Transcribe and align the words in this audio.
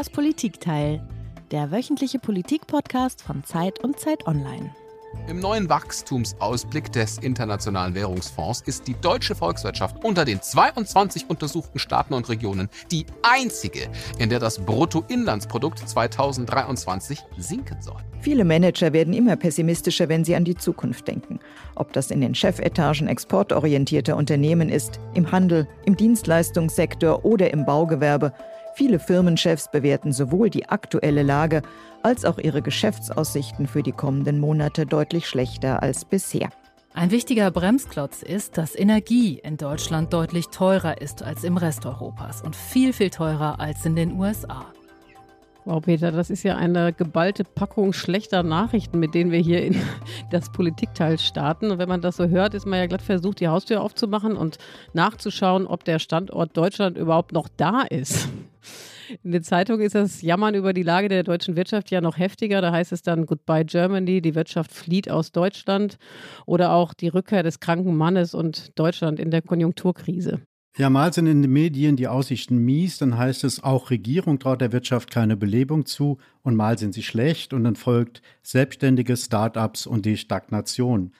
Das 0.00 0.08
Politikteil, 0.08 1.06
der 1.50 1.70
wöchentliche 1.70 2.18
Politikpodcast 2.18 3.20
von 3.20 3.44
Zeit 3.44 3.84
und 3.84 4.00
Zeit 4.00 4.26
Online. 4.26 4.74
Im 5.28 5.40
neuen 5.40 5.68
Wachstumsausblick 5.68 6.90
des 6.90 7.18
Internationalen 7.18 7.94
Währungsfonds 7.94 8.62
ist 8.62 8.88
die 8.88 8.94
deutsche 8.98 9.34
Volkswirtschaft 9.34 10.02
unter 10.02 10.24
den 10.24 10.40
22 10.40 11.28
untersuchten 11.28 11.78
Staaten 11.78 12.14
und 12.14 12.30
Regionen 12.30 12.70
die 12.90 13.04
einzige, 13.22 13.90
in 14.18 14.30
der 14.30 14.38
das 14.38 14.58
Bruttoinlandsprodukt 14.64 15.86
2023 15.86 17.18
sinken 17.36 17.82
soll. 17.82 18.00
Viele 18.22 18.46
Manager 18.46 18.94
werden 18.94 19.12
immer 19.12 19.36
pessimistischer, 19.36 20.08
wenn 20.08 20.24
sie 20.24 20.34
an 20.34 20.44
die 20.44 20.56
Zukunft 20.56 21.08
denken. 21.08 21.40
Ob 21.74 21.92
das 21.92 22.10
in 22.10 22.22
den 22.22 22.34
Chefetagen 22.34 23.06
exportorientierter 23.06 24.16
Unternehmen 24.16 24.70
ist, 24.70 24.98
im 25.12 25.30
Handel, 25.30 25.68
im 25.84 25.94
Dienstleistungssektor 25.94 27.22
oder 27.26 27.52
im 27.52 27.66
Baugewerbe. 27.66 28.32
Viele 28.80 28.98
Firmenchefs 28.98 29.70
bewerten 29.70 30.10
sowohl 30.10 30.48
die 30.48 30.70
aktuelle 30.70 31.22
Lage 31.22 31.60
als 32.02 32.24
auch 32.24 32.38
ihre 32.38 32.62
Geschäftsaussichten 32.62 33.66
für 33.66 33.82
die 33.82 33.92
kommenden 33.92 34.40
Monate 34.40 34.86
deutlich 34.86 35.28
schlechter 35.28 35.82
als 35.82 36.06
bisher. 36.06 36.48
Ein 36.94 37.10
wichtiger 37.10 37.50
Bremsklotz 37.50 38.22
ist, 38.22 38.56
dass 38.56 38.74
Energie 38.74 39.38
in 39.38 39.58
Deutschland 39.58 40.14
deutlich 40.14 40.46
teurer 40.48 40.98
ist 40.98 41.22
als 41.22 41.44
im 41.44 41.58
Rest 41.58 41.84
Europas 41.84 42.40
und 42.40 42.56
viel, 42.56 42.94
viel 42.94 43.10
teurer 43.10 43.60
als 43.60 43.84
in 43.84 43.96
den 43.96 44.18
USA. 44.18 44.64
Wow, 45.66 45.82
Peter, 45.82 46.10
das 46.10 46.30
ist 46.30 46.42
ja 46.42 46.56
eine 46.56 46.94
geballte 46.94 47.44
Packung 47.44 47.92
schlechter 47.92 48.42
Nachrichten, 48.42 48.98
mit 48.98 49.12
denen 49.12 49.30
wir 49.30 49.40
hier 49.40 49.62
in 49.62 49.76
das 50.30 50.50
Politikteil 50.50 51.18
starten. 51.18 51.70
Und 51.70 51.76
wenn 51.76 51.88
man 51.90 52.00
das 52.00 52.16
so 52.16 52.28
hört, 52.28 52.54
ist 52.54 52.64
man 52.64 52.78
ja 52.78 52.86
glatt 52.86 53.02
versucht, 53.02 53.40
die 53.40 53.48
Haustür 53.48 53.82
aufzumachen 53.82 54.38
und 54.38 54.56
nachzuschauen, 54.94 55.66
ob 55.66 55.84
der 55.84 55.98
Standort 55.98 56.56
Deutschland 56.56 56.96
überhaupt 56.96 57.32
noch 57.32 57.50
da 57.58 57.82
ist. 57.82 58.30
In 59.22 59.32
den 59.32 59.42
Zeitungen 59.42 59.82
ist 59.82 59.94
das 59.94 60.22
Jammern 60.22 60.54
über 60.54 60.72
die 60.72 60.82
Lage 60.82 61.08
der 61.08 61.22
deutschen 61.22 61.56
Wirtschaft 61.56 61.90
ja 61.90 62.00
noch 62.00 62.18
heftiger. 62.18 62.60
Da 62.60 62.72
heißt 62.72 62.92
es 62.92 63.02
dann 63.02 63.26
Goodbye 63.26 63.64
Germany, 63.64 64.20
die 64.20 64.34
Wirtschaft 64.34 64.72
flieht 64.72 65.10
aus 65.10 65.32
Deutschland 65.32 65.96
oder 66.46 66.72
auch 66.72 66.94
die 66.94 67.08
Rückkehr 67.08 67.42
des 67.42 67.60
kranken 67.60 67.96
Mannes 67.96 68.34
und 68.34 68.78
Deutschland 68.78 69.20
in 69.20 69.30
der 69.30 69.42
Konjunkturkrise. 69.42 70.40
Ja, 70.76 70.88
mal 70.88 71.12
sind 71.12 71.26
in 71.26 71.42
den 71.42 71.52
Medien 71.52 71.96
die 71.96 72.06
Aussichten 72.06 72.58
mies, 72.58 72.98
dann 72.98 73.18
heißt 73.18 73.42
es, 73.42 73.62
auch 73.62 73.90
Regierung 73.90 74.38
traut 74.38 74.60
der 74.60 74.72
Wirtschaft 74.72 75.10
keine 75.10 75.36
Belebung 75.36 75.84
zu 75.84 76.18
und 76.42 76.54
mal 76.54 76.78
sind 76.78 76.94
sie 76.94 77.02
schlecht 77.02 77.52
und 77.52 77.64
dann 77.64 77.74
folgt 77.74 78.22
selbstständige 78.42 79.16
Start-ups 79.16 79.86
und 79.86 80.06
die 80.06 80.16
Stagnation. 80.16 81.12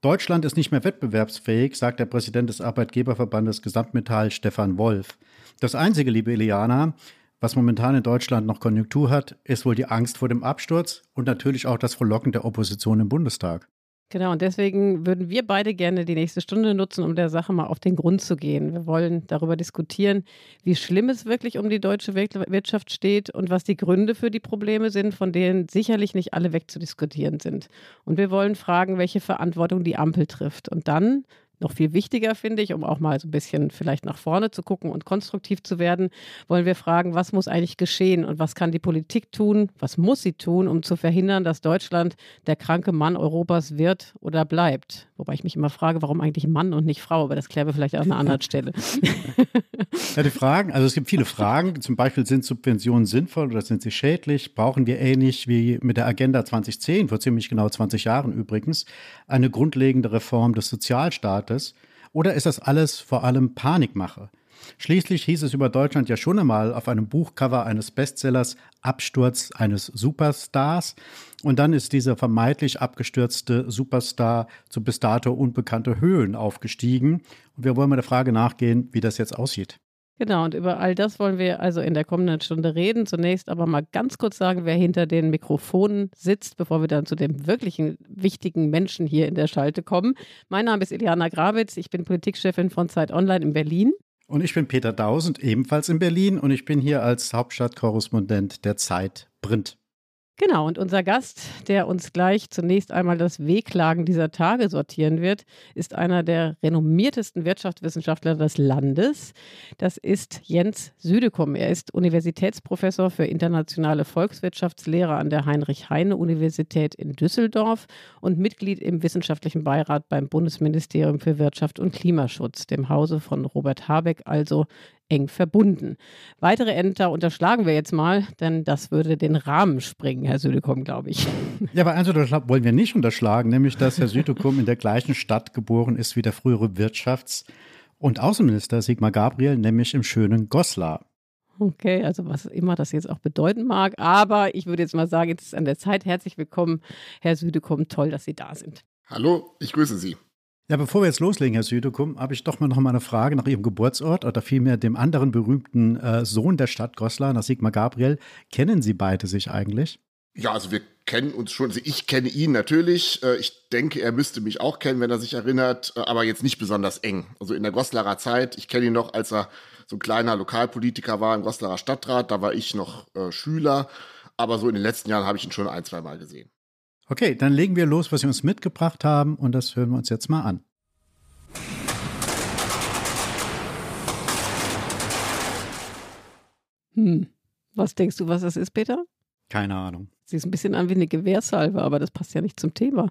Deutschland 0.00 0.44
ist 0.44 0.56
nicht 0.56 0.72
mehr 0.72 0.84
wettbewerbsfähig, 0.84 1.76
sagt 1.76 2.00
der 2.00 2.06
Präsident 2.06 2.50
des 2.50 2.60
Arbeitgeberverbandes 2.60 3.62
Gesamtmetall 3.62 4.30
Stefan 4.30 4.76
Wolf. 4.76 5.18
Das 5.60 5.74
Einzige, 5.74 6.10
liebe 6.10 6.32
Eliana, 6.32 6.94
was 7.40 7.56
momentan 7.56 7.94
in 7.94 8.02
Deutschland 8.02 8.46
noch 8.46 8.60
Konjunktur 8.60 9.10
hat, 9.10 9.36
ist 9.44 9.66
wohl 9.66 9.74
die 9.74 9.86
Angst 9.86 10.18
vor 10.18 10.28
dem 10.28 10.42
Absturz 10.42 11.02
und 11.12 11.26
natürlich 11.26 11.66
auch 11.66 11.78
das 11.78 11.94
Verlocken 11.94 12.32
der 12.32 12.44
Opposition 12.44 13.00
im 13.00 13.08
Bundestag. 13.08 13.68
Genau, 14.08 14.30
und 14.30 14.40
deswegen 14.40 15.04
würden 15.04 15.30
wir 15.30 15.44
beide 15.44 15.74
gerne 15.74 16.04
die 16.04 16.14
nächste 16.14 16.40
Stunde 16.40 16.74
nutzen, 16.74 17.02
um 17.02 17.16
der 17.16 17.28
Sache 17.28 17.52
mal 17.52 17.66
auf 17.66 17.80
den 17.80 17.96
Grund 17.96 18.20
zu 18.20 18.36
gehen. 18.36 18.72
Wir 18.72 18.86
wollen 18.86 19.26
darüber 19.26 19.56
diskutieren, 19.56 20.22
wie 20.62 20.76
schlimm 20.76 21.08
es 21.08 21.26
wirklich 21.26 21.58
um 21.58 21.68
die 21.68 21.80
deutsche 21.80 22.14
Wirtschaft 22.14 22.92
steht 22.92 23.30
und 23.30 23.50
was 23.50 23.64
die 23.64 23.76
Gründe 23.76 24.14
für 24.14 24.30
die 24.30 24.38
Probleme 24.38 24.90
sind, 24.90 25.12
von 25.12 25.32
denen 25.32 25.68
sicherlich 25.68 26.14
nicht 26.14 26.34
alle 26.34 26.52
wegzudiskutieren 26.52 27.40
sind. 27.40 27.66
Und 28.04 28.16
wir 28.16 28.30
wollen 28.30 28.54
fragen, 28.54 28.96
welche 28.96 29.18
Verantwortung 29.18 29.82
die 29.82 29.96
Ampel 29.96 30.26
trifft. 30.26 30.68
Und 30.68 30.86
dann 30.86 31.24
noch 31.60 31.72
viel 31.72 31.92
wichtiger 31.92 32.34
finde 32.34 32.62
ich, 32.62 32.72
um 32.74 32.84
auch 32.84 33.00
mal 33.00 33.18
so 33.18 33.28
ein 33.28 33.30
bisschen 33.30 33.70
vielleicht 33.70 34.04
nach 34.04 34.18
vorne 34.18 34.50
zu 34.50 34.62
gucken 34.62 34.90
und 34.90 35.04
konstruktiv 35.04 35.62
zu 35.62 35.78
werden, 35.78 36.10
wollen 36.48 36.66
wir 36.66 36.74
fragen, 36.74 37.14
was 37.14 37.32
muss 37.32 37.48
eigentlich 37.48 37.76
geschehen 37.76 38.24
und 38.24 38.38
was 38.38 38.54
kann 38.54 38.72
die 38.72 38.78
Politik 38.78 39.32
tun, 39.32 39.70
was 39.78 39.96
muss 39.96 40.22
sie 40.22 40.34
tun, 40.34 40.68
um 40.68 40.82
zu 40.82 40.96
verhindern, 40.96 41.44
dass 41.44 41.60
Deutschland 41.60 42.16
der 42.46 42.56
kranke 42.56 42.92
Mann 42.92 43.16
Europas 43.16 43.78
wird 43.78 44.14
oder 44.20 44.44
bleibt. 44.44 45.08
Wobei 45.16 45.34
ich 45.34 45.44
mich 45.44 45.56
immer 45.56 45.70
frage, 45.70 46.02
warum 46.02 46.20
eigentlich 46.20 46.46
Mann 46.46 46.74
und 46.74 46.84
nicht 46.84 47.00
Frau, 47.00 47.24
aber 47.24 47.34
das 47.34 47.48
klären 47.48 47.66
wir 47.66 47.74
vielleicht 47.74 47.94
an 47.94 48.02
einer 48.02 48.18
anderen 48.18 48.42
Stelle. 48.42 48.72
Ja, 50.14 50.22
die 50.22 50.30
Fragen, 50.30 50.72
also 50.72 50.86
es 50.86 50.94
gibt 50.94 51.08
viele 51.08 51.24
Fragen, 51.24 51.80
zum 51.80 51.96
Beispiel 51.96 52.26
sind 52.26 52.44
Subventionen 52.44 53.06
sinnvoll 53.06 53.48
oder 53.48 53.60
sind 53.60 53.82
sie 53.82 53.90
schädlich? 53.90 54.54
Brauchen 54.54 54.86
wir 54.86 54.98
ähnlich 54.98 55.46
wie 55.46 55.78
mit 55.82 55.96
der 55.96 56.06
Agenda 56.06 56.44
2010, 56.44 57.08
vor 57.08 57.20
ziemlich 57.20 57.48
genau 57.48 57.68
20 57.68 58.04
Jahren 58.04 58.32
übrigens, 58.32 58.86
eine 59.26 59.50
grundlegende 59.50 60.12
Reform 60.12 60.54
des 60.54 60.68
Sozialstaats? 60.68 61.45
Staates? 61.46 61.74
Oder 62.12 62.34
ist 62.34 62.46
das 62.46 62.58
alles 62.58 62.98
vor 62.98 63.24
allem 63.24 63.54
Panikmache? 63.54 64.30
Schließlich 64.78 65.24
hieß 65.24 65.42
es 65.42 65.52
über 65.52 65.68
Deutschland 65.68 66.08
ja 66.08 66.16
schon 66.16 66.38
einmal 66.38 66.72
auf 66.72 66.88
einem 66.88 67.08
Buchcover 67.08 67.66
eines 67.66 67.90
Bestsellers 67.90 68.56
Absturz 68.80 69.50
eines 69.54 69.86
Superstars. 69.86 70.96
Und 71.42 71.58
dann 71.58 71.74
ist 71.74 71.92
dieser 71.92 72.16
vermeintlich 72.16 72.80
abgestürzte 72.80 73.70
Superstar 73.70 74.48
zu 74.70 74.82
bis 74.82 74.98
dato 74.98 75.32
unbekannte 75.32 76.00
Höhen 76.00 76.34
aufgestiegen. 76.34 77.22
Und 77.56 77.64
wir 77.64 77.76
wollen 77.76 77.90
mal 77.90 77.96
der 77.96 78.02
Frage 78.02 78.32
nachgehen, 78.32 78.88
wie 78.92 79.00
das 79.00 79.18
jetzt 79.18 79.38
aussieht. 79.38 79.78
Genau, 80.18 80.44
und 80.44 80.54
über 80.54 80.78
all 80.78 80.94
das 80.94 81.18
wollen 81.18 81.36
wir 81.36 81.60
also 81.60 81.82
in 81.82 81.92
der 81.92 82.04
kommenden 82.04 82.40
Stunde 82.40 82.74
reden. 82.74 83.06
Zunächst 83.06 83.50
aber 83.50 83.66
mal 83.66 83.86
ganz 83.92 84.16
kurz 84.16 84.38
sagen, 84.38 84.64
wer 84.64 84.74
hinter 84.74 85.06
den 85.06 85.28
Mikrofonen 85.28 86.10
sitzt, 86.16 86.56
bevor 86.56 86.80
wir 86.80 86.88
dann 86.88 87.04
zu 87.04 87.16
dem 87.16 87.46
wirklichen 87.46 87.98
wichtigen 88.08 88.70
Menschen 88.70 89.06
hier 89.06 89.28
in 89.28 89.34
der 89.34 89.46
Schalte 89.46 89.82
kommen. 89.82 90.14
Mein 90.48 90.64
Name 90.64 90.82
ist 90.82 90.92
Iliana 90.92 91.28
Grabitz, 91.28 91.76
ich 91.76 91.90
bin 91.90 92.04
Politikchefin 92.04 92.70
von 92.70 92.88
Zeit 92.88 93.12
Online 93.12 93.44
in 93.44 93.52
Berlin. 93.52 93.92
Und 94.26 94.42
ich 94.42 94.54
bin 94.54 94.66
Peter 94.66 94.92
Dausend, 94.92 95.38
ebenfalls 95.38 95.88
in 95.88 95.98
Berlin 95.98 96.38
und 96.38 96.50
ich 96.50 96.64
bin 96.64 96.80
hier 96.80 97.02
als 97.02 97.32
Hauptstadtkorrespondent 97.32 98.64
der 98.64 98.76
Zeit 98.76 99.28
Print. 99.42 99.78
Genau, 100.38 100.66
und 100.66 100.76
unser 100.76 101.02
Gast, 101.02 101.40
der 101.66 101.88
uns 101.88 102.12
gleich 102.12 102.50
zunächst 102.50 102.92
einmal 102.92 103.16
das 103.16 103.46
Wehklagen 103.46 104.04
dieser 104.04 104.30
Tage 104.30 104.68
sortieren 104.68 105.22
wird, 105.22 105.46
ist 105.74 105.94
einer 105.94 106.22
der 106.22 106.58
renommiertesten 106.62 107.46
Wirtschaftswissenschaftler 107.46 108.34
des 108.34 108.58
Landes. 108.58 109.32
Das 109.78 109.96
ist 109.96 110.42
Jens 110.44 110.92
Südekum. 110.98 111.54
Er 111.54 111.70
ist 111.70 111.94
Universitätsprofessor 111.94 113.08
für 113.08 113.24
internationale 113.24 114.04
Volkswirtschaftslehre 114.04 115.14
an 115.14 115.30
der 115.30 115.46
Heinrich-Heine-Universität 115.46 116.94
in 116.94 117.14
Düsseldorf 117.14 117.86
und 118.20 118.38
Mitglied 118.38 118.80
im 118.80 119.02
wissenschaftlichen 119.02 119.64
Beirat 119.64 120.10
beim 120.10 120.28
Bundesministerium 120.28 121.18
für 121.18 121.38
Wirtschaft 121.38 121.78
und 121.80 121.94
Klimaschutz, 121.94 122.66
dem 122.66 122.90
Hause 122.90 123.20
von 123.20 123.46
Robert 123.46 123.88
Habeck, 123.88 124.20
also 124.26 124.66
eng 125.08 125.28
verbunden. 125.28 125.96
Weitere 126.40 126.72
Ämter 126.72 127.10
unterschlagen 127.10 127.66
wir 127.66 127.74
jetzt 127.74 127.92
mal, 127.92 128.26
denn 128.40 128.64
das 128.64 128.90
würde 128.90 129.16
den 129.16 129.36
Rahmen 129.36 129.80
springen, 129.80 130.24
Herr 130.24 130.38
Südekum, 130.38 130.84
glaube 130.84 131.10
ich. 131.10 131.26
Ja, 131.72 131.82
aber 131.82 131.94
eins 131.94 132.08
wollen 132.08 132.64
wir 132.64 132.72
nicht 132.72 132.94
unterschlagen, 132.94 133.48
nämlich 133.48 133.76
dass 133.76 133.98
Herr 133.98 134.08
Südekum 134.08 134.58
in 134.58 134.66
der 134.66 134.76
gleichen 134.76 135.14
Stadt 135.14 135.54
geboren 135.54 135.96
ist 135.96 136.14
wie 136.14 136.22
der 136.22 136.32
frühere 136.32 136.66
Wirtschafts- 136.66 137.44
und 137.98 138.20
Außenminister 138.20 138.82
Sigmar 138.82 139.10
Gabriel, 139.10 139.56
nämlich 139.56 139.94
im 139.94 140.02
schönen 140.02 140.48
Goslar. 140.48 141.06
Okay, 141.58 142.04
also 142.04 142.26
was 142.26 142.44
immer 142.44 142.74
das 142.74 142.92
jetzt 142.92 143.08
auch 143.08 143.18
bedeuten 143.18 143.64
mag, 143.64 143.94
aber 143.96 144.54
ich 144.54 144.66
würde 144.66 144.82
jetzt 144.82 144.94
mal 144.94 145.08
sagen, 145.08 145.30
jetzt 145.30 145.46
ist 145.46 145.54
an 145.54 145.64
der 145.64 145.78
Zeit. 145.78 146.04
Herzlich 146.04 146.36
willkommen, 146.36 146.82
Herr 147.20 147.36
Südekum. 147.36 147.88
Toll, 147.88 148.10
dass 148.10 148.24
Sie 148.24 148.34
da 148.34 148.54
sind. 148.54 148.84
Hallo, 149.06 149.56
ich 149.60 149.72
grüße 149.72 149.96
Sie. 149.96 150.16
Ja, 150.68 150.76
bevor 150.76 151.02
wir 151.02 151.06
jetzt 151.06 151.20
loslegen, 151.20 151.54
Herr 151.54 151.62
Südekum, 151.62 152.18
habe 152.18 152.34
ich 152.34 152.42
doch 152.42 152.58
mal 152.58 152.66
noch 152.66 152.78
mal 152.78 152.90
eine 152.90 153.00
Frage 153.00 153.36
nach 153.36 153.46
Ihrem 153.46 153.62
Geburtsort 153.62 154.24
oder 154.24 154.42
vielmehr 154.42 154.76
dem 154.76 154.96
anderen 154.96 155.30
berühmten 155.30 155.96
äh, 155.96 156.24
Sohn 156.24 156.56
der 156.56 156.66
Stadt 156.66 156.96
Goslar, 156.96 157.32
nach 157.32 157.44
Sigmar 157.44 157.70
Gabriel. 157.70 158.18
Kennen 158.50 158.82
Sie 158.82 158.92
beide 158.92 159.28
sich 159.28 159.48
eigentlich? 159.48 160.00
Ja, 160.34 160.52
also 160.52 160.72
wir 160.72 160.80
kennen 161.06 161.32
uns 161.32 161.52
schon. 161.52 161.68
Also 161.68 161.80
ich 161.84 162.08
kenne 162.08 162.28
ihn 162.28 162.50
natürlich. 162.50 163.22
Äh, 163.22 163.36
ich 163.36 163.68
denke, 163.70 164.00
er 164.02 164.10
müsste 164.10 164.40
mich 164.40 164.60
auch 164.60 164.80
kennen, 164.80 164.98
wenn 164.98 165.10
er 165.10 165.20
sich 165.20 165.34
erinnert, 165.34 165.92
äh, 165.94 166.00
aber 166.00 166.24
jetzt 166.24 166.42
nicht 166.42 166.58
besonders 166.58 166.98
eng. 166.98 167.28
Also 167.38 167.54
in 167.54 167.62
der 167.62 167.70
Goslarer 167.70 168.18
Zeit, 168.18 168.58
ich 168.58 168.66
kenne 168.66 168.86
ihn 168.86 168.92
noch, 168.92 169.14
als 169.14 169.32
er 169.32 169.48
so 169.86 169.94
ein 169.94 170.00
kleiner 170.00 170.34
Lokalpolitiker 170.34 171.20
war 171.20 171.36
im 171.36 171.42
Goslarer 171.42 171.78
Stadtrat. 171.78 172.32
Da 172.32 172.42
war 172.42 172.52
ich 172.54 172.74
noch 172.74 173.06
äh, 173.14 173.30
Schüler. 173.30 173.88
Aber 174.36 174.58
so 174.58 174.68
in 174.68 174.74
den 174.74 174.82
letzten 174.82 175.10
Jahren 175.10 175.26
habe 175.26 175.38
ich 175.38 175.44
ihn 175.44 175.52
schon 175.52 175.68
ein, 175.68 175.84
zwei 175.84 176.00
Mal 176.00 176.18
gesehen. 176.18 176.50
Okay, 177.08 177.36
dann 177.36 177.52
legen 177.52 177.76
wir 177.76 177.86
los, 177.86 178.10
was 178.10 178.22
Sie 178.22 178.26
uns 178.26 178.42
mitgebracht 178.42 179.04
haben 179.04 179.36
und 179.36 179.52
das 179.52 179.76
hören 179.76 179.90
wir 179.90 179.98
uns 179.98 180.08
jetzt 180.08 180.28
mal 180.28 180.42
an. 180.42 180.64
Hm. 186.94 187.28
Was 187.74 187.94
denkst 187.94 188.16
du, 188.16 188.26
was 188.26 188.42
das 188.42 188.56
ist, 188.56 188.72
Peter? 188.72 189.04
Keine 189.50 189.76
Ahnung. 189.76 190.08
Sie 190.24 190.36
ist 190.36 190.44
ein 190.44 190.50
bisschen 190.50 190.74
an 190.74 190.88
wie 190.88 190.94
eine 190.94 191.06
Gewehrsalve, 191.06 191.80
aber 191.80 192.00
das 192.00 192.10
passt 192.10 192.34
ja 192.34 192.40
nicht 192.40 192.58
zum 192.58 192.74
Thema. 192.74 193.10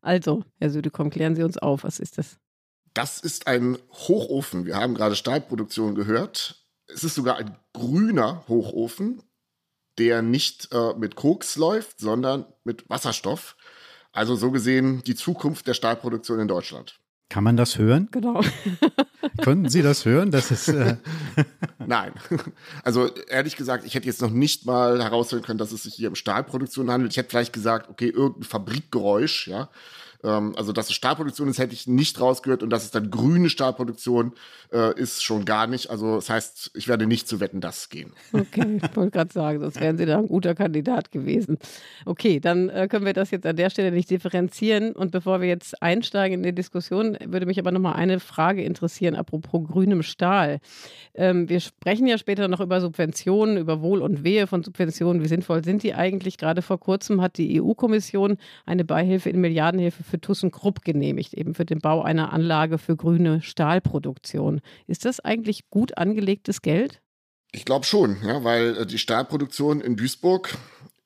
Also, 0.00 0.42
Herr 0.58 0.70
Südekom, 0.70 1.10
klären 1.10 1.36
Sie 1.36 1.44
uns 1.44 1.58
auf, 1.58 1.84
was 1.84 2.00
ist 2.00 2.18
das? 2.18 2.38
Das 2.94 3.20
ist 3.20 3.46
ein 3.46 3.78
Hochofen. 3.90 4.64
Wir 4.64 4.76
haben 4.76 4.94
gerade 4.94 5.14
Stahlproduktion 5.14 5.94
gehört. 5.94 6.64
Es 6.88 7.04
ist 7.04 7.14
sogar 7.14 7.36
ein 7.36 7.56
grüner 7.72 8.44
Hochofen, 8.48 9.22
der 9.98 10.22
nicht 10.22 10.68
äh, 10.72 10.94
mit 10.94 11.16
Koks 11.16 11.56
läuft, 11.56 12.00
sondern 12.00 12.46
mit 12.64 12.88
Wasserstoff. 12.88 13.56
Also 14.12 14.34
so 14.34 14.50
gesehen 14.50 15.02
die 15.04 15.14
Zukunft 15.14 15.66
der 15.66 15.74
Stahlproduktion 15.74 16.40
in 16.40 16.48
Deutschland. 16.48 16.98
Kann 17.28 17.44
man 17.44 17.56
das 17.56 17.76
hören? 17.76 18.08
Genau. 18.12 18.40
Konnten 19.44 19.68
Sie 19.68 19.82
das 19.82 20.04
hören? 20.04 20.30
Das 20.30 20.50
ist 20.50 20.68
äh 20.68 20.96
Nein. 21.86 22.12
Also 22.82 23.14
ehrlich 23.28 23.56
gesagt, 23.56 23.84
ich 23.84 23.94
hätte 23.94 24.06
jetzt 24.06 24.22
noch 24.22 24.30
nicht 24.30 24.66
mal 24.66 25.02
herausfinden 25.02 25.44
können, 25.44 25.58
dass 25.58 25.72
es 25.72 25.82
sich 25.82 25.94
hier 25.94 26.08
um 26.08 26.14
Stahlproduktion 26.14 26.90
handelt. 26.90 27.12
Ich 27.12 27.16
hätte 27.16 27.30
vielleicht 27.30 27.52
gesagt, 27.52 27.88
okay, 27.90 28.08
irgendein 28.08 28.44
Fabrikgeräusch, 28.44 29.48
ja. 29.48 29.68
Ähm, 30.26 30.54
also, 30.56 30.72
dass 30.72 30.86
es 30.86 30.94
Stahlproduktion 30.94 31.48
ist, 31.48 31.58
hätte 31.58 31.72
ich 31.72 31.86
nicht 31.86 32.20
rausgehört 32.20 32.62
und 32.62 32.70
dass 32.70 32.84
es 32.84 32.90
dann 32.90 33.10
grüne 33.10 33.48
Stahlproduktion 33.48 34.32
äh, 34.72 34.98
ist, 34.98 35.22
schon 35.22 35.44
gar 35.44 35.68
nicht. 35.68 35.88
Also, 35.88 36.16
das 36.16 36.28
heißt, 36.28 36.72
ich 36.74 36.88
werde 36.88 37.06
nicht 37.06 37.28
zu 37.28 37.38
Wetten, 37.38 37.60
das 37.60 37.88
gehen. 37.88 38.12
Okay, 38.32 38.80
ich 38.82 38.96
wollte 38.96 39.12
gerade 39.12 39.32
sagen, 39.32 39.60
sonst 39.60 39.80
wären 39.80 39.96
Sie 39.96 40.04
da 40.04 40.18
ein 40.18 40.26
guter 40.26 40.54
Kandidat 40.54 41.12
gewesen. 41.12 41.58
Okay, 42.04 42.40
dann 42.40 42.68
äh, 42.68 42.88
können 42.88 43.06
wir 43.06 43.12
das 43.12 43.30
jetzt 43.30 43.46
an 43.46 43.56
der 43.56 43.70
Stelle 43.70 43.92
nicht 43.92 44.10
differenzieren. 44.10 44.92
Und 44.92 45.12
bevor 45.12 45.40
wir 45.40 45.48
jetzt 45.48 45.80
einsteigen 45.80 46.38
in 46.38 46.42
die 46.42 46.54
Diskussion, 46.54 47.16
würde 47.24 47.46
mich 47.46 47.60
aber 47.60 47.70
noch 47.70 47.80
mal 47.80 47.92
eine 47.92 48.18
Frage 48.18 48.64
interessieren, 48.64 49.14
apropos 49.14 49.68
grünem 49.68 50.02
Stahl. 50.02 50.58
Ähm, 51.14 51.48
wir 51.48 51.60
sprechen 51.60 52.06
ja 52.08 52.18
später 52.18 52.48
noch 52.48 52.60
über 52.60 52.80
Subventionen, 52.80 53.56
über 53.56 53.80
Wohl 53.80 54.02
und 54.02 54.24
Wehe 54.24 54.48
von 54.48 54.64
Subventionen. 54.64 55.22
Wie 55.22 55.28
sinnvoll 55.28 55.62
sind 55.62 55.84
die 55.84 55.94
eigentlich? 55.94 56.36
Gerade 56.36 56.62
vor 56.62 56.80
kurzem 56.80 57.22
hat 57.22 57.38
die 57.38 57.62
EU-Kommission 57.62 58.38
eine 58.64 58.84
Beihilfe 58.84 59.30
in 59.30 59.40
Milliardenhilfe 59.40 60.02
für 60.02 60.15
ThyssenKrupp 60.20 60.82
genehmigt, 60.82 61.34
eben 61.34 61.54
für 61.54 61.64
den 61.64 61.80
Bau 61.80 62.02
einer 62.02 62.32
Anlage 62.32 62.78
für 62.78 62.96
grüne 62.96 63.42
Stahlproduktion. 63.42 64.60
Ist 64.86 65.04
das 65.04 65.20
eigentlich 65.20 65.68
gut 65.70 65.96
angelegtes 65.98 66.62
Geld? 66.62 67.00
Ich 67.52 67.64
glaube 67.64 67.86
schon, 67.86 68.16
ja, 68.22 68.44
weil 68.44 68.76
äh, 68.76 68.86
die 68.86 68.98
Stahlproduktion 68.98 69.80
in 69.80 69.96
Duisburg 69.96 70.56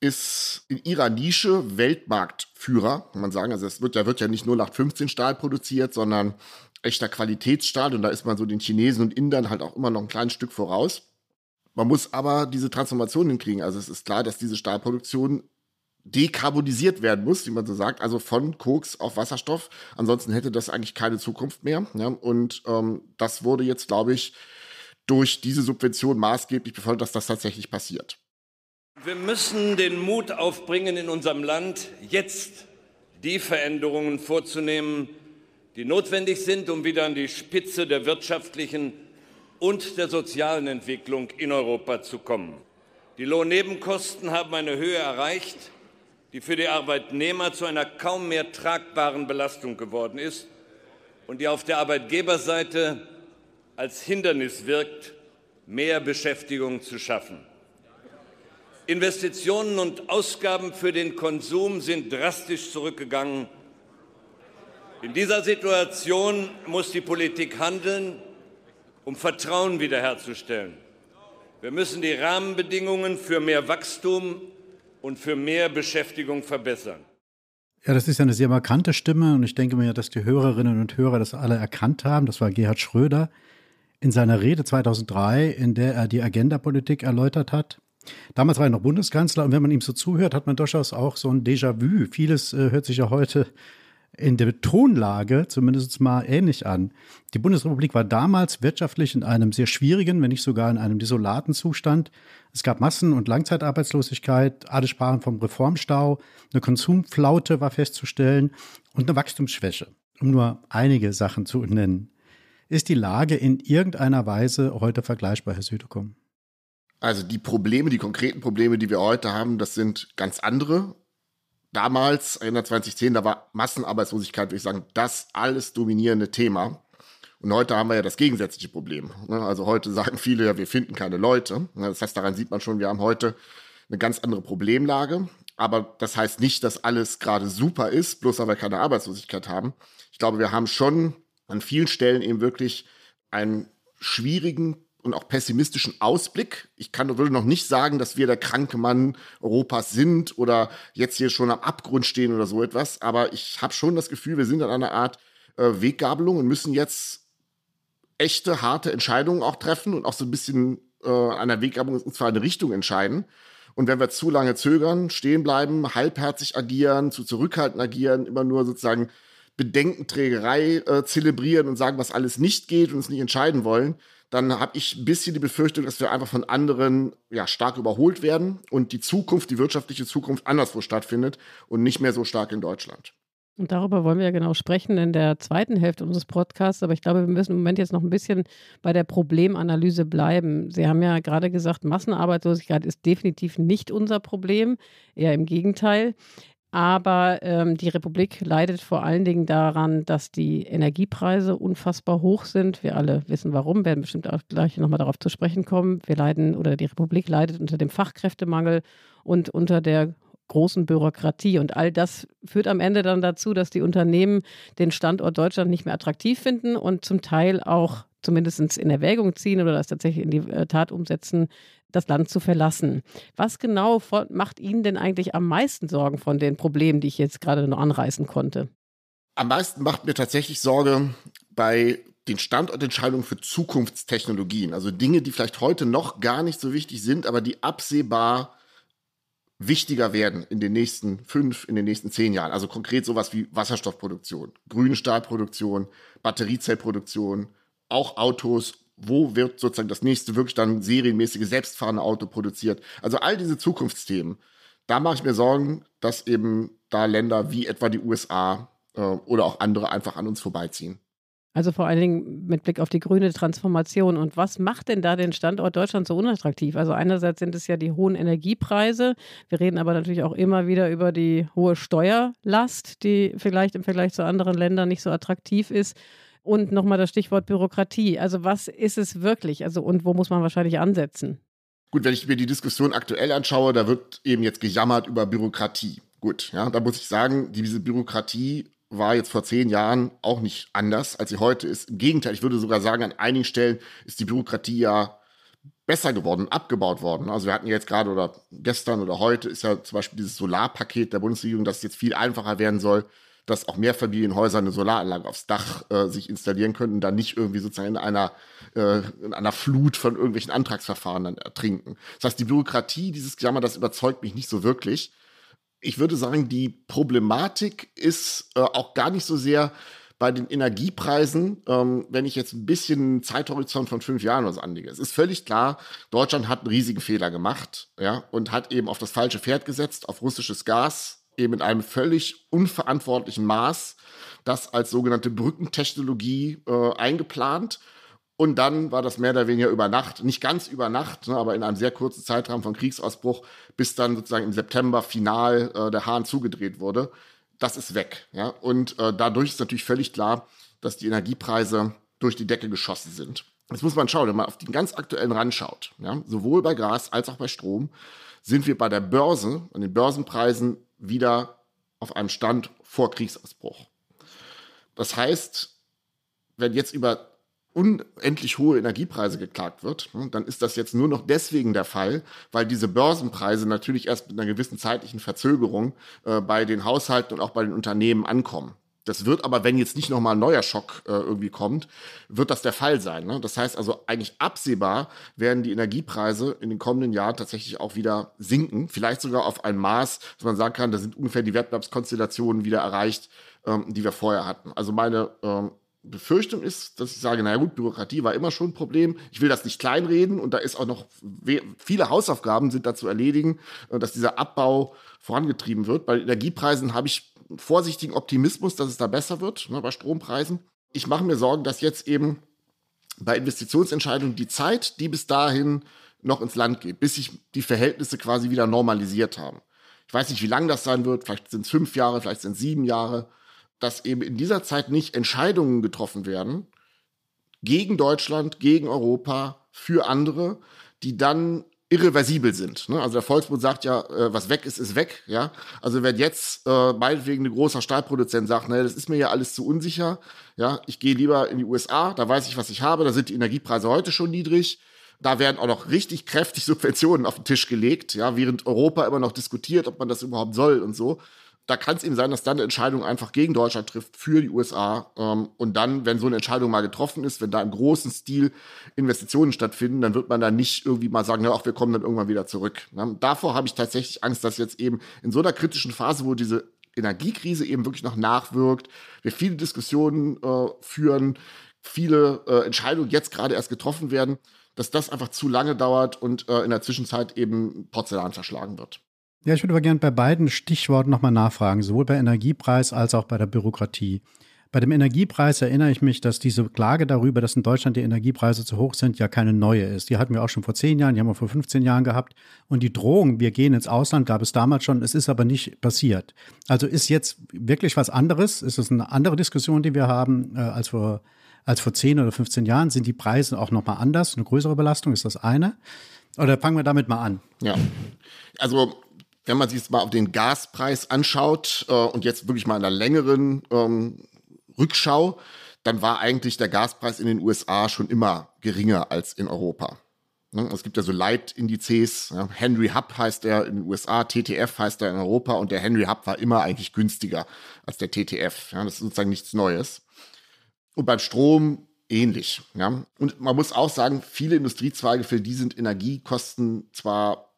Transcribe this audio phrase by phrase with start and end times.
[0.01, 3.53] ist in ihrer Nische Weltmarktführer, kann man sagen.
[3.53, 6.35] Also es wird ja, wird ja nicht nur nach 15 Stahl produziert, sondern
[6.83, 7.95] echter Qualitätsstahl.
[7.95, 10.33] Und da ist man so den Chinesen und Indern halt auch immer noch ein kleines
[10.33, 11.03] Stück voraus.
[11.75, 13.63] Man muss aber diese Transformation hinkriegen.
[13.63, 15.45] Also es ist klar, dass diese Stahlproduktion
[16.15, 19.71] dekarbonisiert werden muss, wie man so sagt, also von Koks auf Wasserstoff.
[19.97, 21.87] Ansonsten hätte das eigentlich keine Zukunft mehr.
[21.95, 22.09] Ja?
[22.09, 24.35] Und ähm, das wurde jetzt, glaube ich,
[25.07, 28.19] durch diese Subvention maßgeblich befördert, dass das tatsächlich passiert.
[29.03, 32.67] Wir müssen den Mut aufbringen, in unserem Land jetzt
[33.23, 35.09] die Veränderungen vorzunehmen,
[35.77, 38.93] die notwendig sind, um wieder an die Spitze der wirtschaftlichen
[39.59, 42.55] und der sozialen Entwicklung in Europa zu kommen.
[43.19, 45.71] Die Lohnnebenkosten haben eine Höhe erreicht,
[46.33, 50.47] die für die Arbeitnehmer zu einer kaum mehr tragbaren Belastung geworden ist
[51.27, 53.07] und die auf der Arbeitgeberseite
[53.77, 55.15] als Hindernis wirkt,
[55.67, 57.47] mehr Beschäftigung zu schaffen.
[58.87, 63.49] Investitionen und Ausgaben für den Konsum sind drastisch zurückgegangen.
[65.03, 68.21] In dieser Situation muss die Politik handeln,
[69.05, 70.77] um Vertrauen wiederherzustellen.
[71.61, 74.43] Wir müssen die Rahmenbedingungen für mehr Wachstum
[75.03, 77.01] und für mehr Beschäftigung verbessern.
[77.87, 80.99] Ja, das ist eine sehr markante Stimme und ich denke mir, dass die Hörerinnen und
[80.99, 82.27] Hörer das alle erkannt haben.
[82.27, 83.31] Das war Gerhard Schröder
[84.01, 87.81] in seiner Rede 2003, in der er die Agenda-Politik erläutert hat.
[88.35, 91.17] Damals war er noch Bundeskanzler und wenn man ihm so zuhört, hat man durchaus auch
[91.17, 92.07] so ein Déjà-vu.
[92.11, 93.47] Vieles äh, hört sich ja heute
[94.17, 96.93] in der Tonlage zumindest mal ähnlich an.
[97.35, 101.55] Die Bundesrepublik war damals wirtschaftlich in einem sehr schwierigen, wenn nicht sogar in einem desolaten
[101.55, 102.11] Zustand.
[102.53, 106.19] Es gab Massen- und Langzeitarbeitslosigkeit, alle sprachen vom Reformstau,
[106.53, 108.51] eine Konsumflaute war festzustellen
[108.95, 109.89] und eine Wachstumsschwäche,
[110.21, 112.11] um nur einige Sachen zu nennen.
[112.69, 116.15] Ist die Lage in irgendeiner Weise heute vergleichbar, Herr Südekum?
[117.01, 120.95] Also die Probleme, die konkreten Probleme, die wir heute haben, das sind ganz andere
[121.73, 126.83] damals, in 2010, da war Massenarbeitslosigkeit, würde ich sagen, das alles dominierende Thema.
[127.41, 129.11] Und heute haben wir ja das gegensätzliche Problem.
[129.29, 129.41] Ne?
[129.41, 131.69] Also heute sagen viele, ja, wir finden keine Leute.
[131.75, 131.89] Ne?
[131.89, 133.35] Das heißt, daran sieht man schon, wir haben heute
[133.89, 135.29] eine ganz andere Problemlage.
[135.57, 139.75] Aber das heißt nicht, dass alles gerade super ist, bloß weil wir keine Arbeitslosigkeit haben.
[140.13, 141.15] Ich glaube, wir haben schon
[141.49, 142.87] an vielen Stellen eben wirklich
[143.31, 143.69] einen
[143.99, 146.69] schwierigen und auch pessimistischen Ausblick.
[146.77, 151.17] Ich kann würde noch nicht sagen, dass wir der kranke Mann Europas sind oder jetzt
[151.17, 154.45] hier schon am Abgrund stehen oder so etwas, aber ich habe schon das Gefühl, wir
[154.45, 155.19] sind an einer Art
[155.57, 157.27] äh, Weggabelung und müssen jetzt
[158.19, 162.15] echte, harte Entscheidungen auch treffen und auch so ein bisschen äh, an der Weggabelung und
[162.15, 163.25] zwar eine Richtung entscheiden.
[163.75, 168.65] Und wenn wir zu lange zögern, stehen bleiben, halbherzig agieren, zu zurückhaltend agieren, immer nur
[168.65, 169.09] sozusagen
[169.57, 173.97] Bedenkenträgerei äh, zelebrieren und sagen, was alles nicht geht und uns nicht entscheiden wollen,
[174.31, 178.23] dann habe ich ein bisschen die Befürchtung, dass wir einfach von anderen ja, stark überholt
[178.23, 182.61] werden und die Zukunft, die wirtschaftliche Zukunft anderswo stattfindet und nicht mehr so stark in
[182.61, 183.13] Deutschland.
[183.61, 186.83] Und darüber wollen wir ja genau sprechen in der zweiten Hälfte unseres Podcasts.
[186.83, 188.45] Aber ich glaube, wir müssen im Moment jetzt noch ein bisschen
[188.81, 190.71] bei der Problemanalyse bleiben.
[190.71, 194.79] Sie haben ja gerade gesagt, Massenarbeitslosigkeit ist definitiv nicht unser Problem,
[195.15, 196.15] eher im Gegenteil.
[196.73, 202.83] Aber ähm, die Republik leidet vor allen Dingen daran, dass die Energiepreise unfassbar hoch sind.
[202.85, 206.01] Wir alle wissen warum, werden bestimmt auch gleich nochmal darauf zu sprechen kommen.
[206.07, 208.83] Wir leiden oder die Republik leidet unter dem Fachkräftemangel
[209.25, 210.15] und unter der
[210.47, 211.59] großen Bürokratie.
[211.59, 214.43] Und all das führt am Ende dann dazu, dass die Unternehmen
[214.79, 219.61] den Standort Deutschland nicht mehr attraktiv finden und zum Teil auch zumindest in Erwägung ziehen
[219.61, 221.49] oder das tatsächlich in die äh, Tat umsetzen,
[221.93, 223.03] das Land zu verlassen.
[223.37, 227.41] Was genau macht Ihnen denn eigentlich am meisten Sorgen von den Problemen, die ich jetzt
[227.41, 228.69] gerade noch anreißen konnte?
[229.35, 231.15] Am meisten macht mir tatsächlich Sorge
[231.51, 234.75] bei den Standortentscheidungen für Zukunftstechnologien.
[234.75, 238.57] Also Dinge, die vielleicht heute noch gar nicht so wichtig sind, aber die absehbar
[239.59, 242.51] wichtiger werden in den nächsten fünf, in den nächsten zehn Jahren.
[242.51, 245.87] Also konkret sowas wie Wasserstoffproduktion, grüne Stahlproduktion,
[246.23, 247.49] Batteriezellproduktion,
[247.89, 248.80] auch Autos.
[249.01, 252.81] Wo wird sozusagen das nächste wirklich dann serienmäßige selbstfahrende Auto produziert?
[253.03, 254.37] Also all diese Zukunftsthemen.
[254.87, 259.45] Da mache ich mir Sorgen, dass eben da Länder wie etwa die USA äh, oder
[259.45, 260.99] auch andere einfach an uns vorbeiziehen.
[261.53, 264.17] Also vor allen Dingen mit Blick auf die grüne Transformation.
[264.17, 266.77] Und was macht denn da den Standort Deutschland so unattraktiv?
[266.77, 269.17] Also einerseits sind es ja die hohen Energiepreise.
[269.49, 274.13] Wir reden aber natürlich auch immer wieder über die hohe Steuerlast, die vielleicht im Vergleich
[274.13, 275.97] zu anderen Ländern nicht so attraktiv ist.
[276.43, 278.19] Und nochmal das Stichwort Bürokratie.
[278.19, 279.65] Also was ist es wirklich?
[279.65, 281.39] Also und wo muss man wahrscheinlich ansetzen?
[281.91, 286.01] Gut, wenn ich mir die Diskussion aktuell anschaue, da wird eben jetzt gejammert über Bürokratie.
[286.21, 290.69] Gut, ja, da muss ich sagen, diese Bürokratie war jetzt vor zehn Jahren auch nicht
[290.73, 291.91] anders, als sie heute ist.
[291.91, 295.19] Im Gegenteil, ich würde sogar sagen, an einigen Stellen ist die Bürokratie ja
[295.87, 297.31] besser geworden, abgebaut worden.
[297.31, 301.13] Also wir hatten jetzt gerade oder gestern oder heute ist ja zum Beispiel dieses Solarpaket
[301.13, 303.07] der Bundesregierung, das jetzt viel einfacher werden soll,
[303.47, 307.61] dass auch Mehrfamilienhäuser eine Solaranlage aufs Dach äh, sich installieren können und dann nicht irgendwie
[307.61, 308.33] sozusagen in einer,
[308.75, 311.97] äh, in einer Flut von irgendwelchen Antragsverfahren dann ertrinken.
[312.17, 315.13] Das heißt, die Bürokratie, dieses Jammer, das überzeugt mich nicht so wirklich
[315.81, 319.73] ich würde sagen, die Problematik ist äh, auch gar nicht so sehr
[320.19, 324.91] bei den Energiepreisen, ähm, wenn ich jetzt ein bisschen Zeithorizont von fünf Jahren was anlege.
[324.91, 325.79] Es ist völlig klar,
[326.11, 330.11] Deutschland hat einen riesigen Fehler gemacht, ja, und hat eben auf das falsche Pferd gesetzt,
[330.11, 333.97] auf russisches Gas, eben in einem völlig unverantwortlichen Maß,
[334.45, 337.81] das als sogenannte Brückentechnologie äh, eingeplant
[338.41, 341.55] und dann war das mehr oder weniger über Nacht, nicht ganz über Nacht, ne, aber
[341.55, 343.45] in einem sehr kurzen Zeitraum von Kriegsausbruch,
[343.77, 347.13] bis dann sozusagen im September final äh, der Hahn zugedreht wurde.
[347.59, 348.29] Das ist weg.
[348.33, 348.47] Ja?
[348.49, 350.47] Und äh, dadurch ist natürlich völlig klar,
[350.81, 353.45] dass die Energiepreise durch die Decke geschossen sind.
[353.71, 356.75] Jetzt muss man schauen, wenn man auf den ganz aktuellen Rand schaut, ja, sowohl bei
[356.75, 357.91] Gas als auch bei Strom,
[358.41, 361.59] sind wir bei der Börse, an den Börsenpreisen wieder
[361.99, 363.87] auf einem Stand vor Kriegsausbruch.
[364.95, 365.77] Das heißt,
[366.57, 367.31] wenn jetzt über
[367.73, 372.23] unendlich hohe Energiepreise geklagt wird, ne, dann ist das jetzt nur noch deswegen der Fall,
[372.51, 377.41] weil diese Börsenpreise natürlich erst mit einer gewissen zeitlichen Verzögerung äh, bei den Haushalten und
[377.41, 378.75] auch bei den Unternehmen ankommen.
[379.05, 381.89] Das wird aber, wenn jetzt nicht nochmal ein neuer Schock äh, irgendwie kommt,
[382.29, 383.27] wird das der Fall sein.
[383.27, 383.41] Ne?
[383.41, 388.35] Das heißt also, eigentlich absehbar werden die Energiepreise in den kommenden Jahren tatsächlich auch wieder
[388.39, 388.89] sinken.
[388.89, 392.81] Vielleicht sogar auf ein Maß, dass man sagen kann, da sind ungefähr die Wettbewerbskonstellationen wieder
[392.81, 393.31] erreicht,
[393.67, 394.73] ähm, die wir vorher hatten.
[394.75, 395.71] Also meine ähm,
[396.03, 399.19] Befürchtung ist, dass ich sage, naja gut, Bürokratie war immer schon ein Problem.
[399.33, 401.07] Ich will das nicht kleinreden und da ist auch noch
[401.79, 406.07] viele Hausaufgaben sind da zu erledigen, äh, dass dieser Abbau vorangetrieben wird.
[406.07, 410.61] Bei Energiepreisen habe ich vorsichtigen Optimismus, dass es da besser wird, ne, bei Strompreisen.
[410.93, 412.43] Ich mache mir Sorgen, dass jetzt eben
[413.19, 415.85] bei Investitionsentscheidungen die Zeit, die bis dahin
[416.23, 419.61] noch ins Land geht, bis sich die Verhältnisse quasi wieder normalisiert haben.
[420.07, 421.25] Ich weiß nicht, wie lang das sein wird.
[421.25, 423.29] Vielleicht sind es fünf Jahre, vielleicht sind es sieben Jahre
[423.81, 426.67] dass eben in dieser Zeit nicht Entscheidungen getroffen werden
[427.63, 430.59] gegen Deutschland, gegen Europa, für andere,
[431.03, 432.89] die dann irreversibel sind.
[432.89, 433.01] Ne?
[433.01, 435.23] Also der Volksmund sagt ja, äh, was weg ist, ist weg.
[435.27, 435.51] Ja,
[435.83, 439.55] also wenn jetzt äh, meinetwegen ein großer Stahlproduzent sagt, naja, das ist mir ja alles
[439.55, 440.21] zu unsicher.
[440.57, 443.05] Ja, ich gehe lieber in die USA, da weiß ich, was ich habe.
[443.05, 444.79] Da sind die Energiepreise heute schon niedrig.
[445.21, 449.19] Da werden auch noch richtig kräftig Subventionen auf den Tisch gelegt, ja, während Europa immer
[449.19, 451.21] noch diskutiert, ob man das überhaupt soll und so
[451.71, 454.51] da kann es eben sein, dass dann eine Entscheidung einfach gegen Deutschland trifft für die
[454.51, 455.13] USA.
[455.17, 458.53] Ähm, und dann, wenn so eine Entscheidung mal getroffen ist, wenn da im großen Stil
[458.97, 462.03] Investitionen stattfinden, dann wird man da nicht irgendwie mal sagen, ja, auch wir kommen dann
[462.03, 462.89] irgendwann wieder zurück.
[462.91, 463.17] Ne?
[463.21, 466.73] Davor habe ich tatsächlich Angst, dass jetzt eben in so einer kritischen Phase, wo diese
[466.97, 468.89] Energiekrise eben wirklich noch nachwirkt,
[469.23, 471.39] wir viele Diskussionen äh, führen,
[471.83, 474.39] viele äh, Entscheidungen jetzt gerade erst getroffen werden,
[474.75, 479.01] dass das einfach zu lange dauert und äh, in der Zwischenzeit eben Porzellan verschlagen wird.
[479.45, 483.25] Ja, ich würde aber gerne bei beiden Stichworten nochmal nachfragen, sowohl bei Energiepreis als auch
[483.25, 484.21] bei der Bürokratie.
[484.73, 488.65] Bei dem Energiepreis erinnere ich mich, dass diese Klage darüber, dass in Deutschland die Energiepreise
[488.65, 490.11] zu hoch sind, ja keine neue ist.
[490.11, 492.35] Die hatten wir auch schon vor zehn Jahren, die haben wir vor 15 Jahren gehabt.
[492.69, 495.03] Und die Drohung, wir gehen ins Ausland, gab es damals schon.
[495.03, 496.35] Es ist aber nicht passiert.
[496.69, 498.63] Also ist jetzt wirklich was anderes?
[498.63, 501.23] Ist es eine andere Diskussion, die wir haben, äh, als vor,
[501.65, 502.91] als vor 10 oder 15 Jahren?
[502.91, 504.37] Sind die Preise auch nochmal anders?
[504.37, 505.75] Eine größere Belastung ist das eine?
[506.39, 507.41] Oder fangen wir damit mal an?
[507.61, 507.75] Ja.
[508.59, 509.03] Also
[509.51, 512.85] wenn man sich jetzt mal auf den Gaspreis anschaut äh, und jetzt wirklich mal in
[512.85, 514.19] einer längeren ähm,
[514.79, 515.41] Rückschau,
[515.83, 519.99] dann war eigentlich der Gaspreis in den USA schon immer geringer als in Europa.
[520.53, 520.69] Ne?
[520.73, 522.33] Es gibt ja so Leitindizes.
[522.53, 526.05] Henry Hub heißt er in den USA, TTF heißt er in Europa und der Henry
[526.05, 527.45] Hub war immer eigentlich günstiger
[527.85, 528.71] als der TTF.
[528.71, 530.03] Das ist sozusagen nichts Neues.
[530.95, 532.63] Und beim Strom ähnlich.
[533.19, 537.50] Und man muss auch sagen, viele Industriezweige, für die sind Energiekosten zwar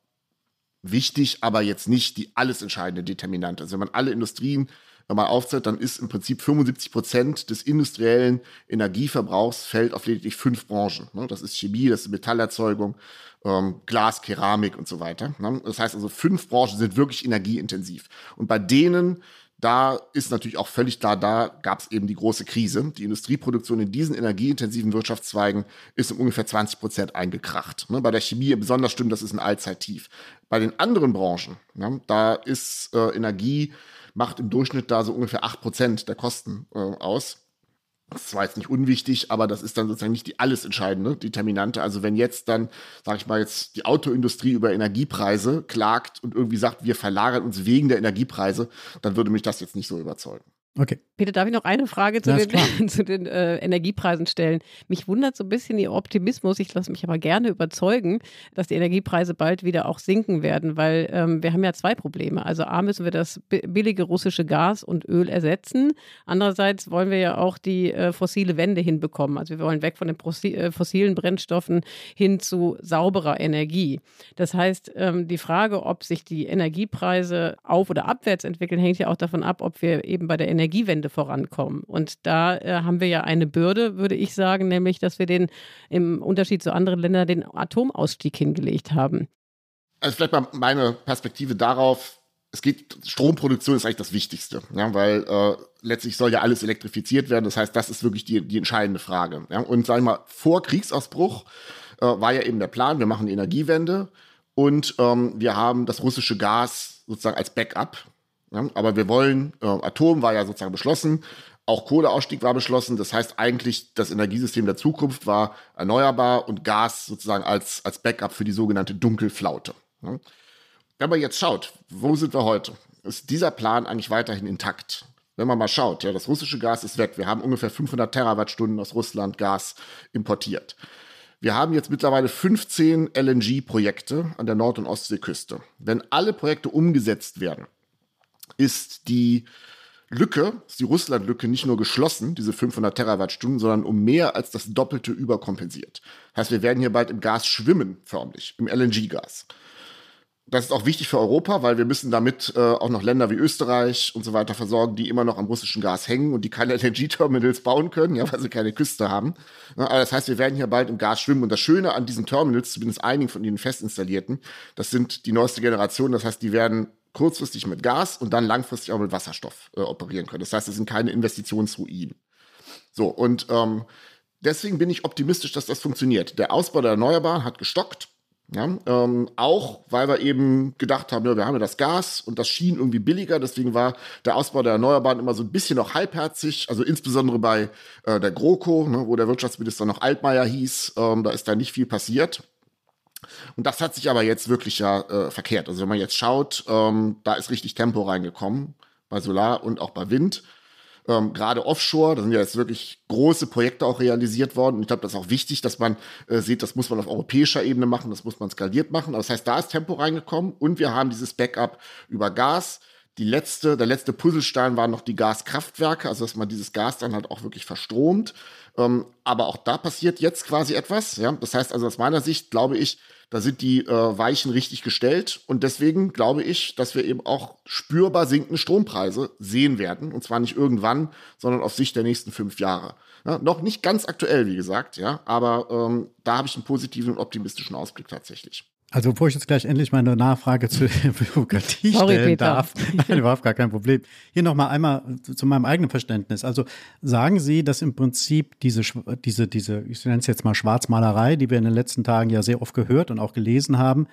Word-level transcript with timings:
wichtig, 0.82 1.38
aber 1.40 1.62
jetzt 1.62 1.88
nicht 1.88 2.16
die 2.16 2.30
alles 2.34 2.62
entscheidende 2.62 3.04
Determinante. 3.04 3.62
Also 3.62 3.72
wenn 3.74 3.86
man 3.86 3.94
alle 3.94 4.10
Industrien 4.10 4.68
mal 5.08 5.26
aufzählt, 5.26 5.66
dann 5.66 5.78
ist 5.78 5.98
im 5.98 6.08
Prinzip 6.08 6.42
75 6.42 6.92
Prozent 6.92 7.50
des 7.50 7.62
industriellen 7.62 8.40
Energieverbrauchs 8.68 9.64
fällt 9.64 9.94
auf 9.94 10.06
lediglich 10.06 10.36
fünf 10.36 10.66
Branchen. 10.66 11.08
Ne? 11.12 11.26
Das 11.26 11.42
ist 11.42 11.56
Chemie, 11.56 11.88
das 11.88 12.02
ist 12.02 12.08
Metallerzeugung, 12.08 12.96
ähm, 13.44 13.80
Glas, 13.86 14.22
Keramik 14.22 14.76
und 14.78 14.88
so 14.88 15.00
weiter. 15.00 15.34
Ne? 15.38 15.60
Das 15.64 15.78
heißt 15.78 15.94
also, 15.94 16.08
fünf 16.08 16.48
Branchen 16.48 16.78
sind 16.78 16.96
wirklich 16.96 17.24
energieintensiv. 17.24 18.08
Und 18.36 18.46
bei 18.46 18.58
denen 18.58 19.22
da 19.62 20.00
ist 20.12 20.32
natürlich 20.32 20.58
auch 20.58 20.66
völlig 20.66 20.98
klar, 20.98 21.16
da 21.16 21.46
gab 21.62 21.78
es 21.78 21.92
eben 21.92 22.08
die 22.08 22.16
große 22.16 22.44
Krise. 22.44 22.92
Die 22.98 23.04
Industrieproduktion 23.04 23.78
in 23.78 23.92
diesen 23.92 24.16
energieintensiven 24.16 24.92
Wirtschaftszweigen 24.92 25.64
ist 25.94 26.10
um 26.10 26.18
ungefähr 26.18 26.44
20 26.44 26.80
Prozent 26.80 27.14
eingekracht. 27.14 27.88
Ne, 27.88 28.00
bei 28.00 28.10
der 28.10 28.20
Chemie 28.20 28.56
besonders 28.56 28.90
stimmt, 28.90 29.12
das 29.12 29.22
ist 29.22 29.32
ein 29.32 29.38
Allzeittief. 29.38 30.10
Bei 30.48 30.58
den 30.58 30.80
anderen 30.80 31.12
Branchen, 31.12 31.58
ne, 31.74 32.00
da 32.08 32.34
ist 32.34 32.92
äh, 32.92 33.10
Energie, 33.10 33.72
macht 34.14 34.40
im 34.40 34.50
Durchschnitt 34.50 34.90
da 34.90 35.04
so 35.04 35.12
ungefähr 35.12 35.44
8 35.44 35.60
Prozent 35.60 36.08
der 36.08 36.16
Kosten 36.16 36.66
äh, 36.74 36.78
aus. 36.78 37.41
Das 38.12 38.28
zwar 38.28 38.44
jetzt 38.44 38.56
nicht 38.56 38.70
unwichtig, 38.70 39.30
aber 39.30 39.46
das 39.46 39.62
ist 39.62 39.78
dann 39.78 39.88
sozusagen 39.88 40.12
nicht 40.12 40.26
die 40.26 40.38
alles 40.38 40.64
entscheidende 40.64 41.16
Determinante. 41.16 41.82
Also 41.82 42.02
wenn 42.02 42.16
jetzt 42.16 42.48
dann, 42.48 42.68
sage 43.04 43.18
ich 43.18 43.26
mal 43.26 43.40
jetzt, 43.40 43.76
die 43.76 43.84
Autoindustrie 43.84 44.52
über 44.52 44.72
Energiepreise 44.72 45.62
klagt 45.62 46.22
und 46.22 46.34
irgendwie 46.34 46.56
sagt, 46.56 46.84
wir 46.84 46.94
verlagern 46.94 47.42
uns 47.42 47.64
wegen 47.64 47.88
der 47.88 47.98
Energiepreise, 47.98 48.68
dann 49.00 49.16
würde 49.16 49.30
mich 49.30 49.42
das 49.42 49.60
jetzt 49.60 49.76
nicht 49.76 49.88
so 49.88 49.98
überzeugen. 49.98 50.44
Okay. 50.78 50.98
Peter, 51.22 51.30
darf 51.30 51.46
ich 51.46 51.54
noch 51.54 51.62
eine 51.62 51.86
Frage 51.86 52.20
zu 52.20 52.34
den, 52.34 52.88
zu 52.88 53.04
den 53.04 53.26
äh, 53.26 53.58
Energiepreisen 53.58 54.26
stellen? 54.26 54.58
Mich 54.88 55.06
wundert 55.06 55.36
so 55.36 55.44
ein 55.44 55.48
bisschen 55.48 55.78
Ihr 55.78 55.92
Optimismus. 55.92 56.58
Ich 56.58 56.74
lasse 56.74 56.90
mich 56.90 57.04
aber 57.04 57.16
gerne 57.16 57.48
überzeugen, 57.48 58.18
dass 58.54 58.66
die 58.66 58.74
Energiepreise 58.74 59.32
bald 59.32 59.62
wieder 59.62 59.86
auch 59.86 60.00
sinken 60.00 60.42
werden, 60.42 60.76
weil 60.76 61.08
ähm, 61.12 61.40
wir 61.40 61.52
haben 61.52 61.62
ja 61.62 61.72
zwei 61.74 61.94
Probleme. 61.94 62.44
Also 62.44 62.64
A 62.64 62.82
müssen 62.82 63.04
wir 63.04 63.12
das 63.12 63.40
billige 63.48 64.02
russische 64.02 64.44
Gas 64.44 64.82
und 64.82 65.08
Öl 65.08 65.28
ersetzen. 65.28 65.92
Andererseits 66.26 66.90
wollen 66.90 67.10
wir 67.10 67.18
ja 67.18 67.38
auch 67.38 67.56
die 67.56 67.92
äh, 67.92 68.12
fossile 68.12 68.56
Wende 68.56 68.80
hinbekommen. 68.80 69.38
Also 69.38 69.58
wir 69.58 69.64
wollen 69.64 69.82
weg 69.82 69.98
von 69.98 70.08
den 70.08 70.16
äh, 70.54 70.72
fossilen 70.72 71.14
Brennstoffen 71.14 71.82
hin 72.16 72.40
zu 72.40 72.76
sauberer 72.80 73.38
Energie. 73.38 74.00
Das 74.34 74.54
heißt, 74.54 74.90
ähm, 74.96 75.28
die 75.28 75.38
Frage, 75.38 75.86
ob 75.86 76.02
sich 76.02 76.24
die 76.24 76.46
Energiepreise 76.46 77.54
auf- 77.62 77.90
oder 77.90 78.08
abwärts 78.08 78.42
entwickeln, 78.42 78.80
hängt 78.80 78.98
ja 78.98 79.06
auch 79.06 79.16
davon 79.16 79.44
ab, 79.44 79.62
ob 79.62 79.80
wir 79.82 80.04
eben 80.04 80.26
bei 80.26 80.36
der 80.36 80.48
Energie 80.48 80.72
Energiewende 80.72 81.10
vorankommen. 81.12 81.82
Und 81.84 82.26
da 82.26 82.56
äh, 82.56 82.82
haben 82.82 83.00
wir 83.00 83.08
ja 83.08 83.22
eine 83.22 83.46
Bürde, 83.46 83.96
würde 83.96 84.14
ich 84.14 84.34
sagen, 84.34 84.68
nämlich, 84.68 84.98
dass 84.98 85.18
wir 85.18 85.26
den 85.26 85.48
im 85.88 86.22
Unterschied 86.22 86.62
zu 86.62 86.72
anderen 86.72 86.98
Ländern 86.98 87.26
den 87.26 87.44
Atomausstieg 87.44 88.36
hingelegt 88.36 88.92
haben. 88.92 89.28
Also 90.00 90.16
vielleicht 90.16 90.32
mal 90.32 90.48
meine 90.52 90.92
Perspektive 90.92 91.54
darauf. 91.54 92.18
Es 92.50 92.60
geht, 92.60 92.98
Stromproduktion 93.06 93.76
ist 93.76 93.86
eigentlich 93.86 93.96
das 93.96 94.12
Wichtigste, 94.12 94.62
ja, 94.74 94.92
weil 94.92 95.24
äh, 95.26 95.56
letztlich 95.80 96.16
soll 96.16 96.32
ja 96.32 96.40
alles 96.40 96.62
elektrifiziert 96.62 97.30
werden. 97.30 97.44
Das 97.44 97.56
heißt, 97.56 97.74
das 97.74 97.88
ist 97.88 98.02
wirklich 98.02 98.24
die, 98.24 98.46
die 98.46 98.58
entscheidende 98.58 98.98
Frage. 98.98 99.46
Ja. 99.50 99.60
Und 99.60 99.86
sagen 99.86 100.04
wir 100.04 100.12
mal, 100.12 100.24
vor 100.26 100.62
Kriegsausbruch 100.62 101.44
äh, 102.00 102.06
war 102.06 102.32
ja 102.32 102.42
eben 102.42 102.58
der 102.58 102.66
Plan, 102.66 102.98
wir 102.98 103.06
machen 103.06 103.26
die 103.26 103.32
Energiewende 103.32 104.08
und 104.54 104.94
ähm, 104.98 105.34
wir 105.36 105.56
haben 105.56 105.86
das 105.86 106.02
russische 106.02 106.36
Gas 106.36 107.04
sozusagen 107.06 107.36
als 107.36 107.54
Backup. 107.54 107.96
Ja, 108.52 108.68
aber 108.74 108.96
wir 108.96 109.08
wollen, 109.08 109.54
äh, 109.62 109.66
Atom 109.66 110.20
war 110.20 110.34
ja 110.34 110.44
sozusagen 110.44 110.72
beschlossen, 110.72 111.24
auch 111.64 111.86
Kohleausstieg 111.86 112.42
war 112.42 112.54
beschlossen. 112.54 112.96
Das 112.96 113.12
heißt 113.12 113.38
eigentlich, 113.38 113.94
das 113.94 114.10
Energiesystem 114.10 114.66
der 114.66 114.76
Zukunft 114.76 115.26
war 115.26 115.54
erneuerbar 115.76 116.48
und 116.48 116.64
Gas 116.64 117.06
sozusagen 117.06 117.44
als, 117.44 117.84
als 117.84 117.98
Backup 117.98 118.32
für 118.32 118.44
die 118.44 118.52
sogenannte 118.52 118.94
Dunkelflaute. 118.94 119.74
Ja. 120.02 120.18
Wenn 120.98 121.10
man 121.10 121.20
jetzt 121.20 121.38
schaut, 121.38 121.72
wo 121.88 122.14
sind 122.14 122.34
wir 122.34 122.44
heute? 122.44 122.72
Ist 123.02 123.30
dieser 123.30 123.50
Plan 123.50 123.86
eigentlich 123.86 124.10
weiterhin 124.10 124.46
intakt? 124.46 125.06
Wenn 125.36 125.48
man 125.48 125.58
mal 125.58 125.68
schaut, 125.68 126.04
ja, 126.04 126.12
das 126.12 126.28
russische 126.28 126.58
Gas 126.58 126.84
ist 126.84 126.98
weg. 126.98 127.16
Wir 127.16 127.26
haben 127.26 127.40
ungefähr 127.40 127.70
500 127.70 128.12
Terawattstunden 128.12 128.78
aus 128.78 128.94
Russland 128.94 129.38
Gas 129.38 129.74
importiert. 130.12 130.76
Wir 131.40 131.54
haben 131.54 131.72
jetzt 131.72 131.90
mittlerweile 131.90 132.28
15 132.28 133.10
LNG-Projekte 133.16 134.32
an 134.36 134.46
der 134.46 134.54
Nord- 134.54 134.78
und 134.78 134.86
Ostseeküste. 134.86 135.60
Wenn 135.78 136.04
alle 136.10 136.32
Projekte 136.32 136.68
umgesetzt 136.68 137.40
werden, 137.40 137.66
ist 138.56 139.08
die 139.08 139.44
Lücke, 140.12 140.62
ist 140.66 140.78
die 140.78 140.84
Russland-Lücke 140.84 141.48
nicht 141.48 141.64
nur 141.64 141.78
geschlossen, 141.78 142.34
diese 142.34 142.52
500 142.52 142.94
Terawattstunden, 142.94 143.58
sondern 143.58 143.84
um 143.84 144.04
mehr 144.04 144.36
als 144.36 144.50
das 144.50 144.66
Doppelte 144.72 145.10
überkompensiert. 145.10 146.02
Heißt, 146.36 146.50
wir 146.50 146.62
werden 146.62 146.80
hier 146.80 146.92
bald 146.92 147.10
im 147.10 147.20
Gas 147.20 147.46
schwimmen, 147.46 147.96
förmlich, 148.04 148.54
im 148.58 148.68
LNG-Gas. 148.68 149.46
Das 150.46 150.66
ist 150.66 150.72
auch 150.72 150.84
wichtig 150.84 151.08
für 151.08 151.18
Europa, 151.18 151.62
weil 151.62 151.78
wir 151.78 151.86
müssen 151.86 152.10
damit 152.10 152.52
äh, 152.56 152.60
auch 152.60 152.90
noch 152.90 153.02
Länder 153.02 153.30
wie 153.30 153.36
Österreich 153.36 154.12
und 154.14 154.22
so 154.22 154.34
weiter 154.34 154.52
versorgen, 154.52 154.96
die 154.96 155.08
immer 155.08 155.24
noch 155.24 155.38
am 155.38 155.46
russischen 155.46 155.80
Gas 155.80 156.08
hängen 156.08 156.34
und 156.34 156.44
die 156.44 156.50
keine 156.50 156.74
LNG-Terminals 156.76 157.62
bauen 157.62 157.90
können, 157.90 158.16
ja, 158.16 158.30
weil 158.30 158.38
sie 158.38 158.50
keine 158.50 158.72
Küste 158.72 159.08
haben. 159.08 159.32
Ja, 159.78 159.86
aber 159.86 160.00
das 160.00 160.12
heißt, 160.12 160.28
wir 160.28 160.36
werden 160.36 160.56
hier 160.56 160.66
bald 160.66 160.90
im 160.90 160.98
Gas 160.98 161.22
schwimmen. 161.22 161.42
Und 161.42 161.48
das 161.48 161.60
Schöne 161.60 161.94
an 161.94 162.04
diesen 162.04 162.26
Terminals, 162.26 162.72
zumindest 162.72 163.02
einigen 163.02 163.30
von 163.30 163.44
ihnen 163.44 163.56
fest 163.56 163.80
installierten, 163.80 164.40
das 164.74 164.90
sind 164.90 165.24
die 165.24 165.32
neueste 165.32 165.62
Generation. 165.62 166.12
Das 166.12 166.24
heißt, 166.24 166.42
die 166.42 166.52
werden 166.52 166.88
kurzfristig 167.12 167.66
mit 167.66 167.82
Gas 167.82 168.16
und 168.16 168.32
dann 168.32 168.44
langfristig 168.44 168.92
auch 168.92 168.98
mit 168.98 169.12
Wasserstoff 169.12 169.70
äh, 169.76 169.80
operieren 169.80 170.26
können. 170.26 170.40
Das 170.40 170.52
heißt, 170.52 170.68
es 170.68 170.76
sind 170.76 170.88
keine 170.88 171.10
Investitionsruinen. 171.10 172.14
So, 172.92 173.08
und 173.08 173.46
ähm, 173.50 173.84
deswegen 174.40 174.78
bin 174.78 174.90
ich 174.90 175.04
optimistisch, 175.04 175.52
dass 175.52 175.66
das 175.66 175.80
funktioniert. 175.80 176.38
Der 176.38 176.52
Ausbau 176.52 176.80
der 176.80 176.92
Erneuerbaren 176.92 177.44
hat 177.44 177.58
gestockt. 177.58 178.08
Ja, 178.54 178.68
ähm, 178.84 179.30
auch 179.36 179.86
weil 179.88 180.08
wir 180.08 180.20
eben 180.20 180.74
gedacht 180.76 181.10
haben, 181.10 181.24
ja, 181.24 181.34
wir 181.34 181.46
haben 181.46 181.54
ja 181.54 181.58
das 181.58 181.78
Gas 181.78 182.20
und 182.20 182.38
das 182.38 182.48
schien 182.48 182.76
irgendwie 182.76 182.98
billiger, 182.98 183.38
deswegen 183.38 183.72
war 183.72 183.96
der 184.26 184.36
Ausbau 184.36 184.62
der 184.62 184.72
Erneuerbaren 184.72 185.20
immer 185.20 185.32
so 185.32 185.42
ein 185.42 185.50
bisschen 185.50 185.76
noch 185.76 185.94
halbherzig, 185.94 186.66
also 186.68 186.82
insbesondere 186.82 187.38
bei 187.38 187.70
äh, 188.04 188.20
der 188.20 188.30
GroKo, 188.30 188.86
ne, 188.88 189.06
wo 189.06 189.16
der 189.16 189.26
Wirtschaftsminister 189.26 189.86
noch 189.86 190.02
Altmaier 190.02 190.44
hieß, 190.44 190.94
ähm, 190.98 191.22
da 191.22 191.30
ist 191.30 191.48
da 191.48 191.54
nicht 191.54 191.72
viel 191.72 191.86
passiert. 191.86 192.42
Und 193.56 193.66
das 193.66 193.80
hat 193.80 193.94
sich 193.94 194.10
aber 194.10 194.22
jetzt 194.22 194.48
wirklich 194.48 194.78
ja 194.78 195.00
äh, 195.02 195.30
verkehrt. 195.30 195.68
Also 195.68 195.82
wenn 195.82 195.88
man 195.88 195.98
jetzt 195.98 196.16
schaut, 196.16 196.64
ähm, 196.68 197.16
da 197.24 197.34
ist 197.34 197.50
richtig 197.50 197.74
Tempo 197.74 198.02
reingekommen 198.02 198.74
bei 199.08 199.20
Solar 199.20 199.64
und 199.64 199.80
auch 199.80 199.90
bei 199.90 200.10
Wind. 200.10 200.42
Ähm, 201.08 201.32
Gerade 201.32 201.66
offshore, 201.66 202.14
da 202.14 202.22
sind 202.22 202.32
ja 202.32 202.38
jetzt 202.38 202.56
wirklich 202.56 203.02
große 203.08 203.48
Projekte 203.48 203.86
auch 203.86 203.98
realisiert 203.98 204.54
worden. 204.54 204.76
Und 204.76 204.82
ich 204.82 204.86
glaube, 204.86 205.02
das 205.02 205.12
ist 205.12 205.18
auch 205.18 205.30
wichtig, 205.30 205.60
dass 205.60 205.78
man 205.78 205.96
äh, 206.28 206.38
sieht, 206.38 206.62
das 206.62 206.76
muss 206.76 206.90
man 206.90 207.00
auf 207.00 207.08
europäischer 207.08 207.62
Ebene 207.64 207.86
machen, 207.86 208.10
das 208.10 208.24
muss 208.24 208.38
man 208.38 208.50
skaliert 208.50 208.92
machen. 208.92 209.12
Das 209.12 209.28
heißt, 209.28 209.46
da 209.46 209.58
ist 209.58 209.68
Tempo 209.68 209.94
reingekommen 209.94 210.52
und 210.58 210.78
wir 210.78 210.94
haben 210.94 211.10
dieses 211.10 211.34
Backup 211.34 211.78
über 212.08 212.30
Gas. 212.30 212.80
Die 213.18 213.24
letzte, 213.24 213.76
der 213.76 213.86
letzte 213.86 214.12
Puzzlestein 214.12 214.76
waren 214.76 214.90
noch 214.90 215.02
die 215.02 215.16
Gaskraftwerke, 215.16 216.08
also 216.08 216.24
dass 216.24 216.36
man 216.36 216.48
dieses 216.48 216.72
Gas 216.72 216.98
dann 216.98 217.14
halt 217.14 217.30
auch 217.30 217.42
wirklich 217.42 217.66
verstromt. 217.66 218.32
Ähm, 218.76 219.06
aber 219.24 219.46
auch 219.46 219.56
da 219.56 219.76
passiert 219.76 220.20
jetzt 220.20 220.46
quasi 220.46 220.74
etwas. 220.74 221.16
Ja? 221.16 221.32
Das 221.32 221.54
heißt 221.54 221.72
also 221.72 221.86
aus 221.86 221.98
meiner 221.98 222.20
Sicht 222.20 222.50
glaube 222.50 222.78
ich, 222.78 222.98
da 223.30 223.40
sind 223.40 223.62
die 223.62 223.86
äh, 223.86 224.18
Weichen 224.18 224.52
richtig 224.52 224.82
gestellt. 224.82 225.40
Und 225.46 225.62
deswegen 225.62 226.12
glaube 226.12 226.42
ich, 226.42 226.74
dass 226.74 226.94
wir 226.94 227.04
eben 227.04 227.24
auch 227.24 227.56
spürbar 227.64 228.26
sinkende 228.26 228.58
Strompreise 228.58 229.30
sehen 229.38 229.78
werden. 229.78 230.12
Und 230.12 230.22
zwar 230.22 230.38
nicht 230.38 230.56
irgendwann, 230.56 231.08
sondern 231.38 231.62
auf 231.62 231.74
Sicht 231.74 231.96
der 231.96 232.02
nächsten 232.02 232.30
fünf 232.30 232.60
Jahre. 232.60 232.94
Ja, 233.24 233.38
noch 233.38 233.62
nicht 233.62 233.82
ganz 233.82 234.04
aktuell, 234.04 234.46
wie 234.46 234.56
gesagt, 234.56 234.96
ja, 234.96 235.20
aber 235.24 235.68
ähm, 235.70 236.08
da 236.24 236.38
habe 236.38 236.48
ich 236.48 236.56
einen 236.56 236.64
positiven 236.64 237.12
und 237.12 237.18
optimistischen 237.18 237.76
Ausblick 237.76 238.08
tatsächlich. 238.08 238.71
Also, 238.92 239.10
bevor 239.12 239.28
ich 239.28 239.34
jetzt 239.34 239.46
gleich 239.46 239.64
endlich 239.64 239.90
meine 239.90 240.14
Nachfrage 240.16 240.68
zur 240.68 240.88
Bürokratie 241.18 241.92
Sorry, 241.92 242.12
stellen 242.12 242.28
Peter. 242.28 242.44
darf, 242.44 242.74
nein, 243.08 243.18
überhaupt 243.18 243.42
gar 243.42 243.54
kein 243.54 243.70
Problem. 243.70 244.02
Hier 244.32 244.42
nochmal 244.42 244.68
einmal 244.68 245.02
zu 245.22 245.46
meinem 245.46 245.64
eigenen 245.64 245.88
Verständnis. 245.88 246.44
Also, 246.44 246.66
sagen 247.00 247.40
Sie, 247.40 247.64
dass 247.64 247.80
im 247.80 247.94
Prinzip 247.94 248.60
diese, 248.60 248.82
diese, 249.24 249.48
diese, 249.48 249.80
ich 249.88 250.04
nenne 250.04 250.18
es 250.18 250.26
jetzt 250.26 250.44
mal 250.44 250.54
Schwarzmalerei, 250.54 251.36
die 251.36 251.48
wir 251.48 251.56
in 251.56 251.64
den 251.64 251.72
letzten 251.72 252.04
Tagen 252.04 252.28
ja 252.28 252.42
sehr 252.42 252.60
oft 252.60 252.74
gehört 252.74 253.10
und 253.10 253.18
auch 253.18 253.32
gelesen 253.32 253.78
haben, 253.78 254.06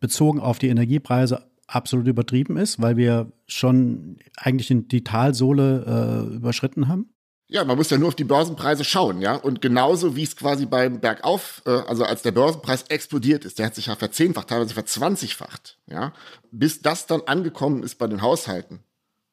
bezogen 0.00 0.38
auf 0.38 0.58
die 0.58 0.68
Energiepreise 0.68 1.42
absolut 1.66 2.06
übertrieben 2.06 2.58
ist, 2.58 2.80
weil 2.80 2.98
wir 2.98 3.32
schon 3.46 4.18
eigentlich 4.36 4.72
die 4.88 5.02
Talsohle 5.02 6.28
äh, 6.30 6.36
überschritten 6.36 6.88
haben? 6.88 7.10
Ja, 7.48 7.64
man 7.64 7.76
muss 7.76 7.90
ja 7.90 7.98
nur 7.98 8.08
auf 8.08 8.16
die 8.16 8.24
Börsenpreise 8.24 8.82
schauen, 8.82 9.20
ja. 9.20 9.36
Und 9.36 9.62
genauso 9.62 10.16
wie 10.16 10.24
es 10.24 10.34
quasi 10.34 10.66
beim 10.66 11.00
Bergauf, 11.00 11.62
äh, 11.64 11.70
also 11.70 12.04
als 12.04 12.22
der 12.22 12.32
Börsenpreis 12.32 12.82
explodiert 12.88 13.44
ist, 13.44 13.58
der 13.58 13.66
hat 13.66 13.76
sich 13.76 13.86
ja 13.86 13.94
verzehnfacht, 13.94 14.48
teilweise 14.48 14.74
verzwanzigfacht, 14.74 15.78
ja. 15.86 16.12
Bis 16.50 16.82
das 16.82 17.06
dann 17.06 17.22
angekommen 17.26 17.84
ist 17.84 17.98
bei 17.98 18.08
den 18.08 18.20
Haushalten, 18.20 18.80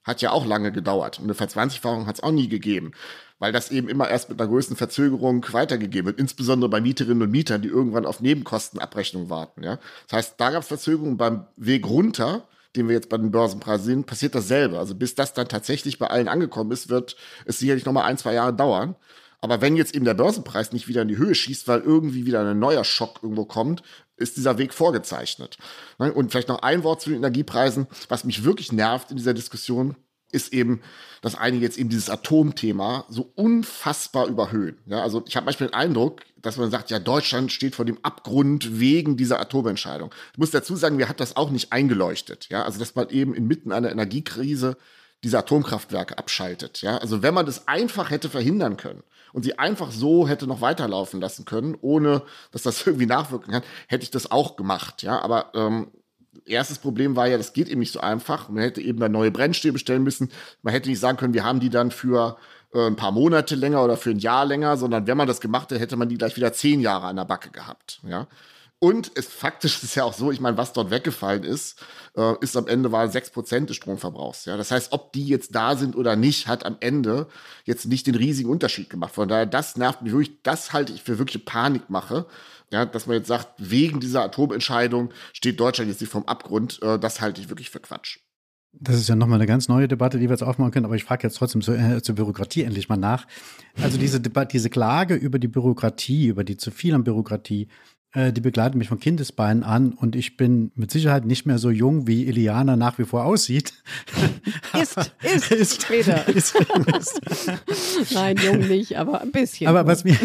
hat 0.04 0.22
ja 0.22 0.32
auch 0.32 0.46
lange 0.46 0.72
gedauert. 0.72 1.18
Und 1.18 1.26
eine 1.26 1.34
Verzwanzigfachung 1.34 2.06
hat 2.06 2.18
es 2.18 2.24
auch 2.24 2.32
nie 2.32 2.50
gegeben, 2.50 2.92
weil 3.40 3.52
das 3.52 3.72
eben 3.72 3.90
immer 3.90 4.08
erst 4.08 4.30
mit 4.30 4.40
einer 4.40 4.50
größten 4.50 4.78
Verzögerung 4.78 5.44
weitergegeben 5.52 6.06
wird, 6.06 6.20
insbesondere 6.20 6.70
bei 6.70 6.82
Mieterinnen 6.82 7.24
und 7.24 7.32
Mietern, 7.32 7.64
die 7.64 7.70
irgendwann 7.70 8.06
auf 8.06 8.20
Nebenkostenabrechnung 8.20 9.32
warten, 9.32 9.64
ja. 9.64 9.80
Das 10.08 10.18
heißt, 10.18 10.36
da 10.38 10.52
gab 10.52 10.62
es 10.62 10.68
Verzögerungen 10.68 11.18
beim 11.18 11.48
Weg 11.58 11.88
runter, 11.88 12.48
den 12.76 12.88
wir 12.88 12.96
jetzt 12.96 13.10
bei 13.10 13.18
den 13.18 13.32
Börsenpreisen 13.32 13.86
sehen, 13.86 14.04
passiert 14.04 14.36
dasselbe. 14.36 14.80
Also 14.80 14.96
bis 14.96 15.16
das 15.16 15.34
dann 15.34 15.48
tatsächlich 15.48 16.00
bei 16.00 16.08
allen 16.08 16.28
angekommen 16.28 16.72
ist, 16.72 16.90
wird 16.90 17.16
es 17.46 17.60
sicherlich 17.60 17.86
noch 17.86 17.94
mal 17.94 18.04
ein, 18.04 18.18
zwei 18.18 18.34
Jahre 18.34 18.54
dauern. 18.54 18.96
Aber 19.42 19.60
wenn 19.60 19.76
jetzt 19.76 19.94
eben 19.94 20.06
der 20.06 20.14
Börsenpreis 20.14 20.72
nicht 20.72 20.88
wieder 20.88 21.02
in 21.02 21.10
die 21.10 21.18
Höhe 21.18 21.36
schießt, 21.36 21.68
weil 21.68 21.82
irgendwie 21.82 22.26
wieder 22.26 22.48
ein 22.48 22.60
neuer 22.60 22.86
Schock 22.86 23.20
irgendwo 23.22 23.44
kommt, 23.44 23.84
ist 24.16 24.38
dieser 24.38 24.58
Weg 24.58 24.74
vorgezeichnet. 24.74 25.58
Ne? 26.00 26.14
Und 26.14 26.32
vielleicht 26.32 26.48
noch 26.48 26.62
ein 26.62 26.84
Wort 26.84 27.02
zu 27.02 27.10
den 27.10 27.18
Energiepreisen. 27.18 27.88
Was 28.08 28.24
mich 28.24 28.46
wirklich 28.46 28.72
nervt 28.72 29.12
in 29.12 29.18
dieser 29.18 29.34
Diskussion, 29.34 29.98
ist 30.34 30.54
eben, 30.54 30.82
dass 31.22 31.36
einige 31.36 31.64
jetzt 31.64 31.78
eben 31.78 31.90
dieses 31.90 32.10
Atomthema 32.10 33.06
so 33.10 33.32
unfassbar 33.36 34.28
überhöhen. 34.28 34.78
Ja, 34.86 35.02
also 35.02 35.24
ich 35.28 35.36
habe 35.36 35.46
manchmal 35.46 35.70
den 35.70 35.76
Eindruck, 35.76 36.22
dass 36.42 36.58
man 36.58 36.70
sagt, 36.70 36.92
ja, 36.92 37.00
Deutschland 37.00 37.52
steht 37.52 37.76
vor 37.76 37.86
dem 37.86 37.98
Abgrund 38.04 38.80
wegen 38.80 39.16
dieser 39.16 39.40
Atomentscheidung. 39.40 40.14
Ich 40.34 40.38
muss 40.38 40.52
dazu 40.52 40.76
sagen, 40.76 40.98
mir 40.98 41.08
hat 41.08 41.20
das 41.20 41.36
auch 41.36 41.50
nicht 41.50 41.72
eingeleuchtet. 41.72 42.50
Ja, 42.50 42.64
also 42.64 42.80
dass 42.80 42.96
man 42.96 43.10
eben 43.10 43.34
inmitten 43.34 43.72
einer 43.72 43.92
Energiekrise 43.92 44.78
diese 45.24 45.38
Atomkraftwerke 45.38 46.18
abschaltet. 46.18 46.82
Ja, 46.82 46.98
also 46.98 47.22
wenn 47.22 47.34
man 47.34 47.46
das 47.46 47.68
einfach 47.68 48.10
hätte 48.12 48.30
verhindern 48.30 48.76
können 48.76 49.04
und 49.32 49.44
sie 49.44 49.58
einfach 49.58 49.92
so 49.92 50.28
hätte 50.28 50.48
noch 50.48 50.62
weiterlaufen 50.62 51.22
lassen 51.22 51.46
können, 51.46 51.78
ohne 51.80 52.24
dass 52.52 52.64
das 52.64 52.86
irgendwie 52.88 53.06
nachwirken 53.06 53.54
kann, 53.54 53.64
hätte 53.88 54.04
ich 54.04 54.12
das 54.12 54.30
auch 54.30 54.56
gemacht. 54.56 55.02
Ja, 55.04 55.22
aber 55.22 55.52
ähm, 55.56 55.92
erstes 56.46 56.80
Problem 56.80 57.16
war 57.16 57.28
ja, 57.28 57.38
das 57.38 57.54
geht 57.54 57.70
eben 57.70 57.80
nicht 57.80 57.92
so 57.92 58.00
einfach. 58.00 58.50
Man 58.50 58.64
hätte 58.64 58.82
eben 58.82 59.00
dann 59.00 59.12
neue 59.12 59.32
Brennstäbe 59.32 59.80
stellen 59.80 60.04
müssen. 60.04 60.30
Man 60.62 60.74
hätte 60.74 60.90
nicht 60.90 61.00
sagen 61.00 61.18
können, 61.18 61.34
wir 61.34 61.44
haben 61.44 61.60
die 61.60 61.70
dann 61.70 61.92
für 61.92 62.38
äh, 62.74 62.88
ein 62.88 62.96
paar 62.96 63.12
Monate 63.12 63.56
länger 63.56 63.84
oder 63.84 63.98
für 63.98 64.12
ein 64.12 64.20
Jahr 64.20 64.46
länger, 64.46 64.78
sondern 64.78 65.08
wenn 65.08 65.18
man 65.18 65.28
das 65.28 65.42
gemacht 65.42 65.72
hätte, 65.72 65.80
hätte 65.80 65.96
man 65.96 66.10
die 66.10 66.18
gleich 66.18 66.36
wieder 66.36 66.54
zehn 66.54 66.80
Jahre 66.80 67.08
an 67.08 67.16
der 67.16 67.26
Backe 67.26 67.52
gehabt. 67.52 68.00
Ja. 68.04 68.28
Und 68.84 69.12
es 69.16 69.28
faktisch 69.28 69.82
ist 69.84 69.96
ja 69.96 70.04
auch 70.04 70.14
so, 70.14 70.30
ich 70.30 70.42
meine, 70.42 70.58
was 70.58 70.74
dort 70.74 70.92
weggefallen 70.92 71.44
ist, 71.44 71.80
äh, 72.18 72.34
ist 72.42 72.58
am 72.58 72.68
Ende 72.68 72.92
war 72.92 73.08
sechs 73.08 73.30
Prozent 73.30 73.70
des 73.70 73.78
Stromverbrauchs. 73.78 74.44
Ja, 74.44 74.58
das 74.58 74.72
heißt, 74.72 74.92
ob 74.92 75.14
die 75.14 75.26
jetzt 75.26 75.56
da 75.56 75.78
sind 75.78 75.96
oder 75.96 76.18
nicht, 76.18 76.48
hat 76.48 76.66
am 76.66 76.76
Ende 76.82 77.28
jetzt 77.64 77.86
nicht 77.86 78.08
den 78.08 78.16
riesigen 78.16 78.50
Unterschied 78.50 78.90
gemacht. 78.90 79.14
Von 79.14 79.30
daher, 79.30 79.46
das 79.46 79.78
nervt 79.78 80.02
mich 80.02 80.12
wirklich. 80.12 80.42
Das 80.44 80.74
halte 80.74 80.92
ich 80.92 81.02
für 81.02 81.18
wirkliche 81.18 81.40
Panikmache. 81.40 82.26
Ja, 82.74 82.86
dass 82.86 83.06
man 83.06 83.18
jetzt 83.18 83.28
sagt, 83.28 83.54
wegen 83.60 84.00
dieser 84.00 84.24
Atomentscheidung 84.24 85.14
steht 85.32 85.60
Deutschland 85.60 85.92
jetzt 85.92 86.02
nicht 86.02 86.10
vom 86.10 86.26
Abgrund. 86.26 86.82
Äh, 86.82 86.98
das 86.98 87.22
halte 87.22 87.40
ich 87.40 87.50
wirklich 87.50 87.70
für 87.70 87.80
Quatsch. 87.80 88.18
Das 88.74 88.96
ist 88.96 89.08
ja 89.08 89.16
nochmal 89.16 89.38
eine 89.38 89.46
ganz 89.46 89.68
neue 89.68 89.88
Debatte, 89.88 90.18
die 90.18 90.24
wir 90.24 90.32
jetzt 90.32 90.42
aufmachen 90.42 90.72
können, 90.72 90.88
aber 90.88 90.96
ich 90.96 91.04
frage 91.04 91.28
jetzt 91.28 91.38
trotzdem 91.38 91.62
zur, 91.62 91.78
äh, 91.78 92.02
zur 92.02 92.16
Bürokratie 92.16 92.64
endlich 92.64 92.90
mal 92.90 92.98
nach. 92.98 93.28
Also 93.80 94.00
diese 94.00 94.20
Debatte, 94.20 94.54
diese 94.54 94.72
Klage 94.72 95.14
über 95.14 95.38
die 95.38 95.48
Bürokratie, 95.48 96.26
über 96.26 96.44
die 96.44 96.58
zu 96.58 96.72
viel 96.72 96.96
an 96.96 97.04
Bürokratie, 97.04 97.68
die 98.16 98.42
begleiten 98.42 98.78
mich 98.78 98.90
von 98.90 99.00
Kindesbeinen 99.00 99.64
an 99.64 99.94
und 99.94 100.16
ich 100.16 100.38
bin 100.38 100.72
mit 100.76 100.92
Sicherheit 100.92 101.26
nicht 101.26 101.48
mehr 101.48 101.58
so 101.58 101.72
jung, 101.72 102.06
wie 102.06 102.28
Iliana 102.28 102.76
nach 102.76 103.00
wie 103.00 103.06
vor 103.06 103.26
aussieht. 103.26 103.74
Ist, 104.80 104.98
ist, 105.22 105.52
ist 105.52 105.84
später. 105.84 106.28
Ist, 106.36 106.56
ist. 106.56 108.14
Nein, 108.14 108.38
jung 108.38 108.60
nicht, 108.68 108.98
aber 108.98 109.22
ein 109.22 109.32
bisschen. 109.32 109.68
Aber 109.68 109.86
was 109.86 110.04
mir, 110.04 110.18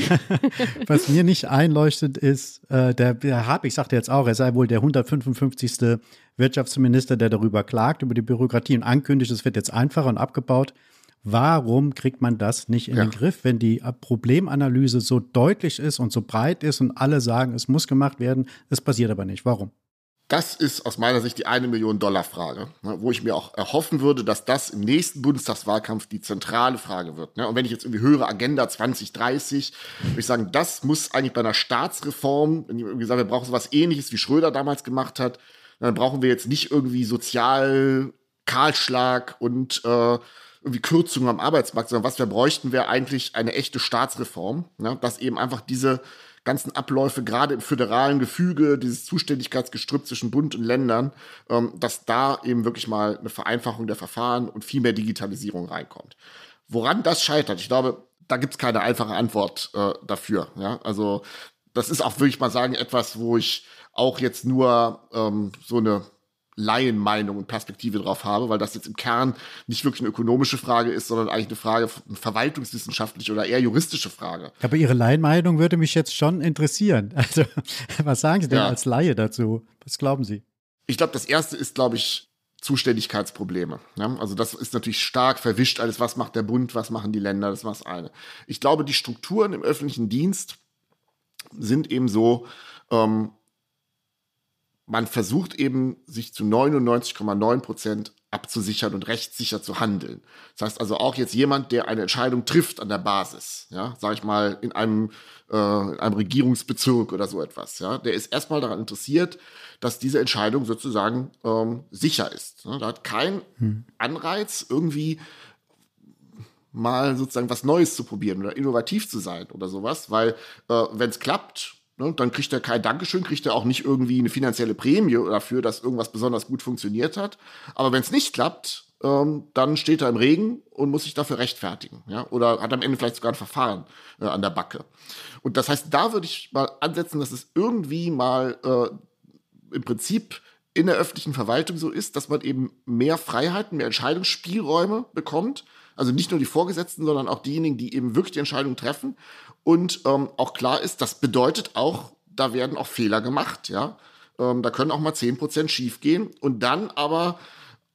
was 0.87 1.09
mir 1.09 1.23
nicht 1.23 1.49
einleuchtet, 1.49 2.17
ist, 2.17 2.63
äh, 2.71 2.95
der, 2.95 3.15
der 3.15 3.47
Habig 3.47 3.75
sagte 3.75 3.97
jetzt 3.97 4.11
auch, 4.11 4.27
er 4.27 4.35
sei 4.35 4.55
wohl 4.55 4.67
der 4.67 4.79
155. 4.79 5.99
Wirtschaftsminister, 6.37 7.17
der 7.17 7.31
darüber 7.31 7.63
klagt, 7.65 8.03
über 8.03 8.15
die 8.15 8.23
Bürokratie 8.23 8.77
und 8.77 8.85
ankündigt, 8.85 9.31
es 9.31 9.45
wird 9.45 9.57
jetzt 9.57 9.73
einfacher 9.73 10.09
und 10.09 10.19
abgebaut. 10.19 10.73
Warum 11.25 11.95
kriegt 11.95 12.21
man 12.21 12.39
das 12.39 12.69
nicht 12.69 12.89
in 12.89 12.97
ja. 12.97 13.05
den 13.05 13.11
Griff, 13.11 13.41
wenn 13.43 13.59
die 13.59 13.83
Problemanalyse 14.01 15.01
so 15.01 15.21
deutlich 15.21 15.79
ist 15.79 15.99
und 15.99 16.13
so 16.13 16.23
breit 16.23 16.63
ist 16.63 16.81
und 16.81 16.93
alle 16.93 17.21
sagen, 17.21 17.55
es 17.55 17.69
muss 17.69 17.87
gemacht 17.87 18.21
werden, 18.21 18.49
es 18.71 18.81
passiert 18.81 19.11
aber 19.11 19.25
nicht? 19.25 19.45
Warum? 19.45 19.71
Das 20.29 20.55
ist 20.55 20.85
aus 20.85 20.99
meiner 20.99 21.23
Sicht 21.23 21.39
die 21.39 21.47
eine 21.47 21.69
Million 21.69 21.99
Dollar 21.99 22.23
Frage, 22.23 22.69
ne, 22.83 22.97
wo 23.01 23.11
ich 23.11 23.23
mir 23.23 23.35
auch 23.35 23.57
erhoffen 23.57 24.03
würde, 24.03 24.25
dass 24.25 24.45
das 24.45 24.69
im 24.69 24.81
nächsten 24.81 25.23
Bundestagswahlkampf 25.23 26.07
die 26.07 26.21
zentrale 26.21 26.77
Frage 26.77 27.17
wird. 27.17 27.39
Ne. 27.39 27.49
Und 27.49 27.55
wenn 27.55 27.65
ich 27.65 27.71
jetzt 27.71 27.85
irgendwie 27.85 28.03
höre 28.03 28.29
Agenda 28.29 28.69
2030, 28.69 29.73
würde 30.03 30.21
ich 30.21 30.27
sagen, 30.27 30.51
das 30.53 30.85
muss 30.85 31.13
eigentlich 31.13 31.33
bei 31.33 31.41
einer 31.41 31.55
Staatsreform, 31.55 32.67
wenn 32.69 32.79
irgendwie 32.79 33.07
sage, 33.07 33.23
wir 33.23 33.29
brauchen 33.29 33.47
so 33.47 33.53
was 33.53 33.73
ähnliches, 33.73 34.13
wie 34.13 34.19
Schröder 34.19 34.51
damals 34.51 34.85
gemacht 34.85 35.19
hat, 35.19 35.39
dann 35.81 35.95
brauchen 35.95 36.21
wir 36.21 36.29
jetzt 36.29 36.47
nicht 36.47 36.71
irgendwie 36.71 37.05
sozial 37.05 38.13
Kahlschlag 38.45 39.37
und 39.39 39.81
äh, 39.87 40.19
irgendwie 40.69 40.83
Kürzungen 40.83 41.29
am 41.29 41.41
Arbeitsmarkt, 41.41 41.89
sondern 41.89 42.05
was 42.05 42.19
wir 42.19 42.27
bräuchten, 42.27 42.73
wäre 42.73 42.89
eigentlich 42.89 43.35
eine 43.35 43.55
echte 43.55 43.79
Staatsreform, 43.79 44.67
ne? 44.77 44.99
dass 45.01 45.19
eben 45.19 45.39
einfach 45.39 45.63
diese 45.63 46.01
ganzen 46.45 46.75
Abläufe, 46.75 47.25
gerade 47.25 47.55
im 47.55 47.61
föderalen 47.61 48.19
Gefüge, 48.19 48.79
dieses 48.79 49.05
Zuständigkeitsgestrüpp 49.05 50.07
zwischen 50.07 50.31
Bund 50.31 50.55
und 50.55 50.65
Ländern, 50.65 51.13
ähm, 51.51 51.73
dass 51.77 52.05
da 52.05 52.41
eben 52.45 52.65
wirklich 52.65 52.89
mal 52.89 53.19
eine 53.19 53.29
Vereinfachung 53.29 53.87
der 53.87 53.97
Verfahren 53.97 54.49
und 54.49 54.65
viel 54.65 54.81
mehr 54.81 54.93
Digitalisierung 54.93 55.69
reinkommt. 55.69 56.17
Woran 56.69 57.03
das 57.03 57.23
scheitert, 57.23 57.61
ich 57.61 57.69
glaube, 57.69 58.07
da 58.29 58.37
gibt 58.37 58.55
es 58.55 58.59
keine 58.59 58.81
einfache 58.81 59.15
Antwort 59.15 59.71
äh, 59.75 59.93
dafür. 60.07 60.49
Ja? 60.57 60.81
Also 60.85 61.23
das 61.75 61.91
ist 61.91 62.03
auch, 62.03 62.19
würde 62.19 62.29
ich 62.29 62.41
mal 62.41 62.51
sagen, 62.51 62.75
etwas, 62.75 63.19
wo 63.19 63.37
ich 63.37 63.67
auch 63.93 64.19
jetzt 64.21 64.45
nur 64.45 65.09
ähm, 65.13 65.53
so 65.67 65.79
eine 65.79 66.03
Laienmeinung 66.59 67.37
und 67.37 67.47
Perspektive 67.47 67.99
drauf 67.99 68.25
habe, 68.25 68.49
weil 68.49 68.59
das 68.59 68.75
jetzt 68.75 68.89
im 68.89 68.97
Kern 68.97 69.35
nicht 69.69 69.85
wirklich 69.85 70.01
eine 70.01 70.09
ökonomische 70.09 70.59
Frage 70.59 70.91
ist, 70.91 71.07
sondern 71.07 71.29
eigentlich 71.29 71.47
eine 71.47 71.57
Frage, 71.57 71.89
eine 72.07 72.17
verwaltungswissenschaftliche 72.17 73.33
oder 73.33 73.47
eher 73.47 73.61
juristische 73.61 74.11
Frage. 74.11 74.53
Aber 74.61 74.77
Ihre 74.77 74.95
Laienmeinung 74.95 75.59
würde 75.59 75.77
mich 75.77 75.95
jetzt 75.95 76.15
schon 76.15 76.41
interessieren. 76.41 77.15
Also, 77.29 77.45
was 78.05 78.21
sagen 78.23 78.41
Sie 78.43 78.49
denn 78.49 78.59
ja. 78.59 78.69
als 78.69 78.87
Laie 78.87 79.15
dazu? 79.15 79.67
Was 79.85 79.99
glauben 79.99 80.25
Sie? 80.25 80.43
Ich 80.87 80.97
glaube, 80.97 81.13
das 81.13 81.27
erste 81.27 81.57
ist, 81.57 81.75
glaube 81.75 81.97
ich, 81.97 82.31
Zuständigkeitsprobleme. 82.61 83.81
Ja? 83.97 84.17
Also 84.17 84.35
das 84.35 84.55
ist 84.55 84.73
natürlich 84.73 85.03
stark 85.03 85.39
verwischt 85.39 85.81
alles, 85.81 86.01
was 86.01 86.17
macht 86.17 86.35
der 86.35 86.43
Bund, 86.43 86.75
was 86.75 86.91
machen 86.91 87.13
die 87.13 87.19
Länder, 87.19 87.51
das 87.51 87.65
war 87.65 87.73
das 87.73 87.85
eine. 87.85 88.11
Ich 88.47 88.61
glaube, 88.61 88.85
die 88.85 88.95
Strukturen 88.95 89.53
im 89.53 89.63
öffentlichen 89.63 90.09
Dienst 90.09 90.57
sind 91.57 91.91
eben 91.93 92.09
so, 92.09 92.47
ähm, 92.91 93.31
man 94.89 95.07
versucht 95.07 95.55
eben, 95.55 95.97
sich 96.07 96.33
zu 96.33 96.45
99,9 96.45 97.61
Prozent 97.61 98.13
abzusichern 98.31 98.95
und 98.95 99.07
rechtssicher 99.07 99.63
zu 99.63 99.81
handeln. 99.81 100.23
Das 100.57 100.67
heißt 100.67 100.81
also 100.81 100.97
auch 100.97 101.15
jetzt 101.15 101.35
jemand, 101.35 101.73
der 101.73 101.89
eine 101.89 102.03
Entscheidung 102.03 102.45
trifft 102.45 102.81
an 102.81 102.89
der 102.89 102.99
Basis, 102.99 103.67
ja, 103.71 103.95
sage 103.99 104.15
ich 104.15 104.25
mal, 104.25 104.59
in 104.61 104.73
einem, 104.73 105.11
äh, 105.51 105.57
in 105.57 106.01
einem 106.01 106.15
Regierungsbezirk 106.15 107.13
oder 107.13 107.27
so 107.27 107.43
etwas, 107.43 107.79
ja, 107.79 107.99
der 107.99 108.15
ist 108.15 108.27
erstmal 108.33 108.61
daran 108.61 108.81
interessiert, 108.81 109.39
dass 109.81 109.99
diese 109.99 110.21
Entscheidung 110.21 110.65
sozusagen 110.65 111.31
ähm, 111.45 111.85
sicher 111.91 112.33
ist. 112.33 112.65
Ja, 112.65 112.79
da 112.79 112.89
hat 112.89 113.05
kein 113.05 113.43
hm. 113.59 113.85
Anreiz, 113.97 114.67
irgendwie 114.69 115.21
mal 116.73 117.17
sozusagen 117.17 117.51
was 117.51 117.65
Neues 117.65 117.95
zu 117.97 118.05
probieren 118.05 118.41
oder 118.41 118.57
innovativ 118.57 119.09
zu 119.09 119.19
sein 119.19 119.47
oder 119.53 119.69
sowas, 119.69 120.11
weil 120.11 120.35
äh, 120.69 120.85
wenn 120.93 121.11
es 121.11 121.19
klappt, 121.19 121.78
Ne, 121.99 122.13
dann 122.13 122.31
kriegt 122.31 122.53
er 122.53 122.61
kein 122.61 122.81
Dankeschön, 122.81 123.25
kriegt 123.25 123.45
er 123.47 123.55
auch 123.55 123.65
nicht 123.65 123.85
irgendwie 123.85 124.21
eine 124.21 124.29
finanzielle 124.29 124.75
Prämie 124.75 125.15
dafür, 125.15 125.63
dass 125.63 125.83
irgendwas 125.83 126.13
besonders 126.13 126.47
gut 126.47 126.63
funktioniert 126.63 127.17
hat. 127.17 127.39
Aber 127.75 127.91
wenn 127.91 128.03
es 128.03 128.13
nicht 128.13 128.33
klappt, 128.33 128.85
ähm, 129.03 129.49
dann 129.53 129.77
steht 129.77 130.03
er 130.03 130.09
im 130.09 130.17
Regen 130.17 130.63
und 130.71 130.91
muss 130.91 131.05
sich 131.05 131.15
dafür 131.15 131.39
rechtfertigen. 131.39 132.05
Ja? 132.07 132.27
Oder 132.31 132.61
hat 132.61 132.73
am 132.73 132.83
Ende 132.83 132.97
vielleicht 132.97 133.17
sogar 133.17 133.33
ein 133.33 133.37
Verfahren 133.37 133.85
äh, 134.21 134.27
an 134.27 134.43
der 134.43 134.51
Backe. 134.51 134.85
Und 135.43 135.57
das 135.57 135.69
heißt, 135.69 135.87
da 135.91 136.13
würde 136.13 136.27
ich 136.27 136.51
mal 136.53 136.71
ansetzen, 136.81 137.19
dass 137.19 137.33
es 137.33 137.51
irgendwie 137.55 138.11
mal 138.11 138.59
äh, 138.65 139.75
im 139.75 139.83
Prinzip 139.83 140.41
in 140.75 140.87
der 140.87 140.97
öffentlichen 140.97 141.35
Verwaltung 141.35 141.77
so 141.79 141.91
ist, 141.91 142.15
dass 142.15 142.29
man 142.29 142.41
eben 142.43 142.71
mehr 142.85 143.19
Freiheiten, 143.19 143.79
mehr 143.79 143.87
Entscheidungsspielräume 143.87 145.07
bekommt. 145.15 145.65
Also 145.99 146.13
nicht 146.13 146.31
nur 146.31 146.39
die 146.39 146.47
Vorgesetzten, 146.47 147.05
sondern 147.05 147.29
auch 147.29 147.43
diejenigen, 147.43 147.77
die 147.77 147.95
eben 147.95 148.15
wirklich 148.15 148.33
die 148.33 148.39
Entscheidung 148.39 148.77
treffen 148.77 149.17
und 149.65 150.01
ähm, 150.07 150.31
auch 150.39 150.55
klar 150.55 150.81
ist, 150.81 151.03
das 151.03 151.17
bedeutet 151.17 151.73
auch, 151.75 152.13
da 152.27 152.55
werden 152.55 152.79
auch 152.79 152.87
Fehler 152.87 153.21
gemacht, 153.21 153.69
ja. 153.69 153.99
Ähm, 154.39 154.63
da 154.63 154.71
können 154.71 154.91
auch 154.91 154.99
mal 154.99 155.13
10% 155.13 155.69
schief 155.69 156.01
gehen. 156.01 156.31
Und 156.41 156.61
dann 156.61 156.91
aber 156.93 157.39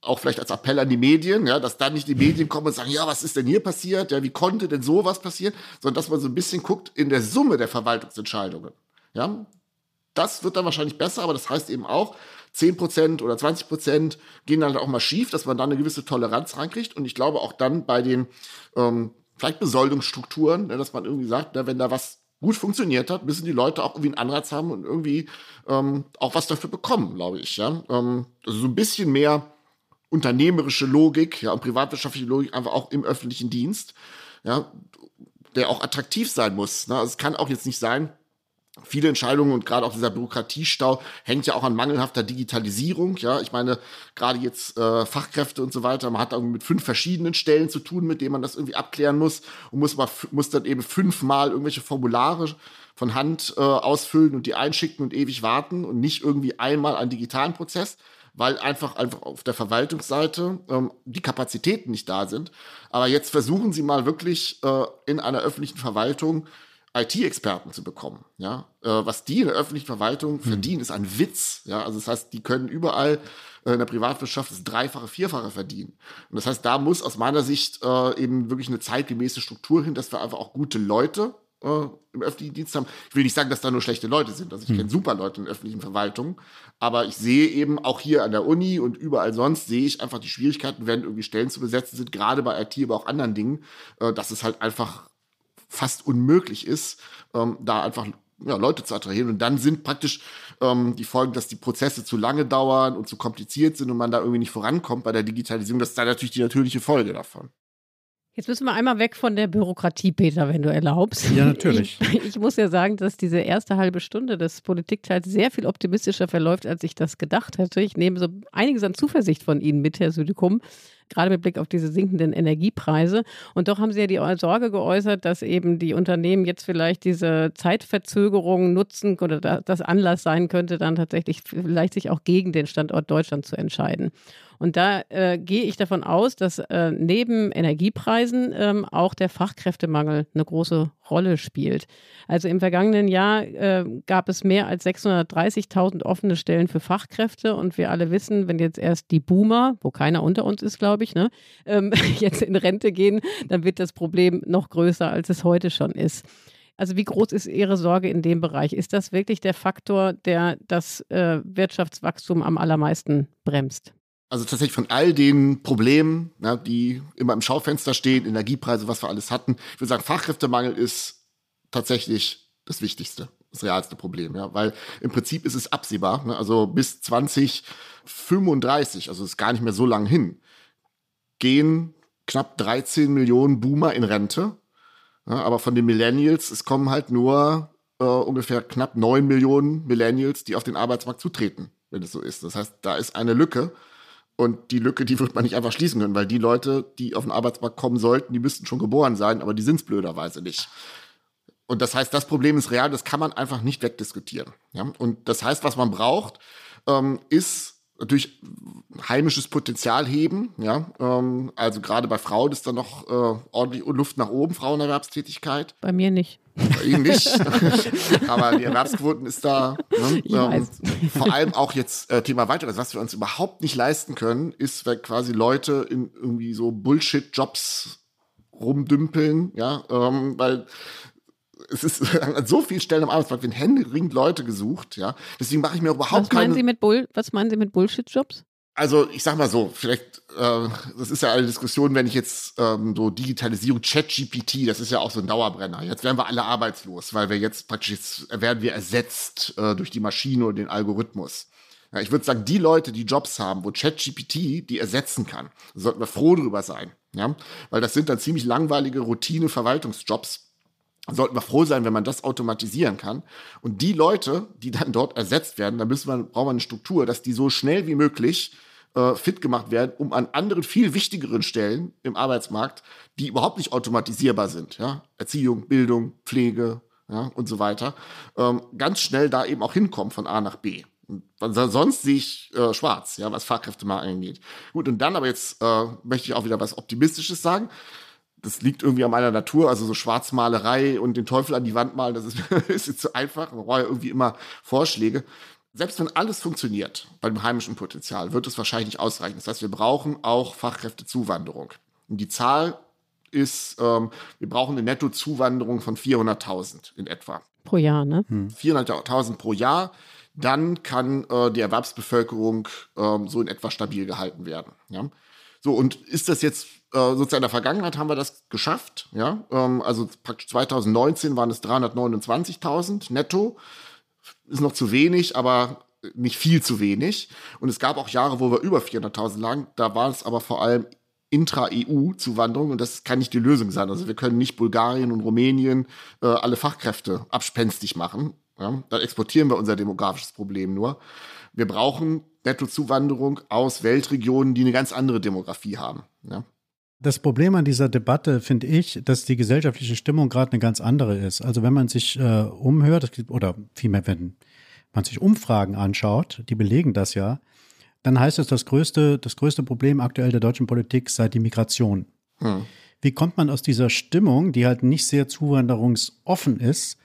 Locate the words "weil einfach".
58.36-58.96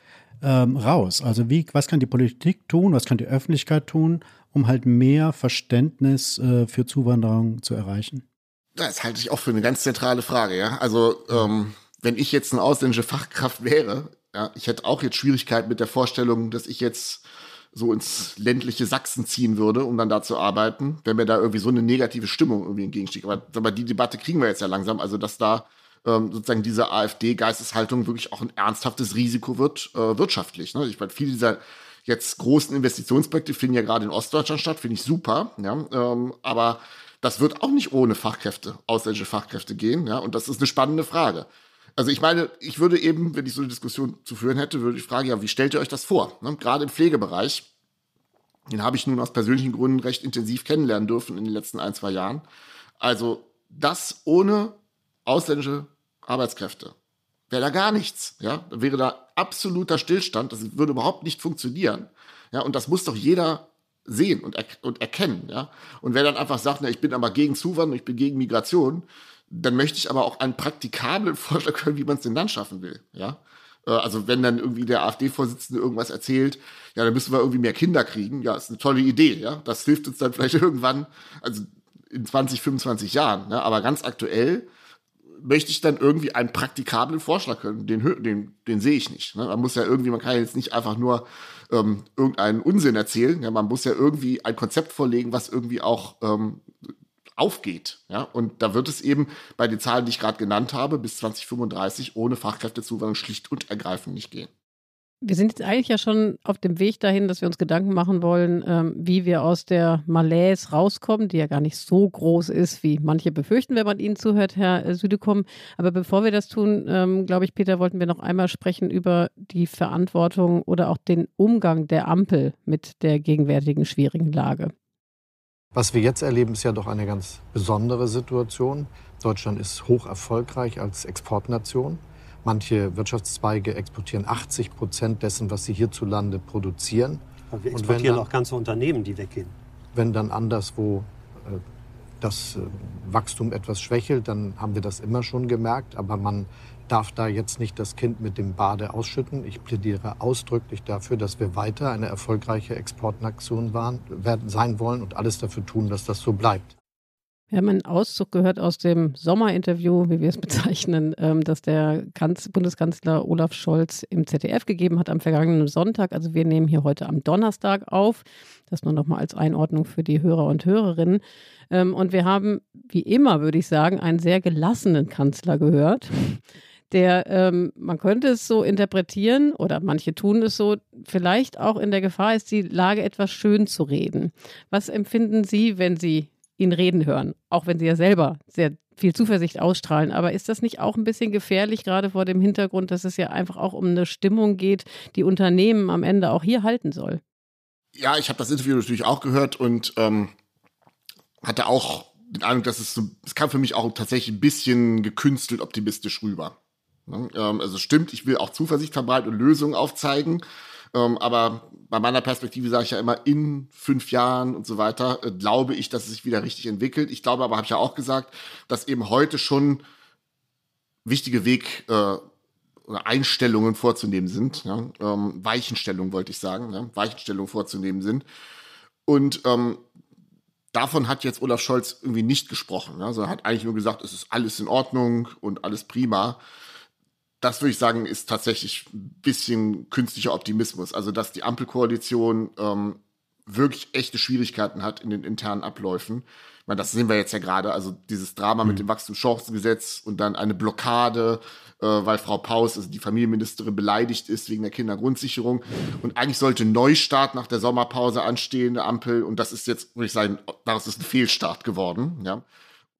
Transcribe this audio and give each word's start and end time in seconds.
ähm, 0.42 0.76
raus? 0.76 1.22
Also 1.22 1.50
wie, 1.50 1.66
was 1.72 1.88
kann 1.88 1.98
die 1.98 2.06
Politik 2.06 2.68
tun, 2.68 2.92
was 2.92 3.04
kann 3.04 3.18
die 3.18 3.26
Öffentlichkeit 3.26 3.88
tun, 3.88 4.20
um 4.58 4.66
halt 4.66 4.86
mehr 4.86 5.32
Verständnis 5.32 6.38
äh, 6.38 6.66
für 6.66 6.84
Zuwanderung 6.84 7.62
zu 7.62 7.74
erreichen? 7.74 8.28
Das 8.74 9.04
halte 9.04 9.20
ich 9.20 9.30
auch 9.30 9.38
für 9.38 9.50
eine 9.50 9.60
ganz 9.60 9.82
zentrale 9.82 10.22
Frage, 10.22 10.56
ja. 10.56 10.78
Also, 10.78 11.24
ähm, 11.30 11.74
wenn 12.02 12.16
ich 12.16 12.32
jetzt 12.32 12.52
eine 12.52 12.62
ausländische 12.62 13.02
Fachkraft 13.02 13.62
wäre, 13.62 14.08
ja, 14.34 14.50
ich 14.54 14.66
hätte 14.66 14.84
auch 14.84 15.02
jetzt 15.02 15.16
Schwierigkeiten 15.16 15.68
mit 15.68 15.80
der 15.80 15.86
Vorstellung, 15.86 16.50
dass 16.50 16.66
ich 16.66 16.80
jetzt 16.80 17.24
so 17.72 17.92
ins 17.92 18.36
ländliche 18.38 18.86
Sachsen 18.86 19.26
ziehen 19.26 19.56
würde, 19.56 19.84
um 19.84 19.96
dann 19.96 20.08
da 20.08 20.22
zu 20.22 20.36
arbeiten, 20.36 20.98
wenn 21.04 21.16
mir 21.16 21.26
da 21.26 21.36
irgendwie 21.36 21.58
so 21.58 21.68
eine 21.68 21.82
negative 21.82 22.26
Stimmung 22.26 22.62
irgendwie 22.62 22.84
entgegensteht. 22.84 23.24
Aber, 23.24 23.42
aber 23.54 23.70
die 23.70 23.84
Debatte 23.84 24.18
kriegen 24.18 24.40
wir 24.40 24.48
jetzt 24.48 24.60
ja 24.60 24.66
langsam, 24.66 24.98
also 25.00 25.18
dass 25.18 25.38
da 25.38 25.66
ähm, 26.04 26.32
sozusagen 26.32 26.62
diese 26.62 26.90
AfD-Geisteshaltung 26.90 28.06
wirklich 28.06 28.32
auch 28.32 28.40
ein 28.40 28.52
ernsthaftes 28.56 29.14
Risiko 29.14 29.58
wird, 29.58 29.90
äh, 29.94 30.18
wirtschaftlich. 30.18 30.74
Ne? 30.74 30.86
Ich 30.86 30.98
meine, 30.98 31.10
viele 31.10 31.30
dieser 31.30 31.58
jetzt 32.08 32.38
großen 32.38 32.74
Investitionsprojekte 32.74 33.54
finden 33.54 33.76
ja 33.76 33.82
gerade 33.82 34.04
in 34.04 34.10
Ostdeutschland 34.10 34.60
statt, 34.60 34.80
finde 34.80 34.94
ich 34.94 35.02
super, 35.02 35.52
ja, 35.62 35.86
ähm, 35.92 36.34
aber 36.42 36.80
das 37.20 37.40
wird 37.40 37.62
auch 37.62 37.70
nicht 37.70 37.92
ohne 37.92 38.14
Fachkräfte, 38.14 38.78
ausländische 38.86 39.26
Fachkräfte 39.26 39.76
gehen, 39.76 40.06
ja, 40.06 40.18
und 40.18 40.34
das 40.34 40.48
ist 40.48 40.58
eine 40.58 40.66
spannende 40.66 41.04
Frage. 41.04 41.46
Also 41.96 42.10
ich 42.10 42.20
meine, 42.20 42.50
ich 42.60 42.78
würde 42.78 42.98
eben, 42.98 43.34
wenn 43.34 43.44
ich 43.44 43.54
so 43.54 43.60
eine 43.60 43.68
Diskussion 43.68 44.18
zu 44.24 44.36
führen 44.36 44.56
hätte, 44.56 44.80
würde 44.80 44.98
ich 44.98 45.04
fragen, 45.04 45.28
ja, 45.28 45.42
wie 45.42 45.48
stellt 45.48 45.74
ihr 45.74 45.80
euch 45.80 45.88
das 45.88 46.04
vor? 46.04 46.38
Ne? 46.42 46.56
Gerade 46.56 46.84
im 46.84 46.90
Pflegebereich, 46.90 47.74
den 48.70 48.84
habe 48.84 48.96
ich 48.96 49.06
nun 49.08 49.18
aus 49.18 49.32
persönlichen 49.32 49.72
Gründen 49.72 49.98
recht 49.98 50.22
intensiv 50.22 50.64
kennenlernen 50.64 51.08
dürfen 51.08 51.36
in 51.36 51.44
den 51.44 51.52
letzten 51.52 51.80
ein, 51.80 51.94
zwei 51.94 52.10
Jahren. 52.10 52.42
Also 53.00 53.42
das 53.68 54.22
ohne 54.24 54.74
ausländische 55.24 55.86
Arbeitskräfte 56.20 56.94
wäre 57.50 57.62
da 57.62 57.70
gar 57.70 57.92
nichts. 57.92 58.36
Ja, 58.40 58.64
da 58.70 58.80
wäre 58.80 58.96
da 58.96 59.28
absoluter 59.34 59.98
Stillstand. 59.98 60.52
Das 60.52 60.76
würde 60.76 60.92
überhaupt 60.92 61.22
nicht 61.22 61.40
funktionieren. 61.40 62.08
Ja, 62.52 62.60
und 62.60 62.74
das 62.74 62.88
muss 62.88 63.04
doch 63.04 63.16
jeder 63.16 63.68
sehen 64.04 64.40
und, 64.40 64.56
er 64.56 64.64
und 64.82 65.00
erkennen. 65.00 65.48
Ja? 65.48 65.70
Und 66.00 66.14
wer 66.14 66.24
dann 66.24 66.36
einfach 66.36 66.58
sagt, 66.58 66.80
na, 66.80 66.88
ich 66.88 67.00
bin 67.00 67.12
aber 67.12 67.30
gegen 67.30 67.54
Zuwanderung, 67.54 67.96
ich 67.96 68.04
bin 68.04 68.16
gegen 68.16 68.38
Migration, 68.38 69.02
dann 69.50 69.76
möchte 69.76 69.98
ich 69.98 70.10
aber 70.10 70.24
auch 70.24 70.40
einen 70.40 70.56
praktikablen 70.56 71.36
Vorschlag 71.36 71.84
hören, 71.84 71.96
wie 71.96 72.04
man 72.04 72.16
es 72.16 72.22
denn 72.22 72.34
dann 72.34 72.48
schaffen 72.48 72.82
will. 72.82 73.00
Ja? 73.12 73.38
Äh, 73.86 73.90
also 73.90 74.26
wenn 74.26 74.42
dann 74.42 74.58
irgendwie 74.58 74.84
der 74.84 75.04
AfD-Vorsitzende 75.04 75.80
irgendwas 75.80 76.10
erzählt, 76.10 76.58
ja, 76.94 77.04
dann 77.04 77.14
müssen 77.14 77.32
wir 77.32 77.38
irgendwie 77.38 77.58
mehr 77.58 77.72
Kinder 77.72 78.04
kriegen. 78.04 78.42
Ja, 78.42 78.56
ist 78.56 78.70
eine 78.70 78.78
tolle 78.78 79.00
Idee. 79.00 79.34
Ja, 79.34 79.62
das 79.64 79.84
hilft 79.84 80.08
uns 80.08 80.18
dann 80.18 80.32
vielleicht 80.32 80.54
irgendwann, 80.62 81.06
also 81.42 81.62
in 82.10 82.24
20, 82.24 82.60
25 82.62 83.14
Jahren. 83.14 83.48
Ne? 83.48 83.62
Aber 83.62 83.82
ganz 83.82 84.02
aktuell 84.02 84.66
möchte 85.42 85.70
ich 85.70 85.80
dann 85.80 85.96
irgendwie 85.96 86.34
einen 86.34 86.52
praktikablen 86.52 87.20
Vorschlag 87.20 87.62
hören. 87.62 87.86
Den, 87.86 88.22
den, 88.22 88.54
den 88.66 88.80
sehe 88.80 88.96
ich 88.96 89.10
nicht. 89.10 89.36
Ne? 89.36 89.44
Man 89.44 89.60
muss 89.60 89.74
ja 89.74 89.84
irgendwie, 89.84 90.10
man 90.10 90.20
kann 90.20 90.36
jetzt 90.36 90.56
nicht 90.56 90.72
einfach 90.72 90.96
nur 90.96 91.26
ähm, 91.70 92.04
irgendeinen 92.16 92.60
Unsinn 92.60 92.96
erzählen. 92.96 93.42
Ja, 93.42 93.50
man 93.50 93.66
muss 93.66 93.84
ja 93.84 93.92
irgendwie 93.92 94.44
ein 94.44 94.56
Konzept 94.56 94.92
vorlegen, 94.92 95.32
was 95.32 95.48
irgendwie 95.48 95.80
auch 95.80 96.16
ähm, 96.22 96.60
aufgeht. 97.36 98.00
Ja, 98.08 98.22
und 98.22 98.62
da 98.62 98.74
wird 98.74 98.88
es 98.88 99.00
eben 99.00 99.28
bei 99.56 99.68
den 99.68 99.80
Zahlen, 99.80 100.04
die 100.04 100.10
ich 100.10 100.18
gerade 100.18 100.38
genannt 100.38 100.74
habe, 100.74 100.98
bis 100.98 101.18
2035 101.18 102.16
ohne 102.16 102.36
Fachkräftezuwanderung 102.36 103.14
schlicht 103.14 103.52
und 103.52 103.70
ergreifend 103.70 104.14
nicht 104.14 104.30
gehen. 104.30 104.48
Wir 105.20 105.34
sind 105.34 105.48
jetzt 105.48 105.62
eigentlich 105.62 105.88
ja 105.88 105.98
schon 105.98 106.38
auf 106.44 106.58
dem 106.58 106.78
Weg 106.78 107.00
dahin, 107.00 107.26
dass 107.26 107.40
wir 107.40 107.48
uns 107.48 107.58
Gedanken 107.58 107.92
machen 107.92 108.22
wollen, 108.22 108.62
ähm, 108.64 108.94
wie 108.96 109.24
wir 109.24 109.42
aus 109.42 109.64
der 109.64 110.04
Malaise 110.06 110.70
rauskommen, 110.70 111.26
die 111.26 111.38
ja 111.38 111.48
gar 111.48 111.60
nicht 111.60 111.76
so 111.76 112.08
groß 112.08 112.50
ist, 112.50 112.84
wie 112.84 113.00
manche 113.02 113.32
befürchten, 113.32 113.74
wenn 113.74 113.84
man 113.84 113.98
Ihnen 113.98 114.14
zuhört, 114.14 114.54
Herr 114.54 114.86
äh, 114.86 114.94
Südekom. 114.94 115.44
Aber 115.76 115.90
bevor 115.90 116.22
wir 116.22 116.30
das 116.30 116.46
tun, 116.46 116.86
ähm, 116.88 117.26
glaube 117.26 117.44
ich, 117.44 117.54
Peter, 117.54 117.80
wollten 117.80 117.98
wir 117.98 118.06
noch 118.06 118.20
einmal 118.20 118.46
sprechen 118.46 118.90
über 118.90 119.30
die 119.34 119.66
Verantwortung 119.66 120.62
oder 120.62 120.88
auch 120.88 120.98
den 120.98 121.26
Umgang 121.36 121.88
der 121.88 122.06
Ampel 122.06 122.54
mit 122.64 123.02
der 123.02 123.18
gegenwärtigen 123.18 123.84
schwierigen 123.86 124.30
Lage. 124.30 124.68
Was 125.74 125.94
wir 125.94 126.00
jetzt 126.00 126.22
erleben, 126.22 126.52
ist 126.52 126.62
ja 126.62 126.72
doch 126.72 126.86
eine 126.86 127.06
ganz 127.06 127.42
besondere 127.52 128.06
Situation. 128.06 128.86
Deutschland 129.22 129.60
ist 129.60 129.88
hoch 129.88 130.06
erfolgreich 130.06 130.80
als 130.80 131.04
Exportnation. 131.04 131.98
Manche 132.48 132.96
Wirtschaftszweige 132.96 133.74
exportieren 133.74 134.24
80 134.26 134.74
Prozent 134.74 135.22
dessen, 135.22 135.50
was 135.50 135.66
sie 135.66 135.74
hierzulande 135.74 136.38
produzieren. 136.38 137.20
Aber 137.50 137.62
wir 137.62 137.72
exportieren 137.72 138.16
dann, 138.16 138.24
auch 138.24 138.30
ganze 138.30 138.54
Unternehmen, 138.54 139.04
die 139.04 139.18
weggehen. 139.18 139.48
Wenn 139.94 140.14
dann 140.14 140.30
anderswo 140.30 141.04
äh, 141.44 141.58
das 142.20 142.56
äh, 142.56 142.60
Wachstum 143.12 143.52
etwas 143.52 143.82
schwächelt, 143.82 144.28
dann 144.28 144.54
haben 144.56 144.74
wir 144.74 144.80
das 144.80 145.00
immer 145.00 145.22
schon 145.22 145.46
gemerkt. 145.46 145.96
Aber 145.96 146.16
man 146.16 146.46
darf 146.88 147.12
da 147.12 147.28
jetzt 147.28 147.60
nicht 147.60 147.78
das 147.78 147.96
Kind 147.96 148.22
mit 148.22 148.38
dem 148.38 148.54
Bade 148.54 148.94
ausschütten. 148.94 149.44
Ich 149.44 149.62
plädiere 149.62 150.16
ausdrücklich 150.18 150.82
dafür, 150.82 151.18
dass 151.18 151.38
wir 151.38 151.54
weiter 151.54 151.92
eine 151.92 152.06
erfolgreiche 152.06 152.74
Exportnation 152.74 153.74
waren, 153.74 153.98
werden, 154.08 154.48
sein 154.48 154.80
wollen 154.80 155.02
und 155.02 155.18
alles 155.18 155.36
dafür 155.36 155.66
tun, 155.66 155.90
dass 155.90 156.06
das 156.06 156.20
so 156.20 156.32
bleibt. 156.32 156.77
Wir 157.48 157.58
haben 157.58 157.68
einen 157.70 157.84
Auszug 157.86 158.30
gehört 158.30 158.60
aus 158.60 158.76
dem 158.76 159.14
Sommerinterview, 159.14 160.10
wie 160.10 160.20
wir 160.20 160.28
es 160.28 160.36
bezeichnen, 160.40 161.14
ähm, 161.16 161.42
das 161.42 161.62
der 161.62 162.04
Bundeskanzler 162.52 163.26
Olaf 163.26 163.54
Scholz 163.54 164.02
im 164.10 164.26
ZDF 164.26 164.66
gegeben 164.66 164.98
hat 164.98 165.08
am 165.08 165.20
vergangenen 165.20 165.66
Sonntag. 165.66 166.12
Also 166.12 166.34
wir 166.34 166.44
nehmen 166.44 166.68
hier 166.68 166.84
heute 166.84 167.08
am 167.08 167.24
Donnerstag 167.24 167.90
auf. 167.90 168.22
Das 168.68 168.82
nur 168.82 168.92
nochmal 168.92 169.20
als 169.20 169.34
Einordnung 169.34 169.86
für 169.86 170.04
die 170.04 170.20
Hörer 170.20 170.46
und 170.46 170.66
Hörerinnen. 170.66 171.20
Ähm, 171.70 171.94
und 171.94 172.12
wir 172.12 172.26
haben, 172.26 172.60
wie 172.74 173.00
immer, 173.02 173.40
würde 173.40 173.58
ich 173.58 173.66
sagen, 173.66 173.98
einen 173.98 174.18
sehr 174.18 174.42
gelassenen 174.42 175.08
Kanzler 175.08 175.56
gehört 175.56 176.10
der, 176.92 177.26
ähm, 177.28 177.72
man 177.76 177.98
könnte 177.98 178.28
es 178.28 178.46
so 178.46 178.62
interpretieren 178.62 179.52
oder 179.52 179.80
manche 179.80 180.14
tun 180.14 180.42
es 180.42 180.56
so, 180.56 180.76
vielleicht 181.06 181.58
auch 181.58 181.76
in 181.76 181.90
der 181.90 182.00
Gefahr 182.00 182.34
ist, 182.34 182.50
die 182.50 182.62
Lage 182.62 183.02
etwas 183.02 183.30
schön 183.30 183.66
zu 183.66 183.82
reden. 183.82 184.32
Was 184.70 184.88
empfinden 184.88 185.44
Sie, 185.44 185.78
wenn 185.78 185.96
Sie 185.96 186.28
ihn 186.58 186.72
reden 186.72 187.06
hören, 187.06 187.34
auch 187.48 187.66
wenn 187.66 187.78
sie 187.78 187.86
ja 187.86 187.96
selber 187.96 188.38
sehr 188.46 188.72
viel 188.96 189.14
Zuversicht 189.14 189.60
ausstrahlen. 189.60 190.12
Aber 190.12 190.32
ist 190.32 190.48
das 190.48 190.60
nicht 190.60 190.80
auch 190.80 190.96
ein 190.96 191.04
bisschen 191.04 191.32
gefährlich, 191.32 191.84
gerade 191.84 192.10
vor 192.10 192.24
dem 192.24 192.40
Hintergrund, 192.40 192.90
dass 192.90 193.04
es 193.04 193.16
ja 193.16 193.28
einfach 193.28 193.56
auch 193.56 193.72
um 193.72 193.86
eine 193.86 194.04
Stimmung 194.04 194.56
geht, 194.56 194.84
die 195.16 195.22
Unternehmen 195.22 195.88
am 195.88 196.02
Ende 196.02 196.30
auch 196.30 196.42
hier 196.42 196.62
halten 196.62 196.92
soll? 196.92 197.22
Ja, 197.94 198.18
ich 198.18 198.28
habe 198.28 198.38
das 198.38 198.50
Interview 198.50 198.76
natürlich 198.76 199.04
auch 199.04 199.20
gehört 199.20 199.56
und 199.56 199.94
ähm, 199.96 200.28
hatte 201.42 201.66
auch 201.66 202.06
den 202.30 202.42
Eindruck, 202.42 202.64
dass 202.64 202.78
es 202.78 202.92
so, 202.92 203.02
es 203.24 203.34
kam 203.34 203.48
für 203.48 203.58
mich 203.58 203.74
auch 203.74 203.92
tatsächlich 203.94 204.36
ein 204.36 204.40
bisschen 204.40 205.02
gekünstelt 205.02 205.60
optimistisch 205.60 206.22
rüber. 206.22 206.60
Ne? 207.06 207.28
Ähm, 207.34 207.60
also 207.60 207.78
stimmt, 207.78 208.12
ich 208.12 208.26
will 208.26 208.36
auch 208.36 208.50
Zuversicht 208.50 208.92
verbreiten 208.92 209.32
und 209.32 209.38
Lösungen 209.38 209.74
aufzeigen. 209.74 210.42
Ähm, 210.94 211.18
aber 211.18 211.70
bei 211.88 212.00
meiner 212.00 212.20
Perspektive 212.20 212.68
sage 212.68 212.84
ich 212.84 212.90
ja 212.90 212.98
immer, 212.98 213.26
in 213.26 213.68
fünf 213.70 214.10
Jahren 214.10 214.54
und 214.54 214.66
so 214.66 214.78
weiter, 214.78 215.20
äh, 215.22 215.30
glaube 215.30 215.74
ich, 215.74 215.88
dass 215.88 216.04
es 216.04 216.10
sich 216.10 216.24
wieder 216.24 216.42
richtig 216.42 216.66
entwickelt. 216.66 217.10
Ich 217.10 217.22
glaube 217.22 217.44
aber, 217.44 217.56
habe 217.56 217.64
ich 217.64 217.70
ja 217.70 217.76
auch 217.76 217.94
gesagt, 217.94 218.34
dass 218.68 218.88
eben 218.88 219.10
heute 219.10 219.38
schon 219.38 219.82
wichtige 221.04 221.44
Weg 221.44 221.84
äh, 221.88 222.16
Einstellungen 223.04 223.74
vorzunehmen 223.74 224.28
sind. 224.28 224.64
Ja? 224.64 224.90
Ähm, 225.00 225.44
Weichenstellungen 225.44 226.12
wollte 226.12 226.30
ich 226.30 226.38
sagen, 226.38 226.72
ja? 226.72 226.88
Weichenstellungen 226.94 227.48
vorzunehmen 227.48 228.02
sind. 228.02 228.24
Und 229.04 229.42
ähm, 229.44 229.78
davon 230.72 231.08
hat 231.08 231.24
jetzt 231.24 231.42
Olaf 231.42 231.60
Scholz 231.60 231.98
irgendwie 232.02 232.22
nicht 232.22 232.48
gesprochen. 232.48 233.02
Also 233.02 233.22
er 233.22 233.28
hat 233.28 233.44
eigentlich 233.44 233.64
nur 233.64 233.74
gesagt, 233.74 234.02
es 234.02 234.12
ist 234.12 234.26
alles 234.30 234.60
in 234.60 234.68
Ordnung 234.68 235.28
und 235.40 235.64
alles 235.64 235.84
prima 235.84 236.38
das 237.40 237.60
würde 237.60 237.70
ich 237.70 237.78
sagen, 237.78 238.06
ist 238.06 238.28
tatsächlich 238.28 238.86
ein 238.92 239.20
bisschen 239.22 239.90
künstlicher 239.90 240.34
Optimismus. 240.34 240.92
Also, 240.92 241.12
dass 241.12 241.32
die 241.32 241.42
Ampelkoalition 241.42 242.50
ähm, 242.58 242.96
wirklich 243.46 243.88
echte 243.92 244.18
Schwierigkeiten 244.18 244.82
hat 244.82 245.00
in 245.00 245.10
den 245.10 245.24
internen 245.24 245.62
Abläufen. 245.62 246.24
Ich 246.60 246.66
meine, 246.66 246.78
das 246.78 246.92
sehen 246.92 247.08
wir 247.08 247.16
jetzt 247.16 247.32
ja 247.32 247.38
gerade. 247.38 247.72
Also 247.72 247.96
dieses 248.10 248.34
Drama 248.34 248.62
mhm. 248.62 248.68
mit 248.68 248.78
dem 248.78 248.88
Wachstumschancengesetz 248.88 250.02
und 250.04 250.18
dann 250.18 250.36
eine 250.36 250.52
Blockade, 250.52 251.40
äh, 251.80 251.86
weil 251.86 252.18
Frau 252.18 252.36
Paus, 252.36 252.76
also 252.76 252.90
die 252.90 252.98
Familienministerin, 252.98 253.74
beleidigt 253.74 254.28
ist 254.28 254.50
wegen 254.50 254.62
der 254.62 254.70
Kindergrundsicherung. 254.70 255.64
Und 256.02 256.18
eigentlich 256.18 256.36
sollte 256.36 256.66
Neustart 256.66 257.34
nach 257.34 257.46
der 257.46 257.58
Sommerpause 257.58 258.22
anstehen, 258.22 258.74
der 258.74 258.84
Ampel. 258.84 259.22
Und 259.22 259.36
das 259.36 259.54
ist 259.54 259.66
jetzt, 259.66 259.96
würde 259.96 260.06
ich 260.06 260.12
sagen, 260.12 260.38
daraus 260.66 260.86
ist 260.86 261.00
ein 261.00 261.04
Fehlstart 261.04 261.64
geworden. 261.64 262.20
Ja 262.24 262.44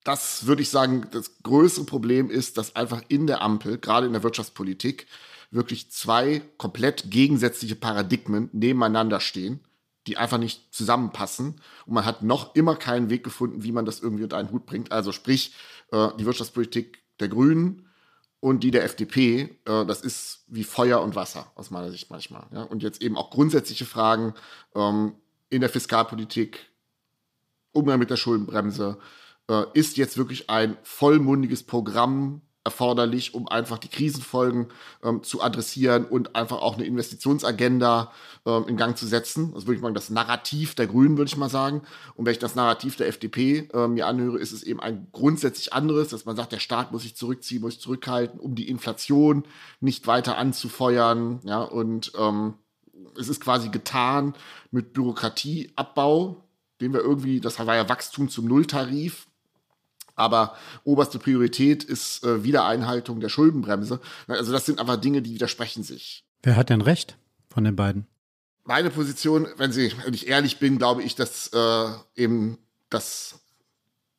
das 0.09 0.46
würde 0.46 0.62
ich 0.62 0.70
sagen, 0.70 1.06
das 1.11 1.42
größere 1.42 1.84
Problem 1.84 2.30
ist, 2.30 2.56
dass 2.56 2.74
einfach 2.74 3.02
in 3.09 3.26
der 3.26 3.42
Ampel, 3.42 3.76
gerade 3.76 4.06
in 4.06 4.14
der 4.14 4.22
Wirtschaftspolitik, 4.22 5.06
wirklich 5.50 5.90
zwei 5.90 6.40
komplett 6.56 7.11
gegensätzliche 7.11 7.76
Paradigmen 7.76 8.48
nebeneinander 8.54 9.20
stehen, 9.20 9.61
die 10.06 10.16
einfach 10.16 10.38
nicht 10.38 10.74
zusammenpassen. 10.74 11.61
Und 11.84 11.92
man 11.92 12.06
hat 12.06 12.22
noch 12.22 12.54
immer 12.54 12.74
keinen 12.74 13.11
Weg 13.11 13.22
gefunden, 13.22 13.62
wie 13.64 13.72
man 13.72 13.84
das 13.84 14.00
irgendwie 14.00 14.22
unter 14.22 14.38
einen 14.38 14.50
Hut 14.50 14.64
bringt. 14.64 14.92
Also 14.92 15.12
sprich, 15.12 15.52
äh, 15.92 16.09
die 16.18 16.24
Wirtschaftspolitik 16.24 17.02
der 17.20 17.28
Grünen 17.28 17.86
und 18.40 18.64
die 18.64 18.70
der 18.70 18.84
FDP, 18.84 19.59
äh, 19.66 19.84
das 19.84 20.00
ist 20.00 20.44
wie 20.46 20.64
Feuer 20.64 21.02
und 21.02 21.16
Wasser 21.16 21.52
aus 21.54 21.70
meiner 21.70 21.90
Sicht 21.90 22.09
manchmal. 22.09 22.46
Und 22.70 22.82
jetzt 22.82 23.02
eben 23.02 23.18
auch 23.18 23.28
grundsätzliche 23.28 23.84
Fragen 23.84 24.32
ähm, 24.74 25.16
in 25.50 25.61
der 25.61 25.68
Fiskalpolitik, 25.68 26.70
Umgang 27.72 27.98
mit 27.98 28.09
der 28.09 28.16
Schuldenbremse, 28.16 28.96
äh, 29.49 29.64
ist 29.74 29.96
jetzt 29.96 30.16
wirklich 30.16 30.51
ein 30.51 30.76
vollmundiges 30.82 31.62
Programm 31.64 32.42
erforderlich, 32.68 33.32
um 33.32 33.49
einfach 33.49 33.78
die 33.78 33.88
Krisenfolgen 33.88 34.66
ähm, 35.03 35.22
zu 35.22 35.40
adressieren 35.40 36.05
und 36.05 36.36
einfach 36.36 36.59
auch 36.59 36.74
eine 36.74 36.84
Investitionsagenda 36.84 38.12
ähm, 38.44 38.64
in 38.68 38.76
Gang 38.76 38.96
zu 38.96 39.07
setzen. 39.07 39.55
Das 39.55 39.64
würde 39.64 39.76
ich 39.76 39.82
mal 39.82 39.94
das 39.94 40.11
Narrativ 40.11 40.74
der 40.74 40.86
Grünen, 40.86 41.16
würde 41.16 41.30
ich 41.30 41.36
mal 41.38 41.49
sagen. 41.49 41.80
Und 42.14 42.26
wenn 42.26 42.32
ich 42.32 42.38
das 42.38 42.57
Narrativ 42.57 42.96
der 42.96 43.09
FDP 43.09 43.70
äh, 43.72 43.88
mir 43.88 44.07
anhöre, 44.07 44.38
ist 44.38 44.53
es 44.53 44.62
eben 44.62 44.80
ein 44.80 45.09
grundsätzlich 45.12 45.72
anderes, 45.72 46.09
dass 46.09 46.26
man 46.26 46.36
sagt, 46.36 46.53
der 46.53 46.59
Staat 46.59 46.92
muss 46.92 47.03
sich 47.03 47.16
zurückziehen, 47.16 47.62
muss 47.62 47.74
sich 47.74 47.82
zurückhalten, 47.82 48.38
um 48.38 48.55
die 48.55 48.68
Inflation 48.68 49.44
nicht 49.80 50.07
weiter 50.07 50.36
anzufeuern. 50.36 51.40
Ja, 51.44 51.62
und 51.62 52.12
ähm, 52.18 52.55
es 53.18 53.30
ist 53.30 53.40
quasi 53.40 53.70
getan 53.70 54.34
mit 54.70 54.92
Bürokratieabbau, 54.92 56.44
den 56.82 56.92
wir 56.92 57.01
irgendwie, 57.01 57.40
das 57.40 57.59
war 57.59 57.76
ja 57.76 57.88
Wachstum 57.88 58.28
zum 58.28 58.44
Nulltarif, 58.44 59.28
aber 60.18 60.56
oberste 60.84 61.18
Priorität 61.18 61.84
ist 61.84 62.24
äh, 62.24 62.42
Wiedereinhaltung 62.44 63.20
der 63.20 63.28
Schuldenbremse. 63.28 64.00
Also 64.26 64.52
das 64.52 64.66
sind 64.66 64.80
einfach 64.80 64.96
Dinge, 64.96 65.22
die 65.22 65.34
widersprechen 65.34 65.82
sich. 65.82 66.24
Wer 66.42 66.56
hat 66.56 66.70
denn 66.70 66.80
recht 66.80 67.16
von 67.48 67.64
den 67.64 67.76
beiden? 67.76 68.06
Meine 68.64 68.90
Position, 68.90 69.46
wenn, 69.56 69.72
Sie, 69.72 69.92
wenn 70.04 70.14
ich 70.14 70.28
ehrlich 70.28 70.58
bin, 70.58 70.78
glaube 70.78 71.02
ich, 71.02 71.14
dass 71.14 71.48
äh, 71.48 71.86
eben 72.16 72.58
das 72.90 73.40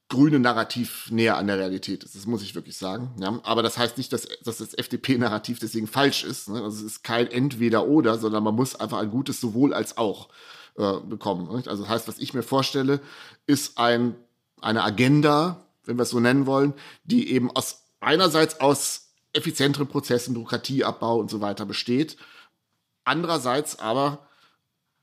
grüne 0.10 0.40
Narrativ 0.40 1.12
näher 1.12 1.38
an 1.38 1.48
der 1.48 1.60
Realität 1.60 2.04
ist. 2.04 2.16
Das 2.16 2.26
muss 2.26 2.42
ich 2.42 2.56
wirklich 2.56 2.76
sagen. 2.76 3.12
Ja? 3.20 3.40
Aber 3.44 3.62
das 3.62 3.78
heißt 3.78 3.98
nicht, 3.98 4.12
dass, 4.12 4.28
dass 4.44 4.58
das 4.58 4.74
FDP-Narrativ 4.74 5.60
deswegen 5.60 5.86
falsch 5.86 6.24
ist. 6.24 6.50
Ne? 6.50 6.64
Also 6.64 6.80
es 6.80 6.94
ist 6.94 7.04
kein 7.04 7.28
Entweder-Oder, 7.28 8.18
sondern 8.18 8.44
man 8.44 8.56
muss 8.56 8.76
einfach 8.76 8.98
ein 8.98 9.12
gutes 9.12 9.40
sowohl 9.40 9.72
als 9.74 9.98
auch 9.98 10.30
äh, 10.78 11.00
bekommen. 11.02 11.56
Nicht? 11.56 11.68
Also 11.68 11.84
das 11.84 11.92
heißt, 11.92 12.08
was 12.08 12.18
ich 12.18 12.34
mir 12.34 12.42
vorstelle, 12.42 13.02
ist 13.46 13.78
ein, 13.78 14.16
eine 14.62 14.84
Agenda, 14.84 15.69
wenn 15.90 15.98
wir 15.98 16.04
es 16.04 16.12
so 16.12 16.20
nennen 16.20 16.46
wollen, 16.46 16.76
die 17.04 17.32
eben 17.32 17.50
aus 17.50 17.84
einerseits 18.00 18.62
aus 18.62 19.10
effizienteren 19.34 19.88
Prozessen, 19.88 20.36
Bürokratieabbau 20.36 21.18
und 21.18 21.32
so 21.32 21.42
weiter 21.42 21.66
besteht, 21.66 22.16
andererseits 23.04 23.80
aber 23.80 24.28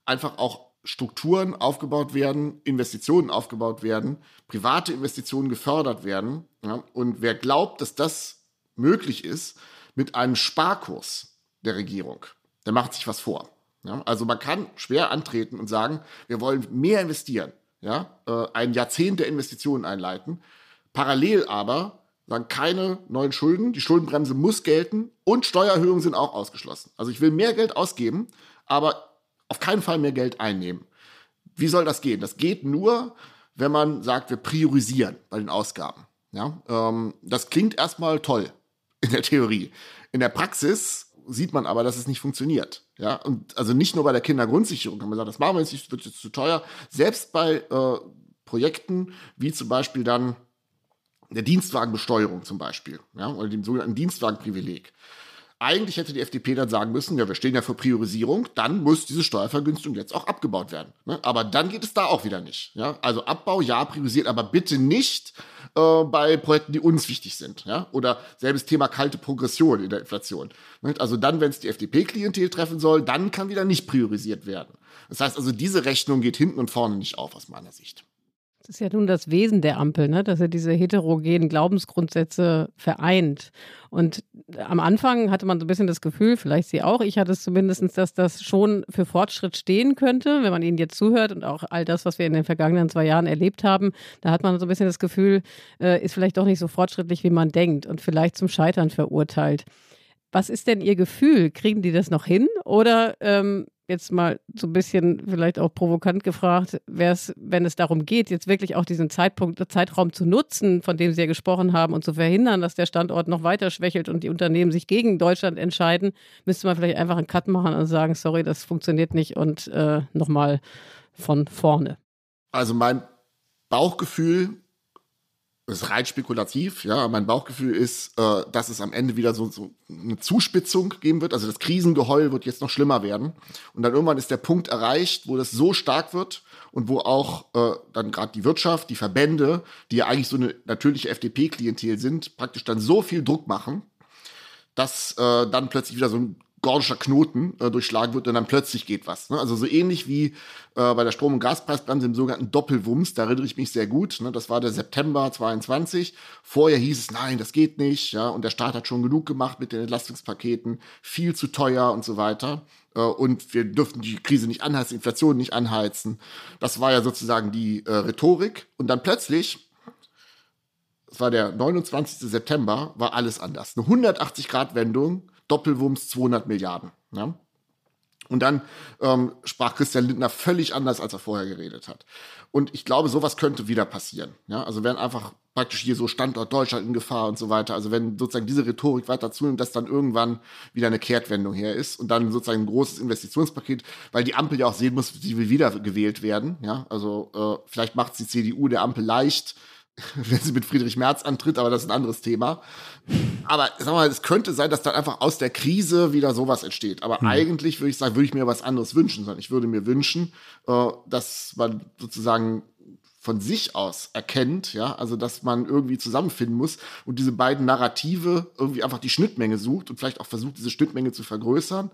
einfach 0.05 0.39
auch 0.39 0.67
Strukturen 0.85 1.57
aufgebaut 1.57 2.15
werden, 2.15 2.61
Investitionen 2.63 3.31
aufgebaut 3.31 3.83
werden, 3.83 4.19
private 4.47 4.93
Investitionen 4.93 5.49
gefördert 5.49 6.05
werden. 6.05 6.45
Ja, 6.65 6.85
und 6.93 7.21
wer 7.21 7.35
glaubt, 7.35 7.81
dass 7.81 7.97
das 7.97 8.45
möglich 8.77 9.25
ist 9.25 9.59
mit 9.97 10.15
einem 10.15 10.37
Sparkurs 10.37 11.37
der 11.63 11.75
Regierung, 11.75 12.25
der 12.65 12.73
macht 12.73 12.95
sich 12.95 13.09
was 13.09 13.19
vor. 13.19 13.51
Ja, 13.83 14.03
also 14.05 14.25
man 14.25 14.39
kann 14.39 14.69
schwer 14.77 15.11
antreten 15.11 15.59
und 15.59 15.67
sagen, 15.67 16.01
wir 16.29 16.41
wollen 16.41 16.65
mehr 16.71 17.01
investieren, 17.01 17.53
ja, 17.81 18.21
äh, 18.29 18.47
ein 18.55 18.73
Jahrzehnt 18.73 19.19
der 19.19 19.27
Investitionen 19.27 19.85
einleiten 19.85 20.41
Parallel 20.97 21.45
aber 21.47 21.99
sagen 22.27 22.49
keine 22.49 22.99
neuen 23.11 23.31
Schulden, 23.31 23.75
die 23.75 23.83
Schuldenbremse 23.83 24.33
muss 24.33 24.63
gelten 24.63 25.11
und 25.25 25.45
Steuererhöhungen 25.45 26.01
sind 26.01 26.15
auch 26.15 26.33
ausgeschlossen. 26.33 26.91
Also 26.97 27.11
ich 27.11 27.21
will 27.21 27.31
mehr 27.31 27.53
Geld 27.53 27.77
ausgeben, 27.77 28.29
aber 28.65 29.11
auf 29.49 29.61
keinen 29.61 29.83
Fall 29.83 29.99
mehr 29.99 30.13
Geld 30.13 30.41
einnehmen. 30.41 30.87
Wie 31.55 31.69
soll 31.69 31.85
das 31.85 32.01
gehen? 32.01 32.21
Das 32.21 32.39
geht 32.39 32.65
nur, 32.65 33.15
wenn 33.55 33.71
man 33.71 34.03
sagt, 34.03 34.31
wir 34.31 34.39
priorisieren 34.39 35.17
bei 35.29 35.39
den 35.39 35.51
Ausgaben. 35.51 36.07
Ja, 36.33 36.63
ähm, 36.67 37.13
das 37.21 37.51
klingt 37.51 37.77
erstmal 37.77 38.21
toll 38.21 38.51
in 39.03 39.11
der 39.11 39.23
Theorie. 39.23 39.73
In 40.13 40.21
der 40.21 40.31
Praxis 40.31 41.13
sieht 41.29 41.53
man 41.53 41.67
aber, 41.67 41.85
dass 41.85 41.99
es 41.99 42.09
nicht 42.09 42.21
funktioniert. 42.21 42.87
Ja, 42.97 43.17
und 43.17 43.59
also 43.59 43.75
nicht 43.75 43.95
nur 43.97 44.05
bei 44.05 44.13
der 44.13 44.23
Kindergrundsicherung 44.23 44.99
kann 44.99 45.11
man 45.11 45.19
sagen, 45.19 45.27
das 45.27 45.39
machen 45.39 45.57
wir 45.57 45.61
jetzt 45.61 45.73
nicht, 45.73 45.91
wird 45.91 46.07
jetzt 46.07 46.23
zu 46.23 46.31
teuer. 46.31 46.63
Selbst 46.89 47.33
bei 47.33 47.57
äh, 47.57 47.99
Projekten 48.47 49.13
wie 49.37 49.53
zum 49.53 49.69
Beispiel 49.69 50.03
dann 50.03 50.37
der 51.31 51.43
Dienstwagenbesteuerung 51.43 52.45
zum 52.45 52.59
Beispiel, 52.59 53.01
ja, 53.17 53.29
oder 53.29 53.49
dem 53.49 53.65
sogenannten 53.65 53.95
Dienstwagenprivileg. 53.95 54.93
Eigentlich 55.59 55.97
hätte 55.97 56.13
die 56.13 56.21
FDP 56.21 56.55
dann 56.55 56.69
sagen 56.69 56.93
müssen, 56.93 57.17
ja, 57.17 57.27
wir 57.29 57.35
stehen 57.35 57.55
ja 57.55 57.63
für 57.63 57.73
Priorisierung, 57.73 58.47
dann 58.55 58.83
muss 58.83 59.07
diese 59.07 59.25
Steuervergünstigung 59.25 59.97
jetzt 59.97 60.15
auch 60.15 60.27
abgebaut 60.27 60.71
werden. 60.71 60.93
Ne? 61.07 61.19
Aber 61.23 61.45
dann 61.45 61.71
geht 61.71 61.83
es 61.83 61.95
da 61.95 62.05
auch 62.05 62.27
wieder 62.27 62.43
nicht. 62.43 62.73
Ja? 62.75 62.99
Also 63.01 63.25
Abbau, 63.25 63.63
ja, 63.63 63.83
priorisiert, 63.87 64.27
aber 64.27 64.45
bitte 64.45 64.77
nicht 64.77 65.33
äh, 65.75 66.05
bei 66.05 66.37
Projekten, 66.37 66.73
die 66.73 66.81
uns 66.81 67.09
wichtig 67.09 67.37
sind. 67.37 67.65
Ja? 67.65 67.87
Oder 67.93 68.21
selbes 68.37 68.67
Thema 68.67 68.89
kalte 68.89 69.17
Progression 69.17 69.83
in 69.83 69.89
der 69.89 70.01
Inflation. 70.01 70.51
Ne? 70.83 70.95
Also 70.99 71.17
dann, 71.17 71.41
wenn 71.41 71.49
es 71.49 71.61
die 71.61 71.69
FDP-Klientel 71.69 72.51
treffen 72.51 72.79
soll, 72.79 73.01
dann 73.01 73.31
kann 73.31 73.49
wieder 73.49 73.65
nicht 73.65 73.87
priorisiert 73.87 74.45
werden. 74.45 74.75
Das 75.09 75.21
heißt 75.21 75.39
also, 75.39 75.53
diese 75.53 75.87
Rechnung 75.87 76.21
geht 76.21 76.37
hinten 76.37 76.59
und 76.59 76.71
vorne 76.71 76.97
nicht 76.97 77.17
auf, 77.17 77.35
aus 77.35 77.49
meiner 77.49 77.73
Sicht. 77.73 78.05
Das 78.67 78.75
ist 78.75 78.81
ja 78.81 78.89
nun 78.93 79.07
das 79.07 79.31
Wesen 79.31 79.61
der 79.61 79.79
Ampel, 79.79 80.09
ne? 80.09 80.25
dass 80.25 80.41
er 80.41 80.49
diese 80.49 80.73
heterogenen 80.73 81.49
Glaubensgrundsätze 81.49 82.69
vereint. 82.77 83.51
Und 83.91 84.25
am 84.59 84.81
Anfang 84.81 85.31
hatte 85.31 85.47
man 85.47 85.61
so 85.61 85.65
ein 85.65 85.69
bisschen 85.69 85.87
das 85.87 86.01
Gefühl, 86.01 86.37
vielleicht 86.37 86.71
Sie 86.71 86.83
auch, 86.83 87.01
ich 87.01 87.17
hatte 87.17 87.31
es 87.31 87.45
zumindest, 87.45 87.97
dass 87.97 88.13
das 88.13 88.43
schon 88.43 88.85
für 88.91 89.07
Fortschritt 89.07 89.57
stehen 89.57 89.95
könnte, 89.95 90.43
wenn 90.43 90.51
man 90.51 90.63
Ihnen 90.63 90.79
jetzt 90.79 90.97
zuhört 90.97 91.31
und 91.31 91.45
auch 91.45 91.63
all 91.71 91.85
das, 91.85 92.05
was 92.05 92.19
wir 92.19 92.27
in 92.27 92.33
den 92.33 92.43
vergangenen 92.43 92.89
zwei 92.89 93.07
Jahren 93.07 93.27
erlebt 93.27 93.63
haben. 93.63 93.93
Da 94.21 94.33
hat 94.33 94.43
man 94.43 94.59
so 94.59 94.67
ein 94.67 94.69
bisschen 94.69 94.87
das 94.87 94.99
Gefühl, 94.99 95.43
äh, 95.81 96.03
ist 96.03 96.15
vielleicht 96.15 96.37
doch 96.37 96.45
nicht 96.45 96.59
so 96.59 96.67
fortschrittlich, 96.67 97.23
wie 97.23 97.31
man 97.31 97.51
denkt 97.51 97.87
und 97.87 98.01
vielleicht 98.01 98.37
zum 98.37 98.49
Scheitern 98.49 98.91
verurteilt. 98.91 99.65
Was 100.33 100.51
ist 100.51 100.67
denn 100.67 100.81
Ihr 100.81 100.97
Gefühl? 100.97 101.53
Kriegen 101.53 101.83
die 101.83 101.93
das 101.93 102.11
noch 102.11 102.27
hin? 102.27 102.49
Oder 102.65 103.15
ähm, 103.21 103.67
jetzt 103.89 104.11
mal 104.11 104.41
so 104.55 104.67
ein 104.67 104.73
bisschen 104.73 105.23
vielleicht 105.27 105.59
auch 105.59 105.73
provokant 105.73 106.25
gefragt, 106.25 106.81
wäre 106.87 107.13
es, 107.13 107.33
wenn 107.37 107.65
es 107.65 107.77
darum 107.77 108.05
geht, 108.05 108.31
jetzt 108.31 108.47
wirklich 108.47 108.75
auch 108.77 108.85
diesen 108.85 109.11
Zeitpunkt, 109.11 109.63
Zeitraum 109.71 110.13
zu 110.13 110.27
nutzen, 110.27 110.83
von 110.83 110.97
dem 110.97 111.13
Sie 111.13 111.21
ja 111.21 111.27
gesprochen 111.27 111.73
haben 111.73 111.93
und 111.93 112.05
zu 112.05 112.15
verhindern, 112.15 112.61
dass 112.61 112.75
der 112.75 112.87
Standort 112.87 113.29
noch 113.29 113.43
weiter 113.43 113.71
schwächelt 113.71 114.09
und 114.09 114.25
die 114.25 114.29
Unternehmen 114.29 114.73
sich 114.73 114.87
gegen 114.87 115.19
Deutschland 115.19 115.59
entscheiden, 115.59 116.13
müsste 116.45 116.67
man 116.67 116.77
vielleicht 116.77 116.97
einfach 116.97 117.17
einen 117.17 117.27
Cut 117.27 117.49
machen 117.49 117.75
und 117.75 117.87
sagen, 117.87 118.15
sorry, 118.15 118.43
das 118.43 118.65
funktioniert 118.65 119.15
nicht 119.15 119.37
und 119.37 119.69
äh, 119.69 120.03
nochmal 120.13 120.61
von 121.13 121.47
vorne. 121.47 121.99
Also 122.53 122.75
mein 122.75 123.03
Bauchgefühl 123.69 124.51
ist 125.67 125.91
rein 125.91 126.07
spekulativ, 126.07 126.85
ja. 126.85 127.09
Mein 127.09 127.27
Bauchgefühl 127.27 127.75
ist, 127.75 128.17
äh, 128.19 128.45
dass 128.53 128.69
es 128.69 128.81
am 128.81 128.93
Ende 128.93 129.17
wieder 129.17 129.35
so, 129.35 129.51
so 129.51 129.73
eine 129.89 130.17
Zuspitzung 130.19 130.95
geben 131.01 131.21
wird. 131.21 131.35
Also 131.35 131.49
das 131.49 131.59
Krisengeheul 131.59 132.31
wird 132.31 132.45
jetzt 132.45 132.61
noch 132.61 132.71
schlimmer 132.71 133.03
werden. 133.03 133.33
Und 133.75 133.83
dann 133.83 133.93
irgendwann 133.93 134.17
ist 134.17 134.31
der 134.31 134.37
Punkt 134.37 134.69
erreicht, 134.69 135.27
wo 135.27 135.37
das 135.37 135.51
so 135.51 135.73
stark 135.73 136.15
wird 136.15 136.43
und 136.71 136.89
wo 136.89 137.01
auch 137.01 137.47
äh, 137.55 137.77
dann 137.93 138.13
gerade 138.13 138.33
die 138.33 138.45
Wirtschaft, 138.45 138.91
die 138.91 138.97
Verbände, 138.97 139.65
die 139.91 139.97
ja 139.97 140.07
eigentlich 140.07 140.29
so 140.29 140.37
eine 140.37 140.55
natürliche 140.67 141.09
FDP-Klientel 141.09 141.99
sind, 141.99 142.37
praktisch 142.37 142.63
dann 142.63 142.79
so 142.79 143.03
viel 143.03 143.25
Druck 143.25 143.49
machen, 143.49 143.83
dass 144.77 145.13
äh, 145.19 145.51
dann 145.51 145.69
plötzlich 145.69 145.97
wieder 145.97 146.09
so 146.09 146.19
ein 146.19 146.37
gordischer 146.67 146.97
Knoten 146.97 147.55
äh, 147.61 147.71
durchschlagen 147.71 148.13
wird 148.13 148.27
und 148.27 148.35
dann 148.35 148.47
plötzlich 148.47 148.87
geht 148.87 149.07
was. 149.07 149.31
Ne? 149.31 149.39
Also 149.39 149.55
so 149.55 149.67
ähnlich 149.67 150.09
wie 150.09 150.35
äh, 150.75 150.95
bei 150.95 151.05
der 151.05 151.13
Strom- 151.13 151.35
und 151.35 151.39
Gaspreisbremse 151.39 152.07
im 152.07 152.17
sogenannten 152.17 152.51
Doppelwumms, 152.51 153.15
da 153.15 153.23
erinnere 153.23 153.47
ich 153.47 153.57
mich 153.57 153.71
sehr 153.71 153.87
gut. 153.87 154.21
Ne? 154.21 154.33
Das 154.33 154.51
war 154.51 154.61
der 154.61 154.73
September 154.73 155.31
22. 155.31 156.15
Vorher 156.43 156.77
hieß 156.77 156.99
es, 156.99 157.11
nein, 157.13 157.39
das 157.39 157.53
geht 157.53 157.79
nicht. 157.79 158.11
Ja? 158.15 158.31
Und 158.31 158.43
der 158.43 158.51
Staat 158.51 158.75
hat 158.75 158.89
schon 158.89 159.05
genug 159.05 159.27
gemacht 159.27 159.61
mit 159.61 159.71
den 159.71 159.83
Entlastungspaketen, 159.83 160.81
viel 161.03 161.37
zu 161.37 161.47
teuer 161.47 161.93
und 161.93 162.05
so 162.05 162.17
weiter. 162.17 162.63
Äh, 162.97 163.01
und 163.01 163.55
wir 163.55 163.63
dürften 163.65 164.01
die 164.01 164.17
Krise 164.17 164.49
nicht 164.49 164.63
anheizen, 164.65 164.89
die 164.89 164.97
Inflation 164.97 165.37
nicht 165.37 165.53
anheizen. 165.53 166.19
Das 166.59 166.81
war 166.81 166.91
ja 166.91 167.01
sozusagen 167.01 167.53
die 167.53 167.87
äh, 167.87 167.93
Rhetorik. 167.93 168.67
Und 168.77 168.89
dann 168.89 169.05
plötzlich 169.05 169.71
das 171.09 171.21
war 171.21 171.31
der 171.31 171.53
29. 171.53 172.29
September, 172.29 172.93
war 172.97 173.15
alles 173.15 173.39
anders. 173.39 173.75
Eine 173.77 173.87
180-Grad-Wendung 173.87 175.31
Doppelwumms 175.49 176.09
200 176.09 176.47
Milliarden. 176.47 176.93
Ja? 177.13 177.35
Und 178.29 178.41
dann 178.41 178.63
ähm, 179.01 179.33
sprach 179.45 179.77
Christian 179.77 180.07
Lindner 180.07 180.29
völlig 180.29 180.75
anders, 180.75 181.01
als 181.01 181.13
er 181.13 181.19
vorher 181.19 181.47
geredet 181.47 181.89
hat. 181.89 182.05
Und 182.51 182.75
ich 182.75 182.85
glaube, 182.85 183.09
sowas 183.09 183.37
könnte 183.37 183.69
wieder 183.69 183.85
passieren. 183.85 184.35
Ja? 184.49 184.65
Also 184.65 184.83
wenn 184.83 184.97
einfach 184.97 185.33
praktisch 185.57 185.81
hier 185.81 185.97
so 185.97 186.07
Standort 186.07 186.53
Deutschland 186.53 186.87
in 186.87 186.93
Gefahr 186.93 187.29
und 187.29 187.39
so 187.39 187.49
weiter. 187.49 187.73
Also 187.73 187.91
wenn 187.91 188.19
sozusagen 188.19 188.47
diese 188.47 188.67
Rhetorik 188.67 189.09
weiter 189.09 189.33
zunimmt, 189.33 189.59
dass 189.59 189.73
dann 189.73 189.87
irgendwann 189.87 190.39
wieder 190.75 190.87
eine 190.87 190.99
Kehrtwendung 190.99 191.55
her 191.55 191.75
ist 191.75 191.99
und 191.99 192.09
dann 192.09 192.31
sozusagen 192.31 192.65
ein 192.65 192.67
großes 192.67 192.99
Investitionspaket, 192.99 193.83
weil 194.13 194.23
die 194.23 194.35
Ampel 194.35 194.61
ja 194.61 194.67
auch 194.67 194.75
sehen 194.75 194.95
muss, 194.95 195.15
sie 195.15 195.39
will 195.39 195.49
wieder 195.49 195.71
gewählt 195.81 196.21
werden. 196.21 196.59
Ja, 196.61 196.85
also 196.91 197.31
äh, 197.35 197.71
vielleicht 197.71 197.97
macht 197.97 198.13
es 198.13 198.19
die 198.19 198.27
CDU 198.27 198.69
der 198.69 198.83
Ampel 198.83 199.03
leicht, 199.03 199.55
wenn 200.15 200.41
sie 200.41 200.53
mit 200.53 200.65
Friedrich 200.65 200.97
Merz 200.97 201.23
antritt, 201.23 201.59
aber 201.59 201.71
das 201.71 201.83
ist 201.83 201.89
ein 201.89 201.97
anderes 201.97 202.21
Thema. 202.21 202.63
Aber 203.45 203.71
sag 203.79 203.93
mal, 203.93 204.09
es 204.09 204.23
könnte 204.23 204.53
sein, 204.53 204.71
dass 204.71 204.83
dann 204.83 204.95
einfach 204.95 205.21
aus 205.21 205.39
der 205.39 205.51
Krise 205.51 206.13
wieder 206.13 206.35
sowas 206.35 206.65
entsteht. 206.65 207.03
Aber 207.03 207.21
hm. 207.21 207.29
eigentlich 207.29 207.81
würde 207.81 207.91
ich 207.91 207.97
sagen, 207.97 208.15
würde 208.15 208.27
ich 208.27 208.35
mir 208.35 208.47
was 208.47 208.63
anderes 208.63 208.95
wünschen, 208.95 209.25
sondern 209.25 209.39
ich 209.39 209.51
würde 209.51 209.67
mir 209.67 209.87
wünschen, 209.87 210.33
äh, 210.67 210.89
dass 211.07 211.55
man 211.57 211.81
sozusagen 211.99 212.63
von 213.27 213.41
sich 213.41 213.75
aus 213.75 214.11
erkennt, 214.13 214.73
ja, 214.73 214.95
also 214.95 215.17
dass 215.17 215.43
man 215.43 215.67
irgendwie 215.67 215.99
zusammenfinden 215.99 216.57
muss 216.57 216.79
und 217.07 217.19
diese 217.19 217.33
beiden 217.33 217.67
Narrative 217.67 218.53
irgendwie 218.57 218.85
einfach 218.85 219.01
die 219.01 219.09
Schnittmenge 219.09 219.59
sucht 219.59 219.91
und 219.91 219.99
vielleicht 219.99 220.21
auch 220.21 220.27
versucht, 220.27 220.59
diese 220.59 220.71
Schnittmenge 220.71 221.11
zu 221.11 221.25
vergrößern 221.25 221.91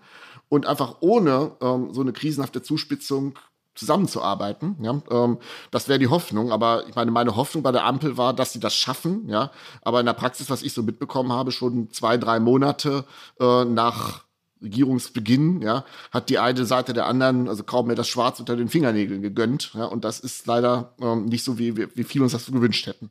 und 0.50 0.66
einfach 0.66 0.96
ohne 1.00 1.53
ähm, 1.62 1.94
so 1.94 2.03
eine 2.03 2.12
krisenhafte 2.12 2.61
Zuspitzung 2.61 3.38
zusammenzuarbeiten. 3.75 4.77
Ja, 4.83 5.01
ähm, 5.11 5.39
das 5.70 5.89
wäre 5.89 5.99
die 5.99 6.09
Hoffnung. 6.09 6.53
Aber 6.53 6.87
ich 6.89 6.95
meine, 6.95 7.11
meine 7.11 7.37
Hoffnung 7.37 7.62
bei 7.62 7.73
der 7.73 7.85
Ampel 7.85 8.16
war, 8.16 8.33
dass 8.35 8.53
sie 8.53 8.61
das 8.61 8.75
schaffen. 8.75 9.29
Ja, 9.29 9.51
aber 9.83 10.01
in 10.01 10.07
der 10.07 10.12
Praxis, 10.12 10.51
was 10.51 10.62
ich 10.62 10.73
so 10.73 10.83
mitbekommen 10.83 11.33
habe, 11.33 11.53
schon 11.53 11.91
zwei, 11.91 12.16
drei 12.16 12.41
Monate 12.41 13.05
äh, 13.41 13.64
nach 13.64 14.25
Regierungsbeginn, 14.62 15.61
ja, 15.61 15.85
hat 16.12 16.29
die 16.29 16.39
eine 16.39 16.64
Seite 16.64 16.93
der 16.93 17.07
anderen 17.07 17.49
also 17.49 17.64
kaum 17.64 17.89
mehr 17.89 17.97
das 17.97 18.09
Schwarz 18.09 18.39
unter 18.41 18.57
den 18.57 18.68
Fingernägeln 18.68 19.23
gegönnt. 19.23 19.73
Ja, 19.75 19.87
und 19.87 20.05
das 20.05 20.20
ist 20.20 20.47
leider 20.47 20.95
ähm, 21.01 21.27
nicht 21.27 21.45
so, 21.45 21.59
wie, 21.59 21.77
wie 21.77 22.05
viele 22.05 22.25
uns 22.25 22.33
das 22.33 22.47
so 22.47 22.53
gewünscht 22.53 22.87
hätten. 22.87 23.11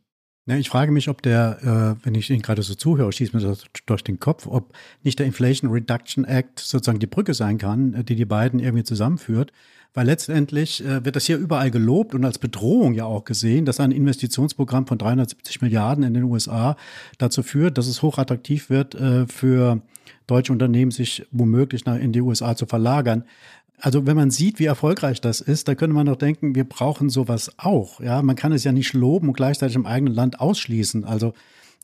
Ja, 0.52 0.58
ich 0.58 0.70
frage 0.70 0.92
mich, 0.92 1.08
ob 1.08 1.22
der, 1.22 1.96
äh, 2.02 2.06
wenn 2.06 2.14
ich 2.14 2.30
Ihnen 2.30 2.42
gerade 2.42 2.62
so 2.62 2.76
zuhöre, 2.76 3.10
schießt 3.10 3.34
mir 3.34 3.40
das 3.40 3.64
durch 3.86 4.04
den 4.04 4.20
Kopf, 4.20 4.48
ob 4.48 4.74
nicht 5.02 5.18
der 5.18 5.26
Inflation 5.26 5.72
Reduction 5.72 6.26
Act 6.26 6.60
sozusagen 6.60 7.00
die 7.00 7.08
Brücke 7.08 7.34
sein 7.34 7.58
kann, 7.58 7.94
äh, 7.94 8.04
die 8.04 8.16
die 8.18 8.26
beiden 8.26 8.60
irgendwie 8.60 8.84
zusammenführt. 8.84 9.54
Weil 9.94 10.08
letztendlich 10.08 10.84
äh, 10.84 11.06
wird 11.06 11.16
das 11.16 11.26
hier 11.26 11.38
überall 11.38 11.72
gelobt 11.72 12.14
und 12.14 12.26
als 12.26 12.38
Bedrohung 12.38 12.94
ja 12.96 13.06
auch 13.06 13.24
gesehen, 13.24 13.64
dass 13.64 13.80
ein 13.80 13.92
Investitionsprogramm 13.92 14.88
von 14.88 14.98
370 14.98 15.62
Milliarden 15.62 16.04
in 16.04 16.14
den 16.14 16.24
USA 16.24 16.76
dazu 17.18 17.44
führt, 17.44 17.78
dass 17.78 17.88
es 17.88 18.02
hochattraktiv 18.02 18.70
wird 18.70 18.94
äh, 18.96 19.28
für 19.28 19.82
deutsche 20.28 20.52
Unternehmen, 20.52 20.92
sich 20.92 21.26
womöglich 21.32 21.86
nach 21.86 21.98
in 21.98 22.12
die 22.12 22.22
USA 22.22 22.58
zu 22.58 22.66
verlagern. 22.66 23.24
Also 23.82 24.06
wenn 24.06 24.16
man 24.16 24.30
sieht, 24.30 24.60
wie 24.60 24.66
erfolgreich 24.66 25.22
das 25.22 25.42
ist, 25.42 25.68
da 25.68 25.74
könnte 25.74 25.96
man 25.96 26.06
doch 26.06 26.16
denken, 26.16 26.54
wir 26.54 26.66
brauchen 26.66 27.10
sowas 27.10 27.52
auch. 27.58 28.00
Ja, 28.00 28.22
man 28.22 28.36
kann 28.36 28.52
es 28.52 28.64
ja 28.64 28.72
nicht 28.72 28.94
loben 28.94 29.28
und 29.28 29.34
gleichzeitig 29.34 29.76
im 29.76 29.88
eigenen 29.88 30.14
Land 30.14 30.40
ausschließen. 30.40 31.04
Also 31.04 31.34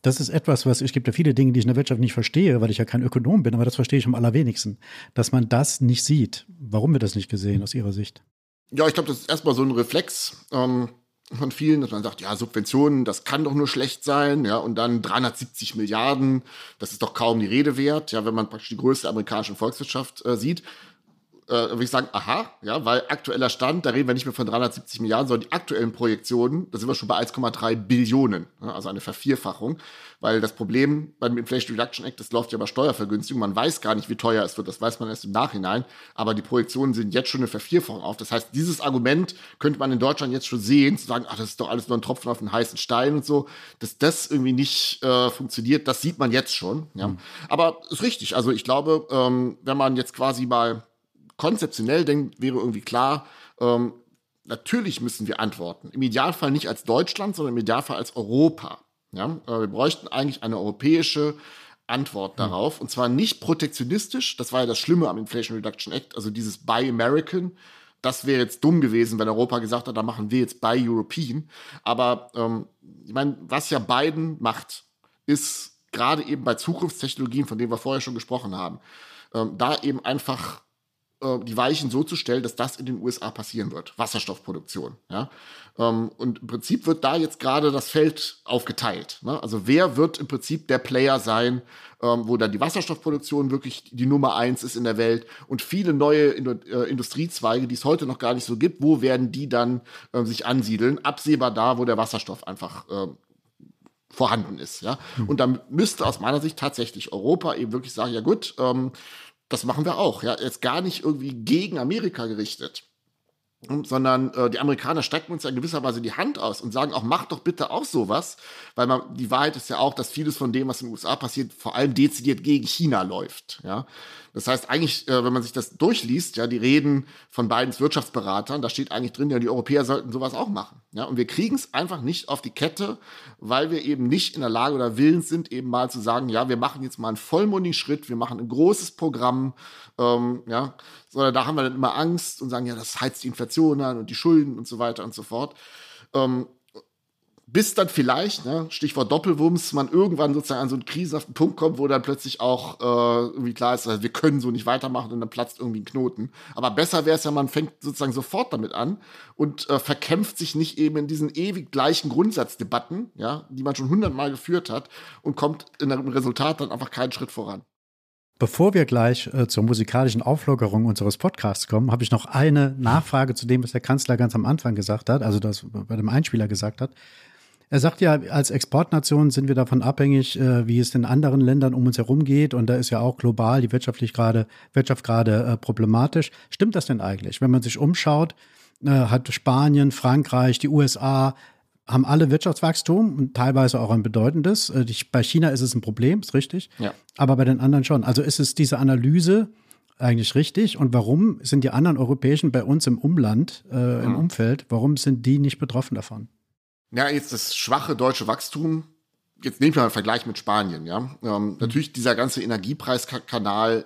das 0.03 0.19
ist 0.19 0.29
etwas, 0.29 0.67
was, 0.67 0.81
es 0.81 0.91
gibt 0.91 1.07
ja 1.07 1.13
viele 1.13 1.33
Dinge, 1.33 1.53
die 1.53 1.59
ich 1.59 1.65
in 1.65 1.69
der 1.69 1.75
Wirtschaft 1.75 1.99
nicht 1.99 2.13
verstehe, 2.13 2.61
weil 2.61 2.69
ich 2.69 2.77
ja 2.77 2.85
kein 2.85 3.01
Ökonom 3.01 3.41
bin, 3.41 3.55
aber 3.55 3.65
das 3.65 3.75
verstehe 3.75 3.97
ich 3.97 4.05
am 4.05 4.13
allerwenigsten, 4.13 4.77
dass 5.15 5.31
man 5.31 5.49
das 5.49 5.81
nicht 5.81 6.03
sieht. 6.03 6.45
Warum 6.59 6.93
wird 6.93 7.01
das 7.01 7.15
nicht 7.15 7.29
gesehen 7.29 7.63
aus 7.63 7.73
Ihrer 7.73 7.91
Sicht? 7.91 8.23
Ja, 8.69 8.87
ich 8.87 8.93
glaube, 8.93 9.09
das 9.09 9.21
ist 9.21 9.29
erstmal 9.29 9.55
so 9.55 9.63
ein 9.63 9.71
Reflex 9.71 10.45
ähm, 10.51 10.89
von 11.33 11.51
vielen, 11.51 11.81
dass 11.81 11.89
man 11.89 12.03
sagt, 12.03 12.21
ja, 12.21 12.35
Subventionen, 12.35 13.05
das 13.05 13.23
kann 13.23 13.43
doch 13.43 13.55
nur 13.55 13.67
schlecht 13.67 14.03
sein, 14.03 14.45
ja, 14.45 14.57
und 14.57 14.75
dann 14.75 15.01
370 15.01 15.73
Milliarden, 15.73 16.43
das 16.77 16.91
ist 16.91 17.01
doch 17.01 17.15
kaum 17.15 17.39
die 17.39 17.47
Rede 17.47 17.75
wert, 17.75 18.11
ja, 18.11 18.23
wenn 18.23 18.35
man 18.35 18.49
praktisch 18.49 18.69
die 18.69 18.77
größte 18.77 19.09
amerikanische 19.09 19.55
Volkswirtschaft 19.55 20.23
äh, 20.27 20.37
sieht 20.37 20.61
äh, 21.47 21.69
würde 21.69 21.83
ich 21.83 21.89
sagen, 21.89 22.09
aha, 22.11 22.51
ja, 22.61 22.83
weil 22.83 23.03
aktueller 23.07 23.49
Stand, 23.49 23.85
da 23.85 23.91
reden 23.91 24.07
wir 24.07 24.13
nicht 24.13 24.25
mehr 24.25 24.33
von 24.33 24.45
370 24.45 24.99
Milliarden, 24.99 25.27
sondern 25.27 25.49
die 25.49 25.53
aktuellen 25.53 25.93
Projektionen, 25.93 26.69
da 26.71 26.77
sind 26.77 26.87
wir 26.87 26.95
schon 26.95 27.07
bei 27.07 27.17
1,3 27.17 27.75
Billionen, 27.75 28.47
ja, 28.61 28.73
also 28.73 28.89
eine 28.89 28.99
Vervierfachung, 28.99 29.77
weil 30.19 30.41
das 30.41 30.53
Problem 30.53 31.13
beim 31.19 31.37
Inflation 31.37 31.79
Reduction 31.79 32.05
Act, 32.05 32.19
das 32.19 32.31
läuft 32.31 32.51
ja 32.51 32.57
bei 32.57 32.65
Steuervergünstigung, 32.65 33.39
man 33.39 33.55
weiß 33.55 33.81
gar 33.81 33.95
nicht, 33.95 34.09
wie 34.09 34.15
teuer 34.15 34.43
es 34.43 34.57
wird, 34.57 34.67
das 34.67 34.81
weiß 34.81 34.99
man 34.99 35.09
erst 35.09 35.25
im 35.25 35.31
Nachhinein, 35.31 35.85
aber 36.15 36.33
die 36.33 36.41
Projektionen 36.41 36.93
sind 36.93 37.13
jetzt 37.13 37.29
schon 37.29 37.41
eine 37.41 37.47
Vervierfachung 37.47 38.01
auf. 38.01 38.17
Das 38.17 38.31
heißt, 38.31 38.49
dieses 38.53 38.81
Argument 38.81 39.35
könnte 39.59 39.79
man 39.79 39.91
in 39.91 39.99
Deutschland 39.99 40.33
jetzt 40.33 40.47
schon 40.47 40.59
sehen, 40.59 40.97
zu 40.97 41.07
sagen, 41.07 41.25
ach, 41.29 41.37
das 41.37 41.49
ist 41.49 41.59
doch 41.59 41.69
alles 41.69 41.87
nur 41.87 41.97
ein 41.97 42.01
Tropfen 42.01 42.29
auf 42.29 42.39
einen 42.39 42.51
heißen 42.51 42.77
Stein 42.77 43.15
und 43.15 43.25
so, 43.25 43.47
dass 43.79 43.97
das 43.97 44.27
irgendwie 44.27 44.53
nicht 44.53 45.03
äh, 45.03 45.29
funktioniert, 45.29 45.87
das 45.87 46.01
sieht 46.01 46.19
man 46.19 46.31
jetzt 46.31 46.53
schon. 46.53 46.87
Ja. 46.93 47.09
Mhm. 47.09 47.19
Aber 47.47 47.81
ist 47.89 48.01
richtig, 48.01 48.35
also 48.35 48.51
ich 48.51 48.63
glaube, 48.63 49.07
ähm, 49.11 49.57
wenn 49.61 49.77
man 49.77 49.95
jetzt 49.95 50.13
quasi 50.13 50.45
mal 50.45 50.83
konzeptionell 51.38 52.05
denkt, 52.05 52.41
wäre 52.41 52.57
irgendwie 52.57 52.81
klar, 52.81 53.27
ähm, 53.59 53.93
natürlich 54.43 55.01
müssen 55.01 55.27
wir 55.27 55.39
antworten. 55.39 55.89
Im 55.91 56.01
Idealfall 56.01 56.51
nicht 56.51 56.67
als 56.67 56.83
Deutschland, 56.83 57.35
sondern 57.35 57.53
im 57.53 57.59
Idealfall 57.59 57.97
als 57.97 58.15
Europa. 58.15 58.79
Ja? 59.11 59.39
Äh, 59.47 59.61
wir 59.61 59.67
bräuchten 59.67 60.07
eigentlich 60.07 60.43
eine 60.43 60.57
europäische 60.57 61.35
Antwort 61.85 62.33
hm. 62.33 62.38
darauf. 62.38 62.81
Und 62.81 62.89
zwar 62.89 63.09
nicht 63.09 63.39
protektionistisch. 63.39 64.38
Das 64.38 64.51
war 64.51 64.61
ja 64.61 64.65
das 64.65 64.79
Schlimme 64.79 65.09
am 65.09 65.17
Inflation 65.17 65.57
Reduction 65.57 65.93
Act, 65.93 66.15
also 66.15 66.29
dieses 66.29 66.57
Buy 66.57 66.89
American. 66.89 67.57
Das 68.01 68.25
wäre 68.25 68.41
jetzt 68.41 68.63
dumm 68.63 68.79
gewesen, 68.81 69.17
wenn 69.17 69.27
Europa 69.27 69.59
gesagt 69.59 69.88
hat, 69.88 69.97
da 69.97 70.03
machen 70.03 70.29
wir 70.29 70.39
jetzt 70.39 70.61
Buy 70.61 70.88
European. 70.88 71.49
Aber 71.83 72.31
ähm, 72.35 72.67
ich 73.05 73.13
meine, 73.13 73.38
was 73.41 73.69
ja 73.69 73.79
Biden 73.79 74.38
macht, 74.39 74.85
ist 75.25 75.81
gerade 75.91 76.23
eben 76.23 76.43
bei 76.43 76.53
Zukunftstechnologien, 76.53 77.45
von 77.45 77.57
denen 77.57 77.71
wir 77.71 77.77
vorher 77.77 78.01
schon 78.01 78.13
gesprochen 78.13 78.55
haben, 78.55 78.79
ähm, 79.33 79.57
da 79.57 79.77
eben 79.81 80.03
einfach 80.05 80.61
die 81.20 81.57
Weichen 81.57 81.89
so 81.89 82.03
zu 82.03 82.15
stellen, 82.15 82.43
dass 82.43 82.55
das 82.55 82.76
in 82.76 82.86
den 82.86 83.01
USA 83.01 83.32
passieren 83.32 83.72
wird. 83.72 83.97
Wasserstoffproduktion. 83.97 84.97
Ja? 85.09 85.32
Ähm, 85.80 86.11
und 86.18 86.39
im 86.39 86.47
Prinzip 86.47 86.86
wird 86.86 87.03
da 87.03 87.15
jetzt 87.15 87.39
gerade 87.39 87.72
das 87.72 87.89
Feld 87.89 88.38
aufgeteilt. 88.43 89.20
Ne? 89.22 89.41
Also 89.41 89.65
wer 89.65 89.97
wird 89.97 90.20
im 90.20 90.28
Prinzip 90.28 90.68
der 90.68 90.78
Player 90.78 91.20
sein, 91.20 91.63
ähm, 92.01 92.28
wo 92.28 92.38
dann 92.38 92.51
die 92.51 92.59
Wasserstoffproduktion 92.59 93.49
wirklich 93.49 93.89
die 93.91 94.05
Nummer 94.05 94.36
eins 94.36 94.63
ist 94.63 94.76
in 94.76 94.84
der 94.84 94.97
Welt 94.97 95.26
und 95.47 95.63
viele 95.63 95.93
neue 95.93 96.36
äh, 96.36 96.89
Industriezweige, 96.89 97.68
die 97.68 97.76
es 97.76 97.86
heute 97.86 98.05
noch 98.05 98.20
gar 98.20 98.36
nicht 98.36 98.45
so 98.45 98.57
gibt, 98.57 98.84
wo 98.84 99.01
werden 99.01 99.32
die 99.32 99.49
dann 99.49 99.82
äh, 100.13 100.24
sich 100.24 100.45
ansiedeln? 100.45 101.03
Absehbar 101.03 101.51
da, 101.51 101.80
wo 101.80 101.86
der 101.86 101.97
Wasserstoff 101.97 102.45
einfach 102.45 102.86
vorhanden 104.09 104.57
ist. 104.57 104.82
Ja? 104.82 104.97
Mhm. 105.18 105.30
Und 105.30 105.39
dann 105.39 105.59
müsste 105.70 106.05
aus 106.05 106.20
meiner 106.20 106.41
Sicht 106.41 106.57
tatsächlich 106.57 107.13
Europa 107.13 107.55
eben 107.55 107.72
wirklich 107.72 107.93
sagen, 107.93 108.13
ja 108.13 108.22
gut, 108.22 108.55
ähm, 108.57 108.91
das 109.49 109.63
machen 109.63 109.85
wir 109.85 109.97
auch. 109.97 110.23
Ja, 110.23 110.37
jetzt 110.39 110.61
gar 110.61 110.81
nicht 110.81 111.03
irgendwie 111.03 111.33
gegen 111.33 111.77
Amerika 111.77 112.25
gerichtet, 112.25 112.86
sondern 113.83 114.33
äh, 114.33 114.49
die 114.49 114.59
Amerikaner 114.59 115.01
strecken 115.01 115.31
uns 115.31 115.43
ja 115.43 115.49
in 115.49 115.55
gewisser 115.55 115.81
Weise 115.81 115.99
die 115.99 116.13
Hand 116.13 116.37
aus 116.37 116.61
und 116.61 116.71
sagen 116.71 116.93
auch, 116.93 117.01
macht 117.01 117.31
doch 117.31 117.39
bitte 117.39 117.71
auch 117.71 117.85
sowas, 117.85 118.37
weil 118.75 118.85
man, 118.85 119.01
die 119.15 119.31
Wahrheit 119.31 119.55
ist 119.55 119.69
ja 119.69 119.79
auch, 119.79 119.95
dass 119.95 120.11
vieles 120.11 120.37
von 120.37 120.53
dem, 120.53 120.67
was 120.67 120.81
in 120.81 120.87
den 120.87 120.91
USA 120.91 121.15
passiert, 121.15 121.53
vor 121.53 121.75
allem 121.75 121.93
dezidiert 121.95 122.43
gegen 122.43 122.67
China 122.67 123.01
läuft. 123.01 123.59
Ja, 123.63 123.87
das 124.33 124.45
heißt 124.45 124.69
eigentlich, 124.69 125.07
äh, 125.07 125.23
wenn 125.23 125.33
man 125.33 125.41
sich 125.41 125.53
das 125.53 125.71
durchliest, 125.77 126.37
ja, 126.37 126.45
die 126.45 126.57
Reden 126.57 127.07
von 127.31 127.49
Bidens 127.49 127.79
Wirtschaftsberatern, 127.81 128.61
da 128.61 128.69
steht 128.69 128.91
eigentlich 128.91 129.13
drin, 129.13 129.31
ja, 129.31 129.39
die 129.39 129.49
Europäer 129.49 129.83
sollten 129.83 130.11
sowas 130.11 130.35
auch 130.35 130.49
machen. 130.49 130.79
Ja, 130.91 131.05
und 131.05 131.17
wir 131.17 131.25
kriegen 131.25 131.55
es 131.55 131.73
einfach 131.73 132.01
nicht 132.01 132.29
auf 132.29 132.43
die 132.43 132.51
Kette, 132.51 132.99
weil 133.39 133.71
wir 133.71 133.81
eben 133.83 134.07
nicht 134.07 134.35
in 134.35 134.41
der 134.41 134.51
Lage 134.51 134.75
oder 134.75 134.97
willens 134.97 135.27
sind, 135.27 135.51
eben 135.51 135.69
mal 135.69 135.89
zu 135.89 135.99
sagen, 135.99 136.29
ja, 136.29 136.49
wir 136.49 136.57
machen 136.57 136.83
jetzt 136.83 136.99
mal 136.99 137.07
einen 137.07 137.17
vollmundigen 137.17 137.73
Schritt, 137.73 138.09
wir 138.09 138.15
machen 138.15 138.39
ein 138.39 138.47
großes 138.47 138.91
Programm, 138.91 139.55
ähm, 139.97 140.43
ja, 140.45 140.75
sondern 141.09 141.33
da 141.33 141.45
haben 141.45 141.55
wir 141.55 141.63
dann 141.63 141.75
immer 141.75 141.95
Angst 141.95 142.41
und 142.41 142.49
sagen, 142.49 142.65
ja, 142.65 142.75
das 142.75 143.01
heizt 143.01 143.23
die 143.23 143.27
Inflation 143.27 143.81
an 143.81 143.97
und 143.97 144.09
die 144.09 144.15
Schulden 144.15 144.57
und 144.57 144.67
so 144.67 144.79
weiter 144.79 145.03
und 145.03 145.13
so 145.13 145.23
fort. 145.23 145.55
Ähm, 146.13 146.47
bis 147.49 147.73
dann 147.73 147.87
vielleicht, 147.87 148.45
ne, 148.45 148.65
Stichwort 148.69 149.09
Doppelwumms, 149.09 149.71
man 149.71 149.89
irgendwann 149.89 150.33
sozusagen 150.33 150.59
an 150.59 150.69
so 150.69 150.75
einen 150.75 150.83
krisenhaften 150.83 151.33
Punkt 151.33 151.55
kommt, 151.55 151.77
wo 151.77 151.87
dann 151.87 152.01
plötzlich 152.01 152.41
auch 152.41 152.81
äh, 152.81 153.27
irgendwie 153.31 153.53
klar 153.53 153.73
ist, 153.73 153.87
also 153.87 154.03
wir 154.03 154.09
können 154.09 154.41
so 154.41 154.51
nicht 154.51 154.65
weitermachen 154.65 155.13
und 155.13 155.21
dann 155.21 155.29
platzt 155.29 155.59
irgendwie 155.59 155.79
ein 155.79 155.85
Knoten. 155.85 156.31
Aber 156.55 156.71
besser 156.71 157.05
wäre 157.05 157.15
es 157.15 157.23
ja, 157.23 157.31
man 157.31 157.47
fängt 157.47 157.71
sozusagen 157.79 158.11
sofort 158.11 158.51
damit 158.51 158.73
an 158.73 158.97
und 159.35 159.69
äh, 159.69 159.79
verkämpft 159.79 160.37
sich 160.37 160.55
nicht 160.55 160.77
eben 160.77 160.97
in 160.97 161.07
diesen 161.07 161.29
ewig 161.33 161.71
gleichen 161.71 162.09
Grundsatzdebatten, 162.09 163.11
ja, 163.15 163.47
die 163.49 163.63
man 163.63 163.75
schon 163.75 163.89
hundertmal 163.89 164.29
geführt 164.29 164.69
hat 164.69 164.89
und 165.21 165.37
kommt 165.37 165.67
in 165.79 165.89
einem 165.89 166.09
Resultat 166.09 166.59
dann 166.59 166.71
einfach 166.71 166.91
keinen 166.91 167.13
Schritt 167.13 167.31
voran. 167.31 167.61
Bevor 168.39 168.75
wir 168.75 168.85
gleich 168.85 169.27
äh, 169.33 169.47
zur 169.47 169.63
musikalischen 169.63 170.21
Auflockerung 170.21 170.85
unseres 170.85 171.17
Podcasts 171.17 171.67
kommen, 171.67 171.91
habe 171.91 172.03
ich 172.03 172.11
noch 172.11 172.25
eine 172.25 172.75
Nachfrage 172.77 173.33
zu 173.33 173.47
dem, 173.47 173.63
was 173.63 173.71
der 173.71 173.81
Kanzler 173.81 174.15
ganz 174.15 174.35
am 174.35 174.45
Anfang 174.45 174.75
gesagt 174.75 175.09
hat, 175.09 175.23
also 175.23 175.39
das 175.39 175.65
bei 175.71 175.95
dem 175.95 176.07
Einspieler 176.07 176.47
gesagt 176.47 176.81
hat. 176.81 176.91
Er 177.69 177.79
sagt 177.79 177.99
ja, 177.99 178.13
als 178.29 178.49
Exportnation 178.49 179.29
sind 179.29 179.47
wir 179.47 179.55
davon 179.55 179.81
abhängig, 179.81 180.39
äh, 180.39 180.67
wie 180.67 180.79
es 180.79 180.93
in 180.95 181.03
anderen 181.03 181.41
Ländern 181.41 181.73
um 181.73 181.85
uns 181.85 181.97
herum 181.97 182.23
geht. 182.23 182.53
Und 182.53 182.67
da 182.67 182.75
ist 182.75 182.91
ja 182.91 182.99
auch 182.99 183.17
global 183.17 183.61
die 183.61 183.71
wirtschaftlich 183.71 184.13
grade, 184.13 184.47
Wirtschaft 184.71 185.03
gerade 185.03 185.43
äh, 185.43 185.57
problematisch. 185.57 186.31
Stimmt 186.49 186.75
das 186.75 186.85
denn 186.85 187.01
eigentlich? 187.01 187.41
Wenn 187.41 187.51
man 187.51 187.63
sich 187.63 187.77
umschaut, 187.77 188.35
äh, 188.85 188.89
hat 188.89 189.33
Spanien, 189.33 189.91
Frankreich, 189.91 190.59
die 190.59 190.69
USA, 190.69 191.35
haben 191.88 192.05
alle 192.05 192.29
Wirtschaftswachstum 192.29 193.17
und 193.17 193.33
teilweise 193.33 193.79
auch 193.79 193.91
ein 193.91 194.03
bedeutendes. 194.03 194.69
Äh, 194.69 194.85
bei 195.11 195.23
China 195.23 195.49
ist 195.49 195.61
es 195.61 195.73
ein 195.73 195.81
Problem, 195.81 196.19
ist 196.19 196.33
richtig. 196.33 196.69
Ja. 196.79 196.93
Aber 197.15 197.35
bei 197.38 197.45
den 197.45 197.59
anderen 197.59 197.83
schon. 197.83 198.03
Also 198.03 198.21
ist 198.21 198.39
es 198.39 198.55
diese 198.55 198.77
Analyse 198.77 199.49
eigentlich 199.97 200.35
richtig? 200.35 200.77
Und 200.77 200.93
warum 200.93 201.39
sind 201.41 201.63
die 201.63 201.69
anderen 201.69 201.97
europäischen 201.97 202.51
bei 202.51 202.63
uns 202.63 202.88
im 202.88 202.97
Umland, 202.97 203.63
äh, 203.71 204.03
im 204.03 204.11
mhm. 204.11 204.17
Umfeld, 204.17 204.65
warum 204.69 204.97
sind 204.97 205.25
die 205.25 205.39
nicht 205.39 205.59
betroffen 205.59 205.95
davon? 205.95 206.27
Ja, 206.91 207.09
jetzt 207.09 207.33
das 207.33 207.55
schwache 207.55 207.95
deutsche 207.95 208.27
Wachstum. 208.27 208.85
Jetzt 209.43 209.61
nehmt 209.61 209.75
mal 209.75 209.83
einen 209.83 209.91
Vergleich 209.91 210.25
mit 210.25 210.38
Spanien, 210.38 210.85
ja. 210.85 211.15
Ähm, 211.23 211.51
mhm. 211.51 211.57
Natürlich 211.59 211.93
dieser 211.93 212.15
ganze 212.15 212.41
Energiepreiskanal, 212.41 213.85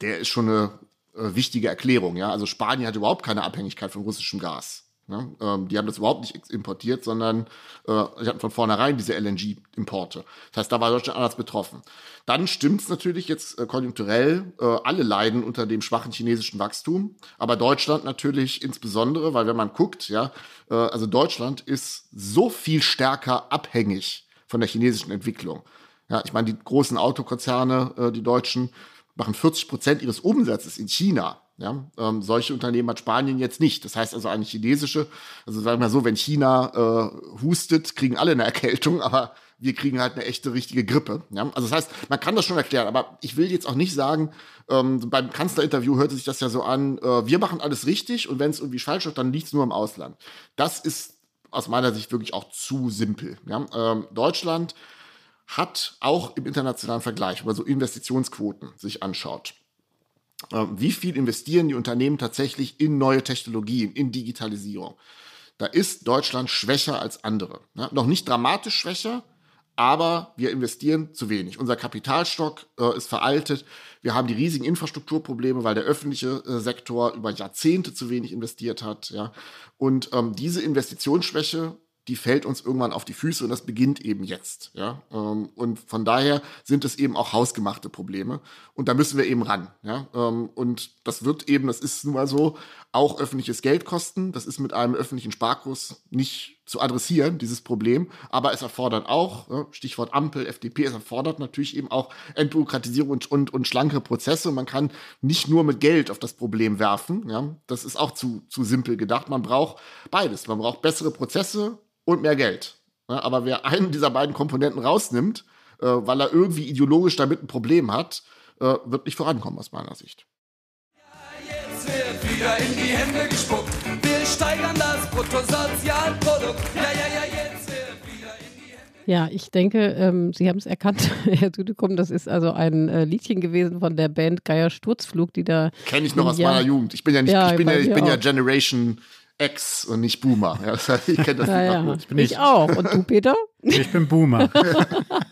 der 0.00 0.18
ist 0.18 0.28
schon 0.28 0.48
eine 0.48 0.70
äh, 1.14 1.34
wichtige 1.34 1.68
Erklärung, 1.68 2.16
ja. 2.16 2.30
Also 2.30 2.46
Spanien 2.46 2.86
hat 2.86 2.96
überhaupt 2.96 3.24
keine 3.24 3.42
Abhängigkeit 3.42 3.90
von 3.90 4.02
russischem 4.02 4.38
Gas. 4.38 4.89
Ne? 5.10 5.34
Ähm, 5.40 5.68
die 5.68 5.76
haben 5.76 5.86
das 5.86 5.98
überhaupt 5.98 6.20
nicht 6.20 6.50
importiert, 6.50 7.04
sondern 7.04 7.46
äh, 7.86 7.92
hatten 7.92 8.40
von 8.40 8.50
vornherein 8.50 8.96
diese 8.96 9.14
LNG-Importe. 9.14 10.24
Das 10.52 10.60
heißt, 10.60 10.72
da 10.72 10.80
war 10.80 10.90
Deutschland 10.90 11.18
anders 11.18 11.36
betroffen. 11.36 11.82
Dann 12.26 12.46
stimmt 12.46 12.80
es 12.80 12.88
natürlich 12.88 13.28
jetzt 13.28 13.58
äh, 13.58 13.66
konjunkturell, 13.66 14.52
äh, 14.60 14.64
alle 14.64 15.02
leiden 15.02 15.42
unter 15.42 15.66
dem 15.66 15.82
schwachen 15.82 16.12
chinesischen 16.12 16.58
Wachstum, 16.60 17.16
aber 17.38 17.56
Deutschland 17.56 18.04
natürlich 18.04 18.62
insbesondere, 18.62 19.34
weil 19.34 19.46
wenn 19.46 19.56
man 19.56 19.72
guckt, 19.72 20.08
ja, 20.08 20.32
äh, 20.70 20.74
also 20.74 21.06
Deutschland 21.06 21.60
ist 21.60 22.08
so 22.12 22.48
viel 22.48 22.80
stärker 22.80 23.52
abhängig 23.52 24.28
von 24.46 24.60
der 24.60 24.68
chinesischen 24.68 25.10
Entwicklung. 25.10 25.62
Ja, 26.08 26.22
ich 26.24 26.32
meine, 26.32 26.52
die 26.52 26.58
großen 26.58 26.96
Autokonzerne, 26.96 27.94
äh, 27.96 28.12
die 28.12 28.22
Deutschen, 28.22 28.70
machen 29.16 29.34
40 29.34 29.68
Prozent 29.68 30.02
ihres 30.02 30.20
Umsatzes 30.20 30.78
in 30.78 30.88
China. 30.88 31.40
Ja, 31.60 31.84
ähm, 31.98 32.22
solche 32.22 32.54
Unternehmen 32.54 32.88
hat 32.88 33.00
Spanien 33.00 33.38
jetzt 33.38 33.60
nicht. 33.60 33.84
Das 33.84 33.94
heißt 33.94 34.14
also 34.14 34.28
eine 34.28 34.46
chinesische, 34.46 35.06
also 35.44 35.60
sagen 35.60 35.78
wir 35.78 35.86
mal 35.86 35.90
so, 35.90 36.06
wenn 36.06 36.16
China 36.16 36.72
äh, 36.74 37.42
hustet, 37.42 37.94
kriegen 37.96 38.16
alle 38.16 38.32
eine 38.32 38.44
Erkältung, 38.44 39.02
aber 39.02 39.34
wir 39.58 39.74
kriegen 39.74 40.00
halt 40.00 40.14
eine 40.14 40.24
echte, 40.24 40.54
richtige 40.54 40.86
Grippe. 40.86 41.22
Ja? 41.28 41.50
Also 41.54 41.68
das 41.68 41.72
heißt, 41.72 41.90
man 42.08 42.18
kann 42.18 42.34
das 42.34 42.46
schon 42.46 42.56
erklären, 42.56 42.88
aber 42.88 43.18
ich 43.20 43.36
will 43.36 43.52
jetzt 43.52 43.68
auch 43.68 43.74
nicht 43.74 43.92
sagen, 43.92 44.30
ähm, 44.70 45.10
beim 45.10 45.28
Kanzlerinterview 45.28 45.96
hörte 45.96 46.14
sich 46.14 46.24
das 46.24 46.40
ja 46.40 46.48
so 46.48 46.62
an, 46.62 46.96
äh, 46.96 47.26
wir 47.26 47.38
machen 47.38 47.60
alles 47.60 47.84
richtig 47.84 48.30
und 48.30 48.38
wenn 48.38 48.50
es 48.50 48.60
irgendwie 48.60 48.78
falsch 48.78 49.04
wird, 49.04 49.18
dann 49.18 49.30
liegt 49.30 49.48
es 49.48 49.52
nur 49.52 49.62
im 49.62 49.72
Ausland. 49.72 50.16
Das 50.56 50.80
ist 50.80 51.18
aus 51.50 51.68
meiner 51.68 51.92
Sicht 51.92 52.10
wirklich 52.10 52.32
auch 52.32 52.48
zu 52.48 52.88
simpel. 52.88 53.36
Ja? 53.46 53.66
Ähm, 53.74 54.06
Deutschland 54.14 54.74
hat 55.46 55.96
auch 56.00 56.38
im 56.38 56.46
internationalen 56.46 57.02
Vergleich, 57.02 57.40
wenn 57.40 57.46
man 57.48 57.56
so 57.56 57.64
Investitionsquoten 57.64 58.70
sich 58.78 59.02
anschaut, 59.02 59.52
wie 60.50 60.92
viel 60.92 61.16
investieren 61.16 61.68
die 61.68 61.74
Unternehmen 61.74 62.18
tatsächlich 62.18 62.80
in 62.80 62.98
neue 62.98 63.22
Technologien, 63.22 63.92
in 63.92 64.10
Digitalisierung. 64.12 64.94
Da 65.58 65.66
ist 65.66 66.08
Deutschland 66.08 66.48
schwächer 66.48 67.00
als 67.00 67.22
andere. 67.22 67.60
Ja, 67.74 67.90
noch 67.92 68.06
nicht 68.06 68.26
dramatisch 68.26 68.76
schwächer, 68.76 69.22
aber 69.76 70.32
wir 70.36 70.50
investieren 70.50 71.14
zu 71.14 71.28
wenig. 71.28 71.58
Unser 71.58 71.76
Kapitalstock 71.76 72.66
äh, 72.78 72.96
ist 72.96 73.08
veraltet. 73.08 73.64
Wir 74.02 74.14
haben 74.14 74.26
die 74.26 74.34
riesigen 74.34 74.64
Infrastrukturprobleme, 74.64 75.62
weil 75.62 75.74
der 75.74 75.84
öffentliche 75.84 76.42
äh, 76.46 76.60
Sektor 76.60 77.12
über 77.12 77.30
Jahrzehnte 77.30 77.92
zu 77.92 78.08
wenig 78.08 78.32
investiert 78.32 78.82
hat. 78.82 79.10
Ja. 79.10 79.32
Und 79.76 80.10
ähm, 80.12 80.34
diese 80.34 80.62
Investitionsschwäche 80.62 81.76
die 82.08 82.16
fällt 82.16 82.46
uns 82.46 82.60
irgendwann 82.60 82.92
auf 82.92 83.04
die 83.04 83.12
Füße 83.12 83.44
und 83.44 83.50
das 83.50 83.66
beginnt 83.66 84.00
eben 84.00 84.24
jetzt. 84.24 84.70
Ja? 84.74 85.02
Ähm, 85.10 85.50
und 85.54 85.78
von 85.78 86.04
daher 86.04 86.42
sind 86.64 86.84
es 86.84 86.96
eben 86.96 87.16
auch 87.16 87.32
hausgemachte 87.32 87.88
Probleme 87.88 88.40
und 88.74 88.88
da 88.88 88.94
müssen 88.94 89.18
wir 89.18 89.26
eben 89.26 89.42
ran. 89.42 89.68
Ja? 89.82 90.08
Ähm, 90.14 90.50
und 90.54 90.90
das 91.06 91.24
wird 91.24 91.48
eben, 91.48 91.66
das 91.66 91.80
ist 91.80 92.04
nun 92.04 92.14
mal 92.14 92.26
so, 92.26 92.56
auch 92.92 93.20
öffentliches 93.20 93.62
Geld 93.62 93.84
kosten. 93.84 94.32
Das 94.32 94.46
ist 94.46 94.58
mit 94.58 94.72
einem 94.72 94.94
öffentlichen 94.94 95.32
Sparkurs 95.32 96.02
nicht 96.10 96.59
zu 96.70 96.80
adressieren, 96.80 97.38
dieses 97.38 97.60
Problem. 97.60 98.08
Aber 98.30 98.52
es 98.52 98.62
erfordert 98.62 99.06
auch, 99.08 99.66
Stichwort 99.72 100.14
Ampel, 100.14 100.46
FDP, 100.46 100.84
es 100.84 100.92
erfordert 100.92 101.38
natürlich 101.38 101.76
eben 101.76 101.90
auch 101.90 102.10
Entbürokratisierung 102.34 103.10
und, 103.10 103.30
und, 103.30 103.52
und 103.52 103.66
schlanke 103.66 104.00
Prozesse. 104.00 104.52
Man 104.52 104.66
kann 104.66 104.90
nicht 105.20 105.48
nur 105.48 105.64
mit 105.64 105.80
Geld 105.80 106.10
auf 106.10 106.18
das 106.18 106.32
Problem 106.32 106.78
werfen. 106.78 107.28
Ja? 107.28 107.56
Das 107.66 107.84
ist 107.84 107.96
auch 107.96 108.12
zu, 108.12 108.42
zu 108.48 108.64
simpel 108.64 108.96
gedacht. 108.96 109.28
Man 109.28 109.42
braucht 109.42 109.82
beides. 110.10 110.46
Man 110.46 110.58
braucht 110.58 110.80
bessere 110.80 111.10
Prozesse 111.10 111.78
und 112.04 112.22
mehr 112.22 112.36
Geld. 112.36 112.78
Ja, 113.08 113.22
aber 113.24 113.44
wer 113.44 113.66
einen 113.66 113.90
dieser 113.90 114.10
beiden 114.10 114.34
Komponenten 114.34 114.80
rausnimmt, 114.80 115.44
äh, 115.80 115.86
weil 115.86 116.20
er 116.20 116.32
irgendwie 116.32 116.68
ideologisch 116.68 117.16
damit 117.16 117.42
ein 117.42 117.48
Problem 117.48 117.92
hat, 117.92 118.22
äh, 118.60 118.76
wird 118.84 119.06
nicht 119.06 119.16
vorankommen 119.16 119.58
aus 119.58 119.72
meiner 119.72 119.94
Sicht. 119.96 120.26
Ja, 120.94 121.02
jetzt 121.48 121.86
wird 121.88 122.36
wieder 122.36 122.56
in 122.58 122.72
die 122.74 122.92
Hände 122.92 123.28
gespuckt. 123.28 123.69
Wir 124.30 124.46
steigern 124.46 124.76
das 124.76 125.10
Bruttosozialprodukt. 125.10 126.60
Ja, 126.76 126.82
ja, 126.82 126.88
ja, 126.88 127.24
jetzt 127.26 127.68
wird 127.68 127.98
wieder 128.06 128.30
in 128.38 128.54
die 128.54 128.70
Hände. 128.70 129.02
Ja, 129.06 129.28
ich 129.28 129.50
denke, 129.50 129.88
ähm, 129.98 130.32
Sie 130.32 130.48
haben 130.48 130.56
es 130.56 130.66
erkannt, 130.66 131.10
Herr 131.24 131.50
Südekum, 131.54 131.96
das 131.96 132.12
ist 132.12 132.28
also 132.28 132.52
ein 132.52 132.88
äh, 132.88 133.04
Liedchen 133.04 133.40
gewesen 133.40 133.80
von 133.80 133.96
der 133.96 134.08
Band 134.08 134.44
Geier 134.44 134.70
Sturzflug, 134.70 135.32
die 135.32 135.42
da. 135.42 135.72
Kenne 135.84 136.06
ich 136.06 136.14
noch 136.14 136.26
aus 136.26 136.38
meiner 136.38 136.60
Jugend. 136.60 136.94
Ich 136.94 137.02
bin 137.02 137.16
ja 137.16 137.22
nicht, 137.22 137.32
ja, 137.32 137.50
ich 137.50 137.56
bin 137.56 137.66
ja, 137.66 137.74
ich 137.74 137.92
bin 137.92 138.06
ja 138.06 138.14
Generation 138.14 139.00
Ex 139.36 139.84
und 139.84 140.00
nicht 140.00 140.20
Boomer. 140.20 140.60
Ja, 140.62 140.72
das 140.72 140.88
heißt, 140.88 141.08
ich 141.08 141.16
kenne 141.16 141.34
das 141.34 141.48
ja, 141.48 141.62
ja. 141.64 141.94
Ich, 141.94 142.06
bin 142.06 142.18
ich 142.18 142.38
auch. 142.38 142.68
Und 142.76 142.94
du, 142.94 143.02
Peter? 143.02 143.34
Ich 143.62 143.90
bin 143.90 144.06
Boomer. 144.06 144.48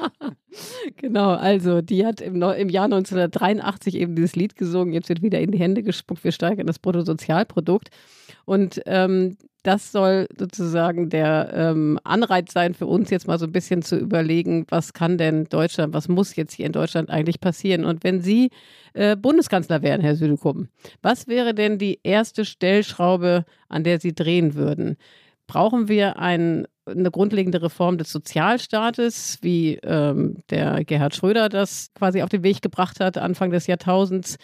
genau, 0.97 1.35
also 1.35 1.83
die 1.83 2.05
hat 2.05 2.21
im, 2.21 2.43
im, 2.43 2.69
Jahr 2.69 2.87
1983 2.87 3.95
eben 3.95 4.17
dieses 4.17 4.35
Lied 4.35 4.57
gesungen. 4.57 4.93
Jetzt 4.93 5.09
wird 5.09 5.23
wieder 5.23 5.39
in 5.39 5.53
die 5.53 5.59
Hände 5.59 5.85
gespuckt. 5.85 6.25
Wir 6.25 6.33
steigern 6.33 6.67
das 6.67 6.81
Bruttosozialprodukt. 6.81 7.91
Und 8.49 8.81
ähm, 8.87 9.37
das 9.63 9.93
soll 9.93 10.27
sozusagen 10.39 11.11
der 11.11 11.51
ähm, 11.53 12.01
Anreiz 12.03 12.51
sein 12.55 12.73
für 12.73 12.87
uns, 12.87 13.11
jetzt 13.11 13.27
mal 13.27 13.39
so 13.39 13.45
ein 13.45 13.53
bisschen 13.53 13.83
zu 13.83 13.99
überlegen, 13.99 14.65
was 14.71 14.95
kann 14.95 15.19
denn 15.19 15.45
Deutschland, 15.45 15.93
was 15.93 16.09
muss 16.09 16.35
jetzt 16.35 16.55
hier 16.55 16.65
in 16.65 16.73
Deutschland 16.73 17.11
eigentlich 17.11 17.43
passieren? 17.43 17.85
Und 17.85 18.05
wenn 18.05 18.23
Sie 18.23 18.49
äh, 18.95 19.17
Bundeskanzler 19.17 19.83
wären, 19.83 20.01
Herr 20.01 20.17
Südekum, 20.17 20.69
was 21.03 21.29
wäre 21.29 21.55
denn 21.55 21.77
die 21.77 22.01
erste 22.03 22.47
Stellschraube, 22.47 23.45
an 23.69 23.85
der 23.85 24.01
Sie 24.01 24.15
drehen 24.15 24.55
würden? 24.55 24.97
Brauchen 25.47 25.89
wir 25.89 26.19
ein, 26.19 26.67
eine 26.87 27.11
grundlegende 27.11 27.61
Reform 27.61 27.99
des 27.99 28.11
Sozialstaates, 28.11 29.41
wie 29.43 29.75
ähm, 29.83 30.39
der 30.49 30.87
Gerhard 30.87 31.15
Schröder 31.15 31.51
das 31.51 31.91
quasi 31.93 32.23
auf 32.23 32.31
den 32.31 32.45
Weg 32.45 32.63
gebracht 32.63 32.99
hat, 32.99 33.19
Anfang 33.19 33.51
des 33.51 33.67
Jahrtausends? 33.67 34.39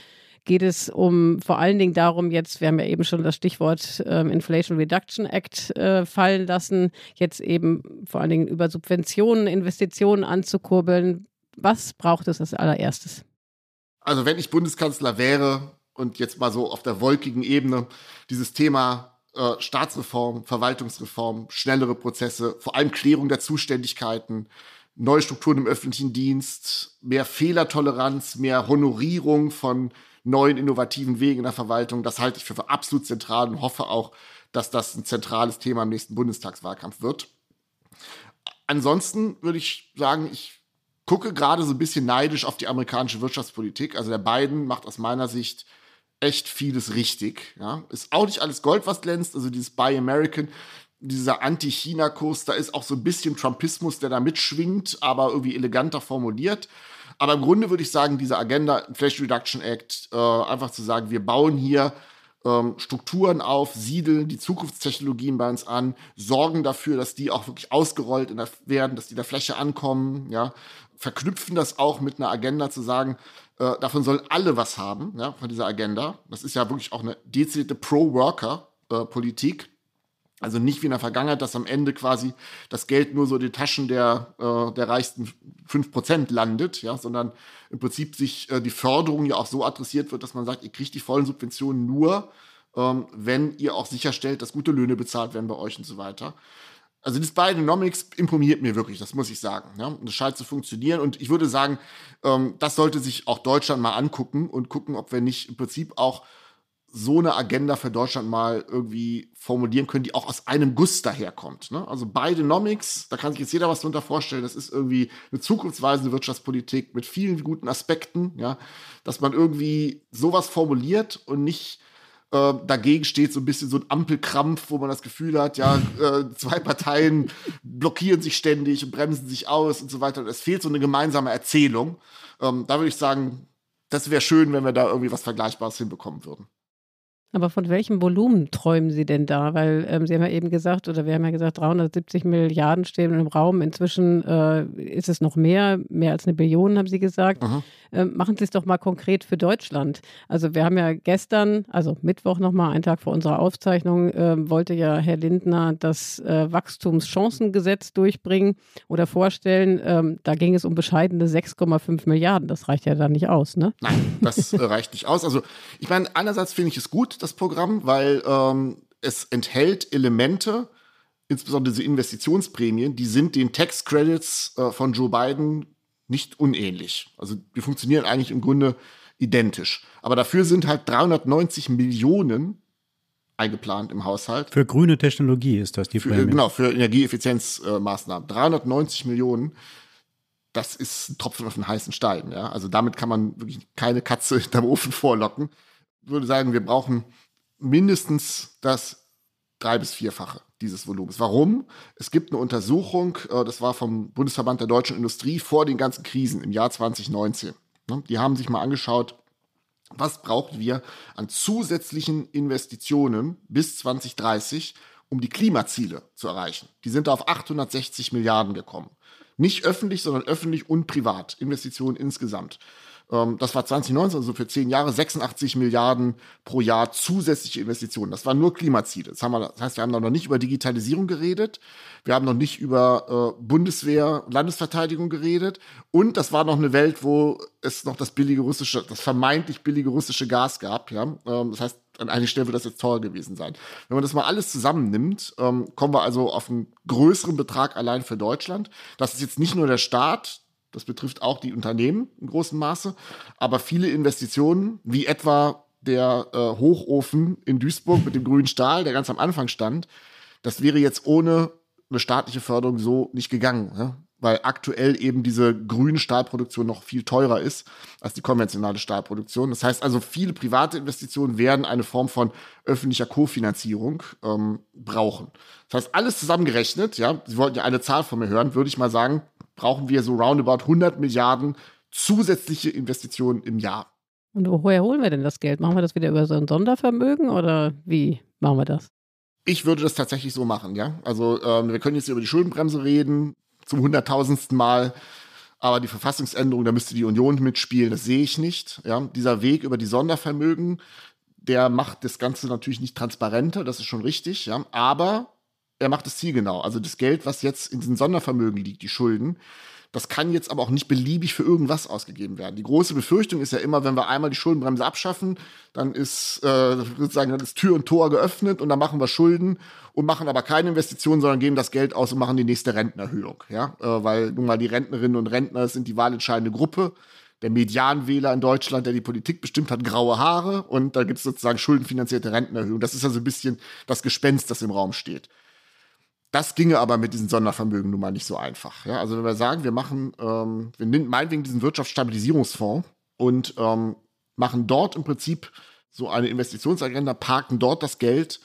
Geht 0.44 0.62
es 0.62 0.88
um 0.88 1.40
vor 1.40 1.58
allen 1.58 1.78
Dingen 1.78 1.94
darum, 1.94 2.30
jetzt, 2.30 2.60
wir 2.60 2.68
haben 2.68 2.78
ja 2.78 2.86
eben 2.86 3.04
schon 3.04 3.22
das 3.22 3.34
Stichwort 3.34 4.02
ähm, 4.06 4.30
Inflation 4.30 4.78
Reduction 4.78 5.26
Act 5.26 5.76
äh, 5.76 6.04
fallen 6.04 6.46
lassen, 6.46 6.90
jetzt 7.14 7.40
eben 7.40 8.04
vor 8.06 8.20
allen 8.20 8.30
Dingen 8.30 8.48
über 8.48 8.68
Subventionen, 8.68 9.46
Investitionen 9.46 10.24
anzukurbeln. 10.24 11.26
Was 11.56 11.92
braucht 11.92 12.28
es 12.28 12.40
als 12.40 12.54
allererstes? 12.54 13.24
Also 14.00 14.26
wenn 14.26 14.38
ich 14.38 14.50
Bundeskanzler 14.50 15.16
wäre 15.16 15.72
und 15.94 16.18
jetzt 16.18 16.38
mal 16.38 16.52
so 16.52 16.70
auf 16.70 16.82
der 16.82 17.00
wolkigen 17.00 17.42
Ebene 17.42 17.86
dieses 18.28 18.52
Thema 18.52 19.18
äh, 19.34 19.52
Staatsreform, 19.58 20.44
Verwaltungsreform, 20.44 21.46
schnellere 21.48 21.94
Prozesse, 21.94 22.56
vor 22.58 22.74
allem 22.74 22.90
Klärung 22.90 23.28
der 23.28 23.40
Zuständigkeiten, 23.40 24.48
neue 24.96 25.22
Strukturen 25.22 25.58
im 25.58 25.66
öffentlichen 25.66 26.12
Dienst, 26.12 26.98
mehr 27.00 27.24
Fehlertoleranz, 27.24 28.36
mehr 28.36 28.68
Honorierung 28.68 29.50
von 29.50 29.90
neuen 30.24 30.56
innovativen 30.56 31.20
Wegen 31.20 31.38
in 31.38 31.44
der 31.44 31.52
Verwaltung. 31.52 32.02
Das 32.02 32.18
halte 32.18 32.38
ich 32.38 32.44
für 32.44 32.68
absolut 32.68 33.06
zentral 33.06 33.48
und 33.48 33.60
hoffe 33.60 33.84
auch, 33.84 34.12
dass 34.52 34.70
das 34.70 34.94
ein 34.96 35.04
zentrales 35.04 35.58
Thema 35.58 35.82
im 35.82 35.90
nächsten 35.90 36.14
Bundestagswahlkampf 36.14 37.02
wird. 37.02 37.28
Ansonsten 38.66 39.36
würde 39.42 39.58
ich 39.58 39.92
sagen, 39.96 40.28
ich 40.32 40.60
gucke 41.06 41.34
gerade 41.34 41.62
so 41.64 41.72
ein 41.72 41.78
bisschen 41.78 42.06
neidisch 42.06 42.44
auf 42.44 42.56
die 42.56 42.66
amerikanische 42.66 43.20
Wirtschaftspolitik. 43.20 43.96
Also 43.96 44.10
der 44.10 44.18
Biden 44.18 44.66
macht 44.66 44.86
aus 44.86 44.98
meiner 44.98 45.28
Sicht 45.28 45.66
echt 46.20 46.48
vieles 46.48 46.94
richtig. 46.94 47.54
Ja. 47.58 47.84
Ist 47.90 48.12
auch 48.12 48.26
nicht 48.26 48.40
alles 48.40 48.62
Gold, 48.62 48.86
was 48.86 49.02
glänzt. 49.02 49.34
Also 49.34 49.50
dieses 49.50 49.70
Buy 49.70 49.98
American, 49.98 50.48
dieser 51.00 51.42
Anti-China-Kurs, 51.42 52.46
da 52.46 52.54
ist 52.54 52.72
auch 52.72 52.82
so 52.82 52.94
ein 52.94 53.04
bisschen 53.04 53.36
Trumpismus, 53.36 53.98
der 53.98 54.08
da 54.08 54.20
mitschwingt, 54.20 54.98
aber 55.02 55.28
irgendwie 55.28 55.54
eleganter 55.54 56.00
formuliert. 56.00 56.68
Aber 57.18 57.34
im 57.34 57.42
Grunde 57.42 57.70
würde 57.70 57.82
ich 57.82 57.90
sagen, 57.90 58.18
diese 58.18 58.38
Agenda, 58.38 58.78
Inflation 58.78 59.26
Reduction 59.26 59.60
Act, 59.60 60.08
äh, 60.12 60.16
einfach 60.16 60.70
zu 60.70 60.82
sagen, 60.82 61.10
wir 61.10 61.24
bauen 61.24 61.56
hier 61.56 61.92
ähm, 62.44 62.74
Strukturen 62.78 63.40
auf, 63.40 63.74
siedeln 63.74 64.28
die 64.28 64.38
Zukunftstechnologien 64.38 65.38
bei 65.38 65.48
uns 65.48 65.66
an, 65.66 65.94
sorgen 66.16 66.62
dafür, 66.62 66.96
dass 66.96 67.14
die 67.14 67.30
auch 67.30 67.46
wirklich 67.46 67.72
ausgerollt 67.72 68.30
der, 68.30 68.48
werden, 68.66 68.96
dass 68.96 69.08
die 69.08 69.14
der 69.14 69.24
Fläche 69.24 69.56
ankommen, 69.56 70.30
ja, 70.30 70.52
verknüpfen 70.96 71.54
das 71.54 71.78
auch 71.78 72.00
mit 72.00 72.18
einer 72.18 72.30
Agenda 72.30 72.70
zu 72.70 72.82
sagen, 72.82 73.16
äh, 73.58 73.78
davon 73.80 74.02
sollen 74.02 74.20
alle 74.28 74.56
was 74.56 74.78
haben, 74.78 75.14
ja, 75.18 75.32
von 75.32 75.48
dieser 75.48 75.66
Agenda. 75.66 76.18
Das 76.28 76.42
ist 76.44 76.54
ja 76.54 76.68
wirklich 76.68 76.92
auch 76.92 77.02
eine 77.02 77.16
dezidierte 77.24 77.74
Pro-Worker-Politik. 77.74 79.70
Also 80.44 80.58
nicht 80.58 80.82
wie 80.82 80.86
in 80.86 80.90
der 80.90 80.98
Vergangenheit, 80.98 81.40
dass 81.40 81.56
am 81.56 81.64
Ende 81.64 81.94
quasi 81.94 82.34
das 82.68 82.86
Geld 82.86 83.14
nur 83.14 83.26
so 83.26 83.36
in 83.36 83.40
den 83.40 83.52
Taschen 83.52 83.88
der, 83.88 84.34
äh, 84.38 84.74
der 84.74 84.88
reichsten 84.90 85.32
5% 85.66 86.30
landet, 86.30 86.82
ja, 86.82 86.98
sondern 86.98 87.32
im 87.70 87.78
Prinzip 87.78 88.14
sich 88.14 88.50
äh, 88.50 88.60
die 88.60 88.68
Förderung 88.68 89.24
ja 89.24 89.36
auch 89.36 89.46
so 89.46 89.64
adressiert 89.64 90.12
wird, 90.12 90.22
dass 90.22 90.34
man 90.34 90.44
sagt, 90.44 90.62
ihr 90.62 90.70
kriegt 90.70 90.94
die 90.94 91.00
vollen 91.00 91.24
Subventionen 91.24 91.86
nur, 91.86 92.30
ähm, 92.76 93.06
wenn 93.14 93.56
ihr 93.56 93.74
auch 93.74 93.86
sicherstellt, 93.86 94.42
dass 94.42 94.52
gute 94.52 94.70
Löhne 94.70 94.96
bezahlt 94.96 95.32
werden 95.32 95.48
bei 95.48 95.54
euch 95.54 95.78
und 95.78 95.84
so 95.84 95.96
weiter. 95.96 96.34
Also 97.00 97.18
das 97.18 97.30
Bidenomics 97.30 98.10
imponiert 98.16 98.60
mir 98.60 98.74
wirklich, 98.74 98.98
das 98.98 99.14
muss 99.14 99.30
ich 99.30 99.40
sagen. 99.40 99.70
Ja? 99.78 99.86
Und 99.86 100.04
das 100.04 100.14
scheint 100.14 100.36
zu 100.36 100.44
funktionieren. 100.44 101.00
Und 101.00 101.22
ich 101.22 101.30
würde 101.30 101.48
sagen, 101.48 101.78
ähm, 102.22 102.56
das 102.58 102.76
sollte 102.76 102.98
sich 102.98 103.26
auch 103.26 103.38
Deutschland 103.38 103.80
mal 103.80 103.94
angucken 103.94 104.50
und 104.50 104.68
gucken, 104.68 104.94
ob 104.94 105.10
wir 105.10 105.22
nicht 105.22 105.48
im 105.48 105.56
Prinzip 105.56 105.94
auch 105.96 106.22
so 106.96 107.18
eine 107.18 107.34
Agenda 107.34 107.74
für 107.74 107.90
Deutschland 107.90 108.30
mal 108.30 108.64
irgendwie 108.68 109.32
formulieren 109.34 109.88
können, 109.88 110.04
die 110.04 110.14
auch 110.14 110.28
aus 110.28 110.46
einem 110.46 110.76
Guss 110.76 111.02
daherkommt. 111.02 111.72
Ne? 111.72 111.86
Also 111.88 112.06
Bidenomics, 112.06 113.08
da 113.08 113.16
kann 113.16 113.32
sich 113.32 113.40
jetzt 113.40 113.52
jeder 113.52 113.68
was 113.68 113.80
drunter 113.80 114.00
vorstellen, 114.00 114.42
das 114.42 114.54
ist 114.54 114.72
irgendwie 114.72 115.10
eine 115.32 115.40
zukunftsweisende 115.40 116.12
Wirtschaftspolitik 116.12 116.94
mit 116.94 117.04
vielen 117.04 117.42
guten 117.42 117.66
Aspekten, 117.68 118.32
ja, 118.36 118.58
dass 119.02 119.20
man 119.20 119.32
irgendwie 119.32 120.02
sowas 120.12 120.48
formuliert 120.48 121.20
und 121.26 121.44
nicht 121.44 121.80
Äh, 122.32 122.54
dagegen 122.66 123.04
steht 123.04 123.32
so 123.32 123.38
ein 123.38 123.44
bisschen 123.44 123.68
so 123.68 123.76
ein 123.76 123.84
Ampelkrampf, 123.88 124.70
wo 124.70 124.78
man 124.78 124.88
das 124.88 125.02
Gefühl 125.02 125.40
hat, 125.40 125.56
ja, 125.56 125.76
äh, 126.00 126.24
zwei 126.34 126.58
Parteien 126.58 127.30
blockieren 127.62 128.22
sich 128.22 128.36
ständig 128.36 128.82
und 128.84 128.90
bremsen 128.90 129.28
sich 129.28 129.46
aus 129.46 129.82
und 129.82 129.90
so 129.90 130.00
weiter. 130.00 130.26
Es 130.26 130.40
fehlt 130.40 130.62
so 130.62 130.68
eine 130.68 130.80
gemeinsame 130.80 131.30
Erzählung. 131.30 131.96
Ähm, 132.40 132.64
da 132.66 132.78
würde 132.78 132.88
ich 132.88 132.96
sagen, 132.96 133.46
das 133.88 134.10
wäre 134.10 134.20
schön, 134.20 134.52
wenn 134.52 134.64
wir 134.64 134.72
da 134.72 134.88
irgendwie 134.88 135.12
was 135.12 135.22
Vergleichbares 135.22 135.78
hinbekommen 135.78 136.24
würden. 136.24 136.48
Aber 137.34 137.50
von 137.50 137.68
welchem 137.68 138.00
Volumen 138.00 138.52
träumen 138.52 138.90
Sie 138.90 139.04
denn 139.04 139.26
da? 139.26 139.54
Weil 139.54 139.84
ähm, 139.90 140.06
Sie 140.06 140.14
haben 140.14 140.22
ja 140.22 140.28
eben 140.28 140.50
gesagt, 140.50 140.86
oder 140.86 141.04
wir 141.04 141.14
haben 141.14 141.24
ja 141.24 141.32
gesagt, 141.32 141.58
370 141.58 142.24
Milliarden 142.24 142.84
stehen 142.84 143.12
im 143.18 143.26
Raum. 143.26 143.60
Inzwischen 143.60 144.24
äh, 144.24 144.62
ist 144.76 145.08
es 145.08 145.20
noch 145.20 145.34
mehr, 145.34 145.80
mehr 145.88 146.12
als 146.12 146.26
eine 146.26 146.34
Billion, 146.34 146.78
haben 146.78 146.86
Sie 146.86 147.00
gesagt. 147.00 147.42
Ähm, 147.92 148.16
machen 148.16 148.36
Sie 148.36 148.44
es 148.44 148.50
doch 148.50 148.64
mal 148.64 148.78
konkret 148.78 149.24
für 149.24 149.36
Deutschland. 149.36 150.00
Also 150.28 150.54
wir 150.54 150.64
haben 150.64 150.78
ja 150.78 150.92
gestern, 150.92 151.64
also 151.70 151.96
Mittwoch 152.02 152.38
nochmal, 152.38 152.72
einen 152.72 152.82
Tag 152.82 153.00
vor 153.00 153.12
unserer 153.12 153.40
Aufzeichnung, 153.40 154.10
äh, 154.10 154.48
wollte 154.48 154.74
ja 154.74 154.96
Herr 154.98 155.16
Lindner 155.16 155.74
das 155.76 156.20
äh, 156.20 156.52
Wachstumschancengesetz 156.52 157.92
durchbringen 157.92 158.54
oder 158.86 159.08
vorstellen. 159.08 159.80
Ähm, 159.84 160.18
da 160.22 160.36
ging 160.36 160.54
es 160.54 160.64
um 160.64 160.76
bescheidene 160.76 161.26
6,5 161.26 162.08
Milliarden. 162.08 162.46
Das 162.46 162.68
reicht 162.68 162.86
ja 162.86 162.94
dann 162.94 163.10
nicht 163.10 163.28
aus, 163.28 163.56
ne? 163.56 163.74
Nein, 163.80 164.18
das 164.20 164.52
äh, 164.52 164.62
reicht 164.62 164.92
nicht 164.92 165.06
aus. 165.06 165.24
Also 165.24 165.42
ich 165.80 165.88
meine, 165.88 166.14
einerseits 166.14 166.52
finde 166.52 166.68
ich 166.68 166.76
es 166.76 166.90
gut, 166.90 167.23
das 167.24 167.32
Programm, 167.32 167.84
weil 167.84 168.22
ähm, 168.26 168.76
es 169.00 169.24
enthält 169.24 169.92
Elemente, 169.92 170.68
insbesondere 171.28 171.72
diese 171.72 171.82
Investitionsprämien, 171.82 172.96
die 172.96 173.06
sind 173.06 173.34
den 173.34 173.52
Tax 173.52 173.84
Credits 173.84 174.54
äh, 174.56 174.70
von 174.70 174.92
Joe 174.92 175.08
Biden 175.08 175.74
nicht 176.06 176.38
unähnlich. 176.38 177.14
Also 177.16 177.34
die 177.56 177.60
funktionieren 177.60 178.04
eigentlich 178.04 178.30
im 178.30 178.40
Grunde 178.40 178.76
identisch. 179.18 179.84
Aber 180.02 180.16
dafür 180.16 180.44
sind 180.44 180.66
halt 180.66 180.88
390 180.88 181.70
Millionen 181.70 182.62
eingeplant 183.36 183.90
im 183.90 184.04
Haushalt. 184.04 184.50
Für 184.50 184.66
grüne 184.66 184.98
Technologie 184.98 185.58
ist 185.58 185.76
das 185.76 185.88
die 185.88 186.00
für, 186.00 186.10
Prämie. 186.10 186.30
Genau, 186.30 186.48
für 186.48 186.70
Energieeffizienzmaßnahmen. 186.70 188.28
390 188.28 189.06
Millionen, 189.06 189.56
das 190.52 190.76
ist 190.76 191.08
ein 191.08 191.18
Tropfen 191.18 191.46
auf 191.46 191.54
den 191.54 191.66
heißen 191.66 191.92
Stein. 191.92 192.30
Ja? 192.32 192.50
Also 192.50 192.68
damit 192.68 192.96
kann 192.96 193.08
man 193.08 193.40
wirklich 193.40 193.66
keine 193.76 194.02
Katze 194.02 194.38
hinterm 194.40 194.66
Ofen 194.66 194.92
vorlocken. 194.92 195.48
Ich 196.04 196.10
würde 196.10 196.26
sagen, 196.26 196.52
wir 196.52 196.64
brauchen 196.64 197.04
mindestens 197.58 198.58
das 198.60 199.06
drei- 199.58 199.78
bis 199.78 199.94
vierfache 199.94 200.42
dieses 200.60 200.86
Volumens. 200.86 201.18
Warum? 201.18 201.66
Es 201.96 202.10
gibt 202.10 202.30
eine 202.30 202.40
Untersuchung, 202.40 203.18
äh, 203.30 203.44
das 203.44 203.60
war 203.60 203.74
vom 203.74 204.12
Bundesverband 204.12 204.60
der 204.60 204.66
deutschen 204.66 204.96
Industrie 204.96 205.38
vor 205.38 205.64
den 205.64 205.78
ganzen 205.78 206.02
Krisen 206.02 206.42
im 206.42 206.52
Jahr 206.52 206.70
2019. 206.70 207.54
Ne? 207.88 208.02
Die 208.08 208.18
haben 208.18 208.36
sich 208.36 208.48
mal 208.48 208.60
angeschaut, 208.60 209.16
was 209.90 210.22
brauchen 210.22 210.58
wir 210.58 210.82
an 211.16 211.28
zusätzlichen 211.28 212.28
Investitionen 212.30 213.38
bis 213.48 213.78
2030, 213.78 214.74
um 215.08 215.20
die 215.20 215.28
Klimaziele 215.28 216.02
zu 216.14 216.28
erreichen. 216.28 216.68
Die 216.84 216.90
sind 216.90 217.08
auf 217.08 217.28
860 217.28 218.12
Milliarden 218.12 218.54
gekommen. 218.54 218.90
Nicht 219.36 219.64
öffentlich, 219.64 220.02
sondern 220.02 220.22
öffentlich 220.24 220.68
und 220.68 220.86
privat. 220.86 221.36
Investitionen 221.40 221.96
insgesamt. 221.96 222.58
Ähm, 223.14 223.38
das 223.38 223.54
war 223.54 223.64
2019, 223.64 224.18
also 224.18 224.32
für 224.32 224.48
zehn 224.48 224.68
Jahre, 224.68 224.92
86 224.92 225.56
Milliarden 225.56 226.16
pro 226.44 226.60
Jahr 226.60 226.90
zusätzliche 226.90 227.60
Investitionen. 227.60 228.10
Das 228.10 228.26
waren 228.26 228.38
nur 228.38 228.52
Klimaziele. 228.52 229.10
Das, 229.10 229.22
haben 229.22 229.32
wir, 229.32 229.40
das 229.40 229.60
heißt, 229.60 229.76
wir 229.76 229.82
haben 229.82 229.92
noch 229.92 230.10
nicht 230.10 230.26
über 230.26 230.38
Digitalisierung 230.38 231.06
geredet. 231.06 231.60
Wir 232.04 232.14
haben 232.14 232.24
noch 232.24 232.34
nicht 232.34 232.58
über 232.58 233.36
äh, 233.38 233.42
Bundeswehr, 233.42 234.24
Landesverteidigung 234.30 235.08
geredet. 235.08 235.60
Und 235.92 236.16
das 236.16 236.32
war 236.32 236.44
noch 236.44 236.58
eine 236.58 236.72
Welt, 236.72 237.02
wo 237.02 237.40
es 237.62 237.84
noch 237.84 237.96
das 237.96 238.10
billige 238.10 238.42
russische, 238.42 238.84
das 238.86 239.00
vermeintlich 239.00 239.62
billige 239.62 239.90
russische 239.90 240.26
Gas 240.26 240.58
gab. 240.58 240.90
Ja? 240.90 241.16
Ähm, 241.26 241.50
das 241.52 241.60
heißt, 241.60 241.78
an 241.98 242.08
einigen 242.08 242.26
Stellen 242.26 242.48
wird 242.48 242.56
das 242.56 242.64
jetzt 242.64 242.80
teuer 242.80 243.00
gewesen 243.00 243.36
sein. 243.36 243.54
Wenn 243.88 243.94
man 243.94 244.02
das 244.02 244.14
mal 244.14 244.24
alles 244.24 244.50
zusammennimmt, 244.50 245.34
ähm, 245.38 245.68
kommen 245.76 245.94
wir 245.94 246.02
also 246.02 246.32
auf 246.32 246.50
einen 246.50 246.72
größeren 246.88 247.36
Betrag 247.36 247.76
allein 247.76 248.02
für 248.02 248.16
Deutschland. 248.16 248.68
Das 248.98 249.14
ist 249.14 249.20
jetzt 249.20 249.38
nicht 249.38 249.54
nur 249.54 249.68
der 249.68 249.78
Staat, 249.78 250.40
das 250.74 250.84
betrifft 250.84 251.22
auch 251.22 251.38
die 251.40 251.52
Unternehmen 251.52 252.08
im 252.20 252.28
großen 252.28 252.58
Maße, 252.58 252.94
aber 253.36 253.58
viele 253.58 253.88
Investitionen, 253.88 254.80
wie 254.84 255.06
etwa 255.06 255.64
der 255.80 256.28
äh, 256.32 256.38
Hochofen 256.38 257.38
in 257.44 257.58
Duisburg 257.58 258.04
mit 258.04 258.14
dem 258.14 258.24
grünen 258.24 258.46
Stahl, 258.46 258.84
der 258.84 258.92
ganz 258.92 259.10
am 259.10 259.18
Anfang 259.18 259.48
stand, 259.48 259.88
das 260.42 260.62
wäre 260.62 260.78
jetzt 260.78 261.06
ohne 261.06 261.50
eine 261.90 262.00
staatliche 262.00 262.40
Förderung 262.40 262.78
so 262.78 263.10
nicht 263.12 263.30
gegangen. 263.30 263.72
Ja? 263.76 263.96
weil 264.24 264.40
aktuell 264.42 265.00
eben 265.00 265.22
diese 265.22 265.54
grüne 265.54 265.98
Stahlproduktion 265.98 266.66
noch 266.66 266.82
viel 266.82 267.02
teurer 267.02 267.40
ist 267.40 267.66
als 268.00 268.14
die 268.14 268.22
konventionale 268.22 268.78
Stahlproduktion. 268.78 269.50
Das 269.50 269.62
heißt 269.62 269.82
also, 269.82 270.00
viele 270.00 270.32
private 270.32 270.78
Investitionen 270.78 271.36
werden 271.36 271.66
eine 271.66 271.82
Form 271.82 272.08
von 272.08 272.32
öffentlicher 272.64 273.04
Kofinanzierung 273.04 274.02
ähm, 274.24 274.60
brauchen. 274.72 275.30
Das 275.68 275.84
heißt, 275.84 275.94
alles 275.94 276.18
zusammengerechnet, 276.18 276.96
ja, 276.96 277.20
Sie 277.26 277.36
wollten 277.36 277.58
ja 277.58 277.64
eine 277.64 277.82
Zahl 277.82 278.02
von 278.02 278.18
mir 278.18 278.28
hören, 278.28 278.54
würde 278.54 278.68
ich 278.68 278.78
mal 278.78 278.90
sagen, 278.90 279.20
brauchen 279.56 279.88
wir 279.88 280.02
so 280.02 280.14
roundabout 280.16 280.62
100 280.62 281.00
Milliarden 281.00 281.56
zusätzliche 281.90 282.70
Investitionen 282.70 283.42
im 283.42 283.58
Jahr. 283.58 283.92
Und 284.34 284.48
woher 284.48 284.82
holen 284.82 285.00
wir 285.00 285.10
denn 285.10 285.22
das 285.22 285.38
Geld? 285.38 285.60
Machen 285.60 285.76
wir 285.76 285.82
das 285.82 285.94
wieder 285.94 286.08
über 286.08 286.26
so 286.26 286.34
ein 286.34 286.48
Sondervermögen 286.48 287.30
oder 287.30 287.72
wie 287.84 288.20
machen 288.40 288.58
wir 288.58 288.64
das? 288.64 288.88
Ich 289.44 289.64
würde 289.64 289.82
das 289.82 289.94
tatsächlich 289.94 290.34
so 290.34 290.44
machen, 290.44 290.74
ja. 290.74 290.98
Also 291.04 291.40
ähm, 291.42 291.70
wir 291.70 291.78
können 291.78 291.96
jetzt 291.96 292.08
über 292.08 292.20
die 292.20 292.26
Schuldenbremse 292.26 292.82
reden 292.82 293.34
zum 293.64 293.80
hunderttausendsten 293.80 294.56
Mal. 294.56 294.92
Aber 295.60 295.80
die 295.80 295.88
Verfassungsänderung, 295.88 296.64
da 296.64 296.72
müsste 296.72 296.94
die 296.94 297.04
Union 297.04 297.36
mitspielen, 297.36 297.90
das 297.90 298.04
sehe 298.04 298.22
ich 298.22 298.38
nicht. 298.38 298.82
Ja, 298.84 299.00
dieser 299.14 299.40
Weg 299.40 299.62
über 299.62 299.78
die 299.78 299.86
Sondervermögen, 299.86 300.80
der 301.36 301.68
macht 301.68 302.04
das 302.04 302.18
Ganze 302.18 302.48
natürlich 302.48 302.80
nicht 302.80 302.96
transparenter, 302.96 303.64
das 303.64 303.78
ist 303.78 303.86
schon 303.86 304.02
richtig, 304.02 304.46
ja. 304.46 304.64
Aber 304.72 305.33
er 305.78 305.88
macht 305.88 306.06
es 306.06 306.16
zielgenau. 306.16 306.60
Also 306.60 306.80
das 306.80 306.96
Geld, 306.96 307.26
was 307.26 307.42
jetzt 307.42 307.72
in 307.72 307.80
diesen 307.80 307.96
Sondervermögen 307.96 308.62
liegt, 308.62 308.82
die 308.82 308.88
Schulden, 308.88 309.36
das 309.94 310.08
kann 310.08 310.32
jetzt 310.32 310.50
aber 310.50 310.60
auch 310.62 310.70
nicht 310.70 310.88
beliebig 310.88 311.34
für 311.34 311.44
irgendwas 311.44 311.86
ausgegeben 311.86 312.36
werden. 312.36 312.56
Die 312.56 312.64
große 312.64 312.94
Befürchtung 312.94 313.40
ist 313.40 313.52
ja 313.52 313.60
immer, 313.60 313.84
wenn 313.84 313.94
wir 313.94 314.08
einmal 314.08 314.28
die 314.28 314.36
Schuldenbremse 314.36 314.84
abschaffen, 314.84 315.38
dann 315.72 315.94
ist 315.94 316.42
äh, 316.42 316.76
sozusagen 316.98 317.30
dann 317.30 317.38
ist 317.38 317.56
Tür 317.56 317.76
und 317.76 317.86
Tor 317.86 318.10
geöffnet 318.10 318.60
und 318.60 318.68
dann 318.68 318.78
machen 318.80 318.98
wir 318.98 319.06
Schulden 319.06 319.60
und 319.92 320.04
machen 320.04 320.26
aber 320.26 320.42
keine 320.42 320.70
Investitionen, 320.70 321.20
sondern 321.20 321.38
geben 321.38 321.54
das 321.54 321.70
Geld 321.70 321.94
aus 321.94 322.12
und 322.12 322.18
machen 322.18 322.36
die 322.36 322.42
nächste 322.42 322.74
Rentenerhöhung. 322.74 323.44
Ja, 323.48 323.76
äh, 323.80 324.02
weil 324.02 324.32
nun 324.32 324.46
mal 324.46 324.58
die 324.58 324.66
Rentnerinnen 324.66 325.16
und 325.16 325.28
Rentner 325.28 325.68
sind 325.68 325.86
die 325.86 325.96
wahlentscheidende 325.96 326.50
Gruppe. 326.50 326.92
Der 327.42 327.50
Medianwähler 327.50 328.32
in 328.32 328.40
Deutschland, 328.40 328.86
der 328.86 328.94
die 328.94 329.00
Politik 329.00 329.40
bestimmt, 329.42 329.70
hat 329.70 329.84
graue 329.84 330.18
Haare 330.18 330.64
und 330.64 330.96
da 330.96 331.04
gibt 331.04 331.18
es 331.18 331.22
sozusagen 331.22 331.58
schuldenfinanzierte 331.58 332.32
Rentenerhöhung. 332.32 332.80
Das 332.80 332.94
ist 332.94 333.04
also 333.04 333.20
ein 333.20 333.24
bisschen 333.24 333.60
das 333.86 334.02
Gespenst, 334.02 334.50
das 334.50 334.62
im 334.62 334.72
Raum 334.72 334.92
steht. 334.92 335.28
Das 336.34 336.56
ginge 336.56 336.80
aber 336.80 336.98
mit 336.98 337.14
diesen 337.14 337.28
Sondervermögen 337.28 337.92
nun 337.92 338.00
mal 338.00 338.10
nicht 338.10 338.26
so 338.26 338.36
einfach. 338.36 338.86
Ja? 338.86 338.98
Also 338.98 339.16
wenn 339.16 339.24
wir 339.24 339.36
sagen, 339.36 339.62
wir 339.62 339.70
machen, 339.70 340.14
ähm, 340.18 340.72
wir 340.76 340.84
nehmen 340.84 341.06
meinetwegen 341.06 341.44
diesen 341.44 341.62
Wirtschaftsstabilisierungsfonds 341.62 342.88
und 343.16 343.54
ähm, 343.56 343.94
machen 344.34 344.66
dort 344.66 344.96
im 344.96 345.04
Prinzip 345.04 345.52
so 345.92 346.08
eine 346.08 346.26
Investitionsagenda, 346.26 347.14
parken 347.14 347.60
dort 347.60 347.84
das 347.84 348.00
Geld, 348.00 348.40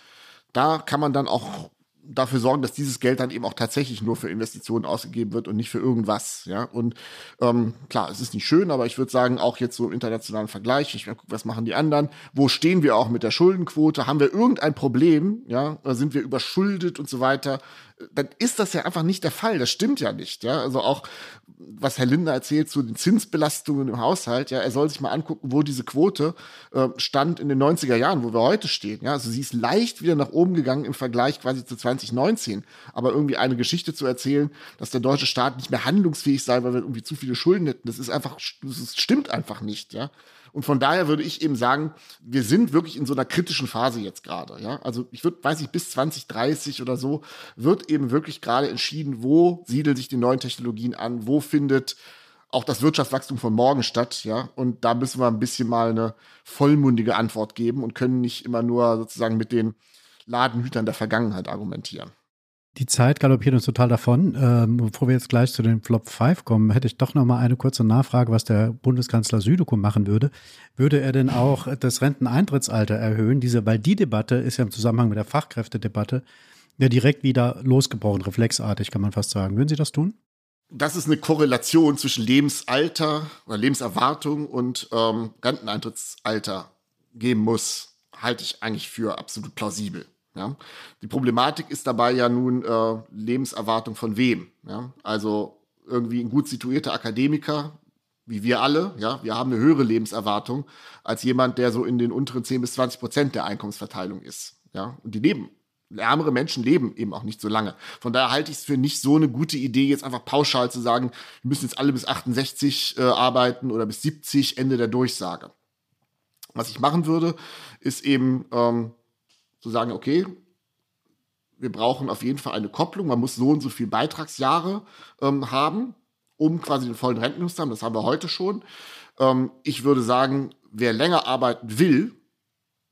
da 0.54 0.78
kann 0.78 1.00
man 1.00 1.14
dann 1.14 1.28
auch 1.28 1.72
dafür 2.10 2.39
sorgen, 2.39 2.62
dass 2.62 2.72
dieses 2.72 2.99
Geld 2.99 3.20
dann 3.20 3.32
eben 3.32 3.45
auch 3.45 3.53
tatsächlich 3.53 4.01
nur 4.01 4.16
für 4.16 4.30
Investitionen 4.30 4.86
ausgegeben 4.86 5.34
wird 5.34 5.47
und 5.47 5.55
nicht 5.55 5.70
für 5.70 5.80
irgendwas. 5.80 6.43
Ja, 6.45 6.64
und 6.64 6.95
ähm, 7.39 7.74
klar, 7.89 8.10
es 8.10 8.20
ist 8.20 8.34
nicht 8.34 8.47
schön, 8.47 8.72
aber 8.72 8.86
ich 8.86 8.97
würde 8.97 9.12
sagen, 9.12 9.38
auch 9.38 9.57
jetzt 9.57 9.76
so 9.76 9.86
im 9.88 9.93
internationalen 9.93 10.47
Vergleich, 10.47 10.95
ich 10.95 11.05
gucke, 11.05 11.24
was 11.28 11.45
machen 11.45 11.66
die 11.66 11.76
anderen, 11.76 12.10
wo 12.34 12.47
stehen 12.47 12.84
wir 12.84 12.95
auch 12.95 13.10
mit 13.10 13.24
der 13.24 13.32
Schuldenquote, 13.32 14.07
haben 14.07 14.20
wir 14.20 14.34
irgendein 14.34 14.74
Problem, 14.74 15.43
ja, 15.47 15.78
sind 15.86 16.14
wir 16.14 16.22
überschuldet 16.22 16.99
und 16.99 17.07
so 17.07 17.20
weiter, 17.20 17.60
dann 18.14 18.30
ist 18.39 18.60
das 18.60 18.74
ja 18.74 18.86
einfach 18.86 19.04
nicht 19.04 19.24
der 19.24 19.32
Fall. 19.32 19.60
Das 19.60 19.70
stimmt 19.70 20.00
ja 20.00 20.14
nicht. 20.14 20.43
Ja, 20.43 20.62
also 20.62 20.80
auch 20.82 21.04
was 21.58 21.97
Herr 21.97 22.06
Lindner 22.06 22.32
erzählt 22.32 22.70
zu 22.70 22.82
den 22.82 22.95
Zinsbelastungen 22.95 23.89
im 23.89 24.00
Haushalt. 24.00 24.52
Ja, 24.52 24.60
er 24.60 24.72
soll 24.72 24.89
sich 24.89 25.02
mal 25.02 25.12
angucken, 25.12 25.52
wo 25.52 25.62
diese 25.64 25.84
Quote 25.84 26.34
äh, 26.72 26.88
stand 26.97 27.39
in 27.39 27.50
den 27.50 27.62
90er 27.62 27.95
Jahren, 27.95 28.24
wo 28.24 28.34
wir 28.34 28.39
heute 28.39 28.68
stehen. 28.68 29.00
Ja, 29.04 29.14
also 29.14 29.30
sie 29.30 29.41
ist 29.41 29.54
leicht 29.54 30.02
wieder 30.02 30.16
nach 30.16 30.30
oben 30.30 30.54
gegangen 30.54 30.86
im 30.86 30.93
Vergleich 30.93 31.41
quasi 31.41 31.66
zu 31.66 31.76
2019. 31.76 32.64
Aber 32.93 33.12
irgendwie 33.12 33.38
eine 33.38 33.58
Geschichte 33.58 33.93
zu 33.93 34.06
erzählen, 34.06 34.50
dass 34.78 34.91
der 34.91 35.02
deutsche 35.02 35.26
Staat 35.26 35.58
nicht 35.58 35.70
mehr 35.70 35.84
handlungsfähig 35.84 36.43
sei, 36.43 36.64
weil 36.64 36.74
wir 36.74 36.82
irgendwie 36.82 37.04
zu 37.04 37.16
viele 37.16 37.36
Schulden 37.36 37.68
hätten, 37.68 37.88
das 37.88 38.00
ist 38.00 38.10
einfach, 38.10 38.38
das 38.62 38.95
stimmt 38.95 39.30
einfach 39.30 39.62
nicht. 39.62 39.93
Ja, 39.93 40.10
und 40.52 40.64
von 40.64 40.80
daher 40.80 41.08
würde 41.08 41.24
ich 41.24 41.41
eben 41.41 41.56
sagen, 41.56 41.93
wir 42.22 42.43
sind 42.43 42.74
wirklich 42.74 42.97
in 42.97 43.06
so 43.06 43.14
einer 43.14 43.26
kritischen 43.26 43.68
Phase 43.68 44.00
jetzt 44.00 44.24
gerade. 44.24 44.62
Ja? 44.62 44.78
Also 44.84 45.08
ich 45.12 45.24
würde, 45.24 45.38
weiß 45.41 45.62
ich, 45.62 45.70
bis 45.70 45.91
2030 45.91 46.82
oder 46.82 46.97
so 46.97 47.22
wird 47.56 47.89
eben 47.89 48.12
wirklich 48.12 48.41
gerade 48.41 48.70
entschieden, 48.70 49.24
wo 49.24 49.64
siedeln 49.68 49.95
sich 49.95 50.08
die 50.08 50.18
neuen 50.18 50.39
Technologien 50.39 50.95
an, 50.95 51.28
wo 51.28 51.39
findet 51.39 51.95
auch 52.52 52.64
das 52.64 52.82
Wirtschaftswachstum 52.82 53.38
von 53.38 53.54
morgen 53.54 53.84
statt, 53.84 54.24
ja. 54.24 54.50
Und 54.56 54.84
da 54.84 54.95
müssen 54.95 55.22
wir 55.22 55.28
ein 55.28 55.39
bisschen 55.39 55.68
mal 55.68 55.91
eine 55.91 56.16
vollmundige 56.43 57.16
Antwort 57.16 57.54
geben 57.54 57.84
und 57.84 57.93
können 57.93 58.22
nicht 58.22 58.43
immer 58.45 58.64
nur 58.64 58.97
sozusagen 58.97 59.38
mit 59.38 59.52
den 59.52 59.76
Ladenhütern 60.26 60.86
der 60.86 60.95
Vergangenheit 60.95 61.47
argumentieren. 61.47 62.12
Die 62.78 62.86
Zeit 62.86 63.20
galoppiert 63.20 63.55
uns 63.55 63.65
total 63.65 63.89
davon. 63.89 64.38
Ähm, 64.39 64.78
bevor 64.78 65.07
wir 65.07 65.15
jetzt 65.15 65.30
gleich 65.30 65.51
zu 65.51 65.61
den 65.61 65.82
Flop 65.82 66.07
5 66.07 66.45
kommen, 66.45 66.72
hätte 66.72 66.88
ich 66.88 66.97
doch 66.97 67.13
noch 67.13 67.26
mal 67.26 67.39
eine 67.39 67.55
kurze 67.55 67.84
Nachfrage, 67.84 68.32
was 68.32 68.43
der 68.43 68.72
Bundeskanzler 68.72 69.41
Südekum 69.41 69.82
machen 69.82 70.07
würde. 70.07 70.32
Würde 70.76 71.01
er 71.01 71.11
denn 71.11 71.30
auch 71.30 71.67
das 71.76 72.01
Renteneintrittsalter 72.01 72.95
erhöhen? 72.95 73.41
Diese, 73.41 73.65
weil 73.65 73.80
die 73.80 73.95
Debatte 73.95 74.36
ist 74.36 74.57
ja 74.57 74.63
im 74.63 74.72
Zusammenhang 74.72 75.09
mit 75.09 75.17
der 75.17 75.26
Fachkräftedebatte 75.26 76.24
ja 76.78 76.88
direkt 76.88 77.24
wieder 77.24 77.59
losgebrochen, 77.63 78.22
reflexartig, 78.22 78.91
kann 78.91 79.01
man 79.01 79.11
fast 79.11 79.32
sagen. 79.32 79.57
Würden 79.57 79.67
Sie 79.67 79.76
das 79.76 79.91
tun? 79.91 80.13
Das 80.72 80.95
ist 80.95 81.07
eine 81.07 81.17
Korrelation 81.17 81.97
zwischen 81.97 82.24
Lebensalter 82.24 83.30
oder 83.47 83.57
Lebenserwartung 83.57 84.45
und 84.45 84.88
ähm, 84.91 85.32
Renteneintrittsalter 85.43 86.72
geben 87.15 87.41
muss, 87.41 87.95
halte 88.15 88.43
ich 88.43 88.61
eigentlich 88.61 88.89
für 88.89 89.17
absolut 89.17 89.55
plausibel. 89.55 90.05
Ja? 90.40 90.56
Die 91.02 91.08
Problematik 91.08 91.70
ist 91.70 91.86
dabei 91.86 92.12
ja 92.12 92.30
nun 92.30 92.64
äh, 92.64 92.96
Lebenserwartung 93.12 93.96
von 93.96 94.18
wem. 94.18 94.48
Ja? 94.66 94.94
Also 95.04 95.62
irgendwie 95.86 96.22
ein 96.22 96.30
gut 96.30 96.48
situierter 96.48 96.94
Akademiker, 96.94 97.78
wie 98.26 98.44
wir 98.44 98.62
alle, 98.62 98.94
ja, 98.98 99.20
wir 99.24 99.36
haben 99.36 99.52
eine 99.52 99.62
höhere 99.62 99.84
Lebenserwartung 99.84 100.66
als 101.04 101.24
jemand, 101.24 101.58
der 101.58 101.72
so 101.72 101.84
in 101.84 101.98
den 101.98 102.12
unteren 102.12 102.44
10 102.44 102.62
bis 102.62 102.74
20 102.74 103.00
Prozent 103.00 103.36
der 103.36 103.46
Einkommensverteilung 103.46 104.22
ist. 104.22 104.62
Ja? 104.74 104.98
Und 105.04 105.14
die 105.14 105.20
leben 105.20 105.50
ärmere 105.98 106.32
Menschen 106.32 106.64
leben 106.64 106.96
eben 106.96 107.14
auch 107.14 107.24
nicht 107.24 107.42
so 107.42 107.48
lange. 107.48 107.76
Von 108.00 108.14
daher 108.14 108.32
halte 108.32 108.52
ich 108.52 108.60
es 108.60 108.64
für 108.64 108.78
nicht 108.78 109.02
so 109.02 109.16
eine 109.16 109.28
gute 109.28 109.58
Idee, 109.58 109.88
jetzt 109.88 110.04
einfach 110.04 110.24
pauschal 110.24 110.72
zu 110.72 110.80
sagen, 110.80 111.12
wir 111.42 111.50
müssen 111.50 111.66
jetzt 111.66 111.80
alle 111.80 111.92
bis 111.92 112.06
68 112.06 112.96
äh, 112.98 113.02
arbeiten 113.02 113.72
oder 113.72 113.88
bis 113.88 114.04
70, 114.04 114.60
Ende 114.60 114.78
der 114.78 114.88
Durchsage. 114.88 115.52
Was 116.54 116.70
ich 116.70 116.80
machen 116.80 117.08
würde, 117.08 117.36
ist 117.80 118.04
eben 118.04 118.46
ähm, 118.52 118.92
zu 119.60 119.70
sagen, 119.70 119.91
okay, 119.91 120.26
wir 121.57 121.72
brauchen 121.72 122.10
auf 122.10 122.24
jeden 122.24 122.39
Fall 122.39 122.53
eine 122.53 122.70
Kopplung. 122.70 123.07
Man 123.07 123.20
muss 123.20 123.36
so 123.36 123.49
und 123.49 123.62
so 123.62 123.70
viele 123.70 123.89
Beitragsjahre 123.89 124.82
ähm, 125.22 125.51
haben, 125.51 125.93
um 126.38 126.62
quasi 126.62 126.86
den 126.86 126.95
vollen 126.95 127.18
Rentennuss 127.18 127.55
zu 127.55 127.62
haben. 127.62 127.70
Das 127.70 127.84
haben 127.84 127.95
wir 127.95 128.03
heute 128.03 128.30
schon. 128.30 128.64
Ähm, 129.20 129.51
ich 129.64 129.84
würde 129.84 130.01
sagen, 130.01 130.51
wer 130.72 130.93
länger 130.93 131.28
arbeiten 131.28 131.80
will, 131.80 132.16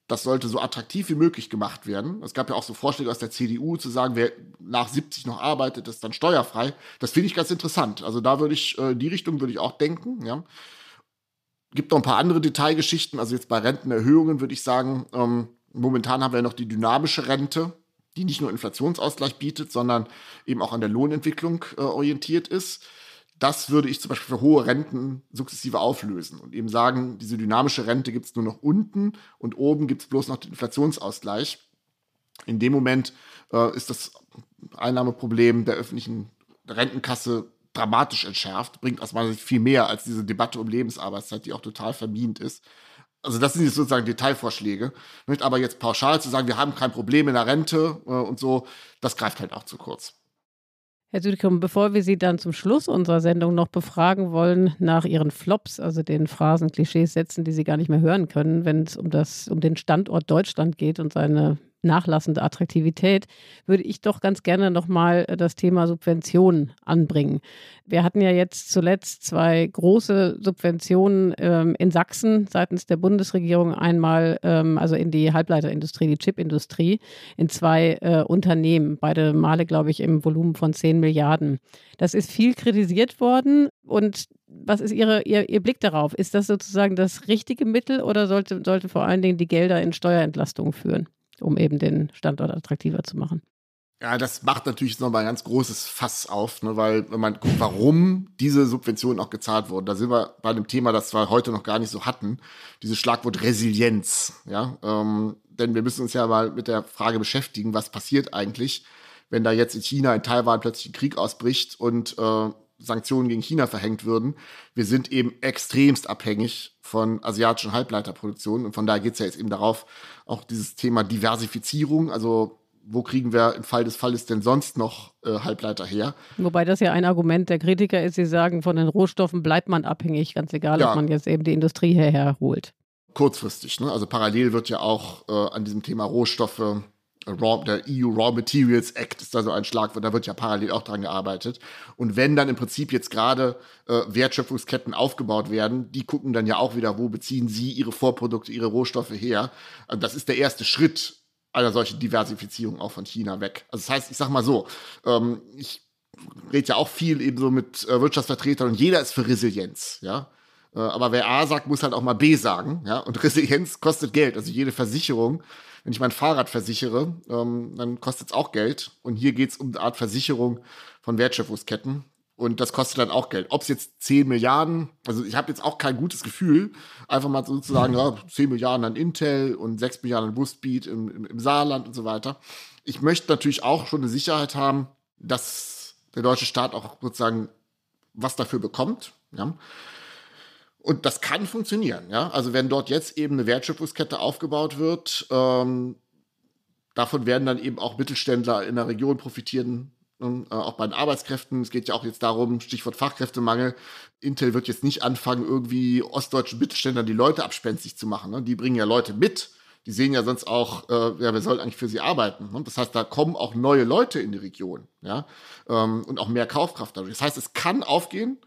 das 0.07 0.23
sollte 0.23 0.47
so 0.47 0.59
attraktiv 0.59 1.09
wie 1.09 1.15
möglich 1.15 1.49
gemacht 1.49 1.85
werden. 1.85 2.23
Es 2.23 2.33
gab 2.33 2.49
ja 2.49 2.55
auch 2.55 2.63
so 2.63 2.73
Vorschläge 2.73 3.11
aus 3.11 3.19
der 3.19 3.29
CDU 3.29 3.75
zu 3.75 3.89
sagen, 3.89 4.15
wer 4.15 4.31
nach 4.59 4.87
70 4.87 5.25
noch 5.25 5.41
arbeitet, 5.41 5.87
ist 5.87 6.03
dann 6.03 6.13
steuerfrei. 6.13 6.73
Das 6.99 7.11
finde 7.11 7.27
ich 7.27 7.33
ganz 7.33 7.51
interessant. 7.51 8.03
Also 8.03 8.21
da 8.21 8.39
würde 8.39 8.53
ich, 8.53 8.77
äh, 8.77 8.95
die 8.95 9.09
Richtung 9.09 9.41
würde 9.41 9.51
ich 9.51 9.59
auch 9.59 9.77
denken, 9.77 10.25
ja. 10.25 10.43
Gibt 11.73 11.91
noch 11.91 11.97
ein 11.99 12.03
paar 12.03 12.17
andere 12.17 12.39
Detailgeschichten. 12.39 13.19
Also 13.19 13.35
jetzt 13.35 13.49
bei 13.49 13.59
Rentenerhöhungen 13.59 14.39
würde 14.39 14.53
ich 14.53 14.63
sagen, 14.63 15.05
ähm, 15.13 15.49
Momentan 15.77 16.23
haben 16.23 16.33
wir 16.33 16.41
noch 16.41 16.53
die 16.53 16.67
dynamische 16.67 17.27
Rente, 17.27 17.73
die 18.15 18.25
nicht 18.25 18.41
nur 18.41 18.49
Inflationsausgleich 18.49 19.35
bietet, 19.35 19.71
sondern 19.71 20.07
eben 20.45 20.61
auch 20.61 20.73
an 20.73 20.81
der 20.81 20.89
Lohnentwicklung 20.89 21.63
äh, 21.77 21.81
orientiert 21.81 22.47
ist. 22.47 22.83
Das 23.39 23.69
würde 23.69 23.87
ich 23.89 24.01
zum 24.01 24.09
Beispiel 24.09 24.35
für 24.37 24.41
hohe 24.41 24.65
Renten 24.65 25.21
sukzessive 25.31 25.79
auflösen 25.79 26.39
und 26.39 26.55
eben 26.55 26.69
sagen, 26.69 27.19
diese 27.19 27.37
dynamische 27.37 27.85
Rente 27.85 28.11
gibt 28.11 28.25
es 28.25 28.35
nur 28.35 28.43
noch 28.43 28.57
unten 28.63 29.13
und 29.37 29.55
oben 29.57 29.87
gibt 29.87 30.01
es 30.01 30.07
bloß 30.07 30.27
noch 30.27 30.37
den 30.37 30.51
Inflationsausgleich. 30.51 31.59
In 32.47 32.57
dem 32.57 32.73
Moment 32.73 33.13
äh, 33.53 33.75
ist 33.75 33.91
das 33.91 34.11
Einnahmeproblem 34.75 35.65
der 35.65 35.75
öffentlichen 35.75 36.31
Rentenkasse 36.67 37.51
dramatisch 37.73 38.25
entschärft, 38.25 38.81
bringt 38.81 39.01
aus 39.01 39.13
meiner 39.13 39.29
Sicht 39.29 39.43
viel 39.43 39.59
mehr 39.59 39.87
als 39.87 40.03
diese 40.03 40.23
Debatte 40.23 40.59
um 40.59 40.67
Lebensarbeitszeit, 40.67 41.45
die 41.45 41.53
auch 41.53 41.61
total 41.61 41.93
vermint 41.93 42.39
ist. 42.39 42.63
Also 43.27 43.39
das 43.39 43.53
sind 43.53 43.65
jetzt 43.65 43.75
sozusagen 43.75 44.05
Detailvorschläge. 44.05 44.93
Nicht? 45.27 45.41
Aber 45.41 45.59
jetzt 45.59 45.79
pauschal 45.79 46.21
zu 46.21 46.29
sagen, 46.29 46.47
wir 46.47 46.55
haben 46.55 46.73
kein 46.75 46.93
Problem 46.93 47.27
in 47.27 47.33
der 47.33 47.45
Rente 47.45 48.01
äh, 48.05 48.09
und 48.09 48.39
so, 48.39 48.65
das 49.01 49.17
greift 49.17 49.41
halt 49.41 49.51
auch 49.51 49.63
zu 49.63 49.77
kurz. 49.77 50.13
Herr 51.11 51.21
Südekum, 51.21 51.59
bevor 51.59 51.93
wir 51.93 52.03
Sie 52.03 52.17
dann 52.17 52.37
zum 52.37 52.53
Schluss 52.53 52.87
unserer 52.87 53.19
Sendung 53.19 53.53
noch 53.53 53.67
befragen 53.67 54.31
wollen 54.31 54.75
nach 54.79 55.03
Ihren 55.03 55.31
Flops, 55.31 55.81
also 55.81 56.03
den 56.03 56.27
Phrasen, 56.27 56.71
Klischees, 56.71 57.13
Sätzen, 57.13 57.43
die 57.43 57.51
Sie 57.51 57.65
gar 57.65 57.75
nicht 57.75 57.89
mehr 57.89 57.99
hören 57.99 58.29
können, 58.29 58.63
wenn 58.63 58.83
es 58.83 58.95
um, 58.95 59.09
um 59.49 59.59
den 59.59 59.75
Standort 59.75 60.31
Deutschland 60.31 60.77
geht 60.77 60.99
und 60.99 61.11
seine 61.11 61.57
nachlassende 61.81 62.41
Attraktivität, 62.41 63.25
würde 63.65 63.83
ich 63.83 64.01
doch 64.01 64.19
ganz 64.19 64.43
gerne 64.43 64.71
nochmal 64.71 65.25
äh, 65.27 65.37
das 65.37 65.55
Thema 65.55 65.87
Subventionen 65.87 66.73
anbringen. 66.85 67.39
Wir 67.85 68.03
hatten 68.03 68.21
ja 68.21 68.31
jetzt 68.31 68.71
zuletzt 68.71 69.23
zwei 69.23 69.67
große 69.67 70.37
Subventionen 70.41 71.33
ähm, 71.37 71.75
in 71.79 71.91
Sachsen 71.91 72.47
seitens 72.47 72.85
der 72.85 72.97
Bundesregierung. 72.97 73.73
Einmal 73.73 74.39
ähm, 74.43 74.77
also 74.77 74.95
in 74.95 75.11
die 75.11 75.33
Halbleiterindustrie, 75.33 76.07
die 76.07 76.17
Chipindustrie, 76.17 76.99
in 77.37 77.49
zwei 77.49 77.97
äh, 78.01 78.23
Unternehmen. 78.23 78.97
Beide 78.97 79.33
Male, 79.33 79.65
glaube 79.65 79.91
ich, 79.91 80.01
im 80.01 80.25
Volumen 80.25 80.55
von 80.55 80.73
10 80.73 80.99
Milliarden. 80.99 81.59
Das 81.97 82.13
ist 82.13 82.31
viel 82.31 82.53
kritisiert 82.53 83.19
worden. 83.21 83.69
Und 83.85 84.25
was 84.47 84.81
ist 84.81 84.91
Ihre, 84.91 85.23
Ihr, 85.23 85.49
Ihr 85.49 85.61
Blick 85.61 85.79
darauf? 85.79 86.13
Ist 86.13 86.33
das 86.33 86.47
sozusagen 86.47 86.95
das 86.95 87.27
richtige 87.27 87.65
Mittel 87.65 88.01
oder 88.01 88.27
sollte, 88.27 88.61
sollte 88.65 88.89
vor 88.89 89.03
allen 89.03 89.21
Dingen 89.21 89.37
die 89.37 89.47
Gelder 89.47 89.81
in 89.81 89.93
Steuerentlastungen 89.93 90.73
führen? 90.73 91.07
Um 91.41 91.57
eben 91.57 91.79
den 91.79 92.11
Standort 92.13 92.51
attraktiver 92.51 93.03
zu 93.03 93.17
machen. 93.17 93.41
Ja, 93.99 94.19
das 94.19 94.43
macht 94.43 94.67
natürlich 94.67 94.99
nochmal 94.99 95.23
ein 95.23 95.27
ganz 95.27 95.43
großes 95.43 95.87
Fass 95.87 96.27
auf, 96.27 96.61
ne, 96.61 96.77
weil 96.77 97.09
wenn 97.09 97.19
man 97.19 97.39
guckt, 97.39 97.59
warum 97.59 98.27
diese 98.39 98.67
Subventionen 98.67 99.19
auch 99.19 99.31
gezahlt 99.31 99.69
wurden, 99.69 99.87
da 99.87 99.95
sind 99.95 100.11
wir 100.11 100.35
bei 100.43 100.51
einem 100.51 100.67
Thema, 100.67 100.91
das 100.91 101.15
wir 101.15 101.31
heute 101.31 101.51
noch 101.51 101.63
gar 101.63 101.79
nicht 101.79 101.89
so 101.89 102.05
hatten, 102.05 102.37
dieses 102.83 102.99
Schlagwort 102.99 103.41
Resilienz. 103.41 104.33
Ja, 104.45 104.77
ähm, 104.83 105.37
denn 105.47 105.73
wir 105.73 105.81
müssen 105.81 106.03
uns 106.03 106.13
ja 106.13 106.27
mal 106.27 106.51
mit 106.51 106.67
der 106.67 106.83
Frage 106.83 107.17
beschäftigen, 107.17 107.73
was 107.73 107.89
passiert 107.91 108.35
eigentlich, 108.35 108.85
wenn 109.31 109.43
da 109.43 109.51
jetzt 109.51 109.73
in 109.73 109.81
China, 109.81 110.13
in 110.13 110.21
Taiwan 110.21 110.59
plötzlich 110.59 110.89
ein 110.89 110.93
Krieg 110.93 111.17
ausbricht 111.17 111.79
und 111.79 112.19
äh, 112.19 112.49
Sanktionen 112.77 113.29
gegen 113.29 113.41
China 113.41 113.65
verhängt 113.65 114.05
würden. 114.05 114.35
Wir 114.75 114.85
sind 114.85 115.11
eben 115.11 115.33
extremst 115.41 116.07
abhängig 116.07 116.76
von 116.87 117.23
asiatischen 117.23 117.73
Halbleiterproduktionen. 117.73 118.65
Und 118.65 118.73
von 118.73 118.87
daher 118.87 119.01
geht 119.01 119.13
es 119.13 119.19
ja 119.19 119.25
jetzt 119.25 119.37
eben 119.37 119.49
darauf, 119.49 119.85
auch 120.25 120.43
dieses 120.43 120.75
Thema 120.75 121.03
Diversifizierung, 121.03 122.11
also 122.11 122.59
wo 122.89 123.03
kriegen 123.03 123.33
wir 123.33 123.53
im 123.55 123.63
Fall 123.63 123.83
des 123.83 123.97
Falles 123.97 124.25
denn 124.25 124.41
sonst 124.41 124.77
noch 124.77 125.13
äh, 125.25 125.39
Halbleiter 125.39 125.85
her? 125.85 126.15
Wobei 126.37 126.63
das 126.63 126.79
ja 126.79 126.93
ein 126.93 127.03
Argument 127.03 127.49
der 127.49 127.59
Kritiker 127.59 128.01
ist, 128.01 128.15
sie 128.15 128.25
sagen, 128.25 128.61
von 128.61 128.77
den 128.77 128.87
Rohstoffen 128.87 129.43
bleibt 129.43 129.67
man 129.67 129.83
abhängig, 129.83 130.33
ganz 130.33 130.53
egal, 130.53 130.79
ja. 130.79 130.89
ob 130.89 130.95
man 130.95 131.09
jetzt 131.09 131.27
eben 131.27 131.43
die 131.43 131.51
Industrie 131.51 131.93
hierher 131.93 132.37
holt. 132.39 132.73
Kurzfristig, 133.13 133.81
ne? 133.81 133.91
Also 133.91 134.07
parallel 134.07 134.53
wird 134.53 134.69
ja 134.69 134.79
auch 134.79 135.27
äh, 135.27 135.53
an 135.53 135.65
diesem 135.65 135.83
Thema 135.83 136.05
Rohstoffe 136.05 136.81
Raw, 137.27 137.63
der 137.63 137.83
EU 137.89 138.09
Raw 138.09 138.35
Materials 138.35 138.91
Act 138.91 139.21
ist 139.21 139.35
da 139.35 139.43
so 139.43 139.51
ein 139.51 139.63
Schlagwort, 139.63 140.03
da 140.03 140.13
wird 140.13 140.25
ja 140.25 140.33
parallel 140.33 140.71
auch 140.71 140.83
dran 140.83 141.01
gearbeitet. 141.01 141.59
Und 141.95 142.15
wenn 142.15 142.35
dann 142.35 142.49
im 142.49 142.55
Prinzip 142.55 142.93
jetzt 142.93 143.09
gerade 143.09 143.57
äh, 143.87 144.01
Wertschöpfungsketten 144.07 144.93
aufgebaut 144.93 145.49
werden, 145.51 145.91
die 145.91 146.05
gucken 146.05 146.33
dann 146.33 146.47
ja 146.47 146.57
auch 146.57 146.75
wieder, 146.75 146.97
wo 146.97 147.09
beziehen 147.09 147.47
sie 147.47 147.71
ihre 147.71 147.91
Vorprodukte, 147.91 148.51
ihre 148.51 148.67
Rohstoffe 148.67 149.11
her. 149.11 149.51
Also 149.87 149.99
das 149.99 150.15
ist 150.15 150.27
der 150.27 150.37
erste 150.37 150.63
Schritt 150.65 151.17
einer 151.53 151.71
solchen 151.71 151.99
Diversifizierung 151.99 152.79
auch 152.79 152.91
von 152.91 153.05
China 153.05 153.39
weg. 153.39 153.65
Also 153.71 153.83
das 153.83 153.89
heißt, 153.89 154.11
ich 154.11 154.17
sag 154.17 154.29
mal 154.29 154.43
so, 154.43 154.67
ähm, 155.05 155.41
ich 155.55 155.81
rede 156.51 156.69
ja 156.69 156.75
auch 156.75 156.87
viel 156.87 157.21
eben 157.21 157.37
so 157.37 157.51
mit 157.51 157.87
äh, 157.87 157.99
Wirtschaftsvertretern 158.01 158.69
und 158.69 158.79
jeder 158.79 159.01
ist 159.01 159.11
für 159.13 159.27
Resilienz, 159.27 159.99
ja. 160.01 160.29
Äh, 160.75 160.79
aber 160.79 161.11
wer 161.11 161.27
A 161.27 161.47
sagt, 161.47 161.67
muss 161.67 161.83
halt 161.83 161.93
auch 161.93 162.01
mal 162.01 162.13
B 162.13 162.35
sagen, 162.35 162.83
ja. 162.85 162.99
Und 162.99 163.21
Resilienz 163.23 163.79
kostet 163.79 164.13
Geld. 164.13 164.35
Also 164.35 164.51
jede 164.51 164.71
Versicherung 164.71 165.43
wenn 165.87 165.93
ich 165.93 166.01
mein 166.01 166.11
Fahrrad 166.11 166.49
versichere, 166.49 167.13
ähm, 167.29 167.73
dann 167.77 168.01
kostet 168.01 168.27
es 168.27 168.33
auch 168.33 168.51
Geld. 168.51 168.91
Und 169.03 169.15
hier 169.15 169.31
geht 169.31 169.51
es 169.51 169.55
um 169.55 169.69
eine 169.69 169.79
Art 169.79 169.95
Versicherung 169.95 170.59
von 170.99 171.17
Wertschöpfungsketten. 171.17 172.03
Und 172.35 172.59
das 172.59 172.73
kostet 172.73 172.97
dann 172.97 173.09
auch 173.09 173.29
Geld. 173.29 173.47
Ob 173.51 173.61
es 173.61 173.69
jetzt 173.69 174.01
10 174.01 174.27
Milliarden, 174.27 174.89
also 175.07 175.23
ich 175.23 175.35
habe 175.35 175.47
jetzt 175.47 175.63
auch 175.63 175.77
kein 175.77 175.95
gutes 175.95 176.23
Gefühl, 176.23 176.73
einfach 177.07 177.29
mal 177.29 177.45
sozusagen, 177.45 177.93
ja, 177.93 178.17
10 178.29 178.49
Milliarden 178.49 178.83
an 178.83 178.97
Intel 178.97 179.55
und 179.55 179.79
6 179.79 180.03
Milliarden 180.03 180.31
an 180.31 180.35
Busbeat 180.35 180.87
im, 180.87 181.09
im, 181.09 181.25
im 181.25 181.39
Saarland 181.39 181.87
und 181.87 181.93
so 181.93 182.03
weiter. 182.03 182.41
Ich 182.83 183.01
möchte 183.01 183.31
natürlich 183.31 183.63
auch 183.63 183.87
schon 183.87 184.01
eine 184.01 184.09
Sicherheit 184.09 184.55
haben, 184.55 184.89
dass 185.19 185.95
der 186.15 186.23
deutsche 186.23 186.43
Staat 186.43 186.73
auch 186.73 186.97
sozusagen 187.01 187.47
was 188.13 188.35
dafür 188.35 188.59
bekommt. 188.59 189.13
Ja. 189.31 189.53
Und 190.87 191.05
das 191.05 191.19
kann 191.19 191.45
funktionieren, 191.47 192.09
ja. 192.09 192.29
Also 192.29 192.53
wenn 192.53 192.69
dort 192.69 192.89
jetzt 192.89 193.17
eben 193.17 193.33
eine 193.33 193.45
Wertschöpfungskette 193.45 194.19
aufgebaut 194.19 194.77
wird, 194.77 195.27
ähm, 195.31 195.97
davon 196.95 197.25
werden 197.25 197.45
dann 197.45 197.59
eben 197.59 197.77
auch 197.77 197.97
Mittelständler 197.97 198.65
in 198.65 198.75
der 198.75 198.87
Region 198.87 199.17
profitieren, 199.17 199.91
äh, 200.21 200.25
auch 200.49 200.77
bei 200.77 200.87
den 200.87 200.93
Arbeitskräften. 200.93 201.61
Es 201.61 201.71
geht 201.71 201.89
ja 201.89 201.93
auch 201.93 202.05
jetzt 202.05 202.23
darum, 202.23 202.61
Stichwort 202.61 202.95
Fachkräftemangel. 202.95 203.75
Intel 204.21 204.53
wird 204.53 204.69
jetzt 204.69 204.85
nicht 204.85 205.03
anfangen, 205.03 205.43
irgendwie 205.43 206.03
ostdeutschen 206.03 206.57
Mittelständlern 206.57 207.05
die 207.05 207.11
Leute 207.11 207.43
abspenstig 207.43 207.97
zu 207.97 208.07
machen. 208.07 208.31
Ne? 208.31 208.41
Die 208.41 208.55
bringen 208.55 208.77
ja 208.77 208.85
Leute 208.85 209.13
mit. 209.13 209.49
Die 209.87 209.91
sehen 209.91 210.13
ja 210.13 210.23
sonst 210.23 210.47
auch, 210.47 210.87
äh, 210.87 211.21
ja, 211.21 211.33
wer 211.33 211.41
soll 211.41 211.59
eigentlich 211.59 211.75
für 211.75 211.89
sie 211.89 211.99
arbeiten? 211.99 212.53
Ne? 212.53 212.63
Das 212.63 212.77
heißt, 212.77 212.95
da 212.95 213.03
kommen 213.03 213.35
auch 213.35 213.55
neue 213.55 213.83
Leute 213.83 214.21
in 214.21 214.31
die 214.31 214.37
Region, 214.37 214.87
ja, 215.01 215.27
ähm, 215.67 216.05
und 216.05 216.17
auch 216.17 216.29
mehr 216.29 216.47
Kaufkraft 216.47 216.95
dadurch. 216.95 217.11
Das 217.11 217.21
heißt, 217.21 217.37
es 217.37 217.51
kann 217.51 217.83
aufgehen. 217.83 218.37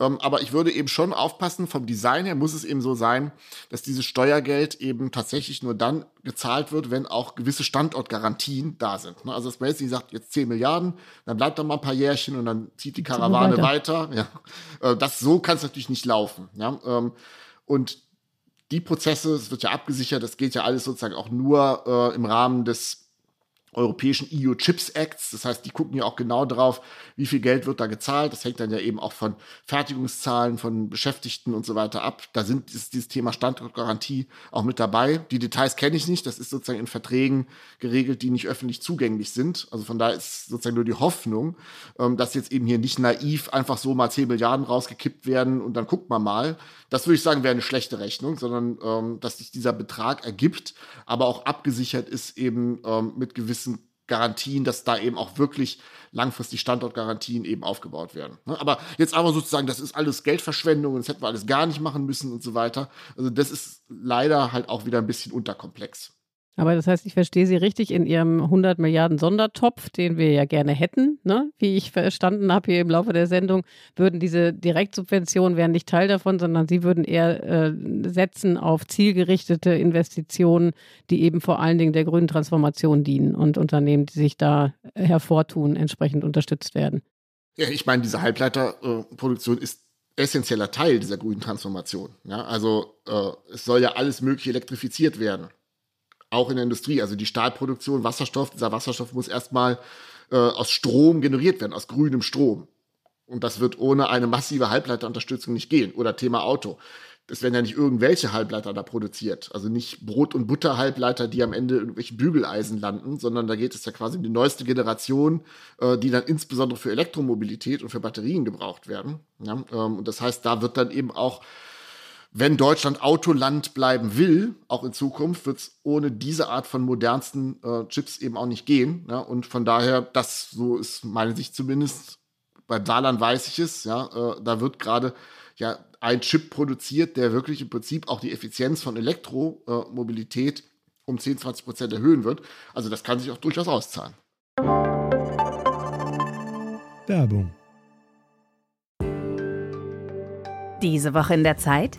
Ähm, 0.00 0.18
aber 0.20 0.40
ich 0.40 0.52
würde 0.52 0.72
eben 0.72 0.88
schon 0.88 1.12
aufpassen, 1.12 1.66
vom 1.66 1.86
Design 1.86 2.24
her 2.24 2.34
muss 2.34 2.54
es 2.54 2.64
eben 2.64 2.80
so 2.80 2.94
sein, 2.94 3.30
dass 3.68 3.82
dieses 3.82 4.04
Steuergeld 4.04 4.76
eben 4.76 5.12
tatsächlich 5.12 5.62
nur 5.62 5.74
dann 5.74 6.06
gezahlt 6.24 6.72
wird, 6.72 6.90
wenn 6.90 7.06
auch 7.06 7.34
gewisse 7.34 7.62
Standortgarantien 7.62 8.78
da 8.78 8.98
sind. 8.98 9.24
Ne? 9.24 9.34
Also 9.34 9.50
dass 9.50 9.60
man 9.60 9.68
jetzt 9.68 9.80
nicht 9.80 9.90
sagt, 9.90 10.12
jetzt 10.12 10.32
10 10.32 10.48
Milliarden, 10.48 10.94
dann 11.26 11.36
bleibt 11.36 11.58
da 11.58 11.62
mal 11.62 11.74
ein 11.74 11.80
paar 11.80 11.92
Jährchen 11.92 12.36
und 12.38 12.46
dann 12.46 12.70
zieht 12.76 12.96
die 12.96 13.02
Karawane 13.02 13.58
weiter. 13.58 14.10
weiter. 14.10 14.10
Ja. 14.20 14.26
Äh, 14.80 14.96
das 14.96 15.20
so 15.20 15.38
kann 15.38 15.56
es 15.56 15.62
natürlich 15.62 15.88
nicht 15.90 16.06
laufen. 16.06 16.48
Ja. 16.54 16.80
Ähm, 16.84 17.12
und 17.66 17.98
die 18.70 18.80
Prozesse, 18.80 19.34
es 19.34 19.50
wird 19.50 19.62
ja 19.62 19.70
abgesichert, 19.70 20.22
das 20.22 20.36
geht 20.36 20.54
ja 20.54 20.64
alles 20.64 20.84
sozusagen 20.84 21.14
auch 21.14 21.30
nur 21.30 21.84
äh, 21.86 22.14
im 22.14 22.24
Rahmen 22.24 22.64
des 22.64 23.09
europäischen 23.72 24.28
EU 24.32 24.54
Chips 24.54 24.90
Acts. 24.90 25.30
Das 25.30 25.44
heißt, 25.44 25.64
die 25.64 25.70
gucken 25.70 25.96
ja 25.96 26.04
auch 26.04 26.16
genau 26.16 26.44
drauf, 26.44 26.80
wie 27.16 27.26
viel 27.26 27.40
Geld 27.40 27.66
wird 27.66 27.80
da 27.80 27.86
gezahlt. 27.86 28.32
Das 28.32 28.44
hängt 28.44 28.60
dann 28.60 28.70
ja 28.70 28.78
eben 28.78 28.98
auch 28.98 29.12
von 29.12 29.36
Fertigungszahlen, 29.66 30.58
von 30.58 30.90
Beschäftigten 30.90 31.54
und 31.54 31.64
so 31.64 31.74
weiter 31.74 32.02
ab. 32.02 32.22
Da 32.32 32.44
sind 32.44 32.72
ist 32.74 32.92
dieses 32.92 33.08
Thema 33.08 33.32
Standortgarantie 33.32 34.26
auch 34.50 34.64
mit 34.64 34.80
dabei. 34.80 35.18
Die 35.18 35.38
Details 35.38 35.76
kenne 35.76 35.96
ich 35.96 36.08
nicht. 36.08 36.26
Das 36.26 36.38
ist 36.38 36.50
sozusagen 36.50 36.80
in 36.80 36.86
Verträgen 36.86 37.46
geregelt, 37.78 38.22
die 38.22 38.30
nicht 38.30 38.48
öffentlich 38.48 38.82
zugänglich 38.82 39.30
sind. 39.30 39.68
Also 39.70 39.84
von 39.84 39.98
daher 39.98 40.16
ist 40.16 40.46
sozusagen 40.46 40.76
nur 40.76 40.84
die 40.84 40.94
Hoffnung, 40.94 41.56
ähm, 41.98 42.16
dass 42.16 42.34
jetzt 42.34 42.52
eben 42.52 42.66
hier 42.66 42.78
nicht 42.78 42.98
naiv 42.98 43.50
einfach 43.50 43.78
so 43.78 43.94
mal 43.94 44.10
10 44.10 44.28
Milliarden 44.28 44.66
rausgekippt 44.66 45.26
werden 45.26 45.60
und 45.60 45.74
dann 45.74 45.86
guckt 45.86 46.10
man 46.10 46.22
mal. 46.22 46.56
Das 46.90 47.06
würde 47.06 47.14
ich 47.14 47.22
sagen, 47.22 47.42
wäre 47.42 47.52
eine 47.52 47.62
schlechte 47.62 47.98
Rechnung, 47.98 48.38
sondern 48.38 48.78
ähm, 48.82 49.20
dass 49.20 49.38
sich 49.38 49.50
dieser 49.50 49.72
Betrag 49.72 50.24
ergibt, 50.24 50.74
aber 51.06 51.26
auch 51.26 51.46
abgesichert 51.46 52.08
ist 52.08 52.36
eben 52.36 52.80
ähm, 52.84 53.14
mit 53.16 53.34
gewissen 53.34 53.90
Garantien, 54.08 54.64
dass 54.64 54.84
da 54.84 54.98
eben 54.98 55.16
auch 55.16 55.38
wirklich 55.38 55.80
langfristig 56.12 56.60
Standortgarantien 56.60 57.44
eben 57.44 57.62
aufgebaut 57.62 58.14
werden. 58.14 58.38
Ne? 58.44 58.60
Aber 58.60 58.78
jetzt 58.98 59.14
aber 59.14 59.32
sozusagen, 59.32 59.68
das 59.68 59.80
ist 59.80 59.94
alles 59.94 60.24
Geldverschwendung 60.24 60.96
das 60.96 61.08
hätten 61.08 61.22
wir 61.22 61.28
alles 61.28 61.46
gar 61.46 61.64
nicht 61.64 61.80
machen 61.80 62.04
müssen 62.04 62.32
und 62.32 62.42
so 62.42 62.52
weiter. 62.52 62.90
Also 63.16 63.30
das 63.30 63.50
ist 63.50 63.84
leider 63.88 64.52
halt 64.52 64.68
auch 64.68 64.84
wieder 64.84 64.98
ein 64.98 65.06
bisschen 65.06 65.32
unterkomplex. 65.32 66.19
Aber 66.60 66.74
das 66.74 66.86
heißt, 66.86 67.06
ich 67.06 67.14
verstehe 67.14 67.46
Sie 67.46 67.56
richtig 67.56 67.90
in 67.90 68.04
Ihrem 68.04 68.42
100 68.42 68.78
Milliarden 68.78 69.16
Sondertopf, 69.16 69.88
den 69.88 70.18
wir 70.18 70.30
ja 70.30 70.44
gerne 70.44 70.72
hätten, 70.72 71.18
ne? 71.24 71.50
wie 71.58 71.74
ich 71.74 71.90
verstanden 71.90 72.52
habe 72.52 72.70
hier 72.70 72.82
im 72.82 72.90
Laufe 72.90 73.14
der 73.14 73.26
Sendung, 73.26 73.64
würden 73.96 74.20
diese 74.20 74.52
Direktsubventionen 74.52 75.56
wären 75.56 75.70
nicht 75.70 75.88
Teil 75.88 76.06
davon, 76.06 76.38
sondern 76.38 76.68
Sie 76.68 76.82
würden 76.82 77.04
eher 77.04 77.42
äh, 77.42 77.72
setzen 78.06 78.58
auf 78.58 78.86
zielgerichtete 78.86 79.70
Investitionen, 79.70 80.72
die 81.08 81.22
eben 81.22 81.40
vor 81.40 81.60
allen 81.60 81.78
Dingen 81.78 81.94
der 81.94 82.04
grünen 82.04 82.28
Transformation 82.28 83.04
dienen 83.04 83.34
und 83.34 83.56
Unternehmen, 83.56 84.04
die 84.04 84.18
sich 84.18 84.36
da 84.36 84.74
hervortun, 84.94 85.76
entsprechend 85.76 86.24
unterstützt 86.24 86.74
werden. 86.74 87.00
Ja, 87.56 87.70
ich 87.70 87.86
meine, 87.86 88.02
diese 88.02 88.20
Halbleiterproduktion 88.20 89.56
äh, 89.56 89.62
ist 89.62 89.80
essentieller 90.16 90.70
Teil 90.70 91.00
dieser 91.00 91.16
grünen 91.16 91.40
Transformation. 91.40 92.10
Ja? 92.24 92.44
Also 92.44 92.98
äh, 93.08 93.30
es 93.54 93.64
soll 93.64 93.80
ja 93.80 93.92
alles 93.92 94.20
Mögliche 94.20 94.50
elektrifiziert 94.50 95.18
werden 95.18 95.48
auch 96.30 96.48
in 96.48 96.56
der 96.56 96.64
Industrie. 96.64 97.02
Also 97.02 97.16
die 97.16 97.26
Stahlproduktion, 97.26 98.04
Wasserstoff, 98.04 98.50
dieser 98.50 98.72
Wasserstoff 98.72 99.12
muss 99.12 99.28
erstmal 99.28 99.78
äh, 100.30 100.36
aus 100.36 100.70
Strom 100.70 101.20
generiert 101.20 101.60
werden, 101.60 101.72
aus 101.72 101.88
grünem 101.88 102.22
Strom. 102.22 102.68
Und 103.26 103.44
das 103.44 103.60
wird 103.60 103.78
ohne 103.78 104.08
eine 104.08 104.26
massive 104.26 104.70
Halbleiterunterstützung 104.70 105.54
nicht 105.54 105.70
gehen. 105.70 105.92
Oder 105.92 106.16
Thema 106.16 106.42
Auto. 106.42 106.78
Es 107.28 107.42
werden 107.42 107.54
ja 107.54 107.62
nicht 107.62 107.76
irgendwelche 107.76 108.32
Halbleiter 108.32 108.72
da 108.72 108.82
produziert. 108.82 109.50
Also 109.54 109.68
nicht 109.68 110.04
Brot- 110.04 110.34
und 110.34 110.48
Butterhalbleiter, 110.48 111.28
die 111.28 111.44
am 111.44 111.52
Ende 111.52 111.74
in 111.74 111.80
irgendwelchen 111.82 112.16
Bügeleisen 112.16 112.80
landen, 112.80 113.20
sondern 113.20 113.46
da 113.46 113.54
geht 113.54 113.76
es 113.76 113.84
ja 113.84 113.92
quasi 113.92 114.16
um 114.16 114.24
die 114.24 114.28
neueste 114.28 114.64
Generation, 114.64 115.42
äh, 115.80 115.96
die 115.96 116.10
dann 116.10 116.24
insbesondere 116.24 116.76
für 116.78 116.90
Elektromobilität 116.90 117.84
und 117.84 117.90
für 117.90 118.00
Batterien 118.00 118.44
gebraucht 118.44 118.88
werden. 118.88 119.20
Ähm, 119.46 119.64
und 119.70 120.08
das 120.08 120.20
heißt, 120.20 120.44
da 120.44 120.60
wird 120.60 120.76
dann 120.76 120.90
eben 120.90 121.12
auch 121.12 121.40
wenn 122.32 122.56
Deutschland 122.56 123.02
Autoland 123.02 123.74
bleiben 123.74 124.16
will, 124.16 124.54
auch 124.68 124.84
in 124.84 124.92
Zukunft, 124.92 125.46
wird 125.46 125.58
es 125.58 125.80
ohne 125.82 126.12
diese 126.12 126.48
Art 126.48 126.66
von 126.66 126.82
modernsten 126.82 127.60
äh, 127.62 127.86
Chips 127.88 128.18
eben 128.18 128.36
auch 128.36 128.46
nicht 128.46 128.66
gehen. 128.66 129.06
Ja? 129.10 129.18
Und 129.18 129.46
von 129.46 129.64
daher, 129.64 130.00
das 130.00 130.50
so 130.50 130.76
ist 130.76 131.04
meine 131.04 131.34
Sicht 131.34 131.54
zumindest. 131.56 132.14
Bei 132.68 132.82
Saarland 132.84 133.20
weiß 133.20 133.48
ich 133.48 133.58
es, 133.58 133.82
ja, 133.82 134.06
äh, 134.06 134.42
da 134.42 134.60
wird 134.60 134.78
gerade 134.78 135.12
ja 135.56 135.78
ein 135.98 136.20
Chip 136.20 136.50
produziert, 136.50 137.16
der 137.16 137.32
wirklich 137.32 137.60
im 137.62 137.68
Prinzip 137.68 138.08
auch 138.08 138.20
die 138.20 138.30
Effizienz 138.30 138.80
von 138.80 138.96
Elektromobilität 138.96 140.62
um 141.04 141.18
10, 141.18 141.38
20 141.38 141.64
Prozent 141.64 141.92
erhöhen 141.92 142.22
wird. 142.22 142.42
Also 142.72 142.88
das 142.88 143.02
kann 143.02 143.18
sich 143.18 143.32
auch 143.32 143.38
durchaus 143.38 143.66
auszahlen. 143.66 144.14
Werbung. 147.08 147.50
Diese 150.80 151.12
Woche 151.12 151.34
in 151.34 151.42
der 151.42 151.56
Zeit? 151.56 151.98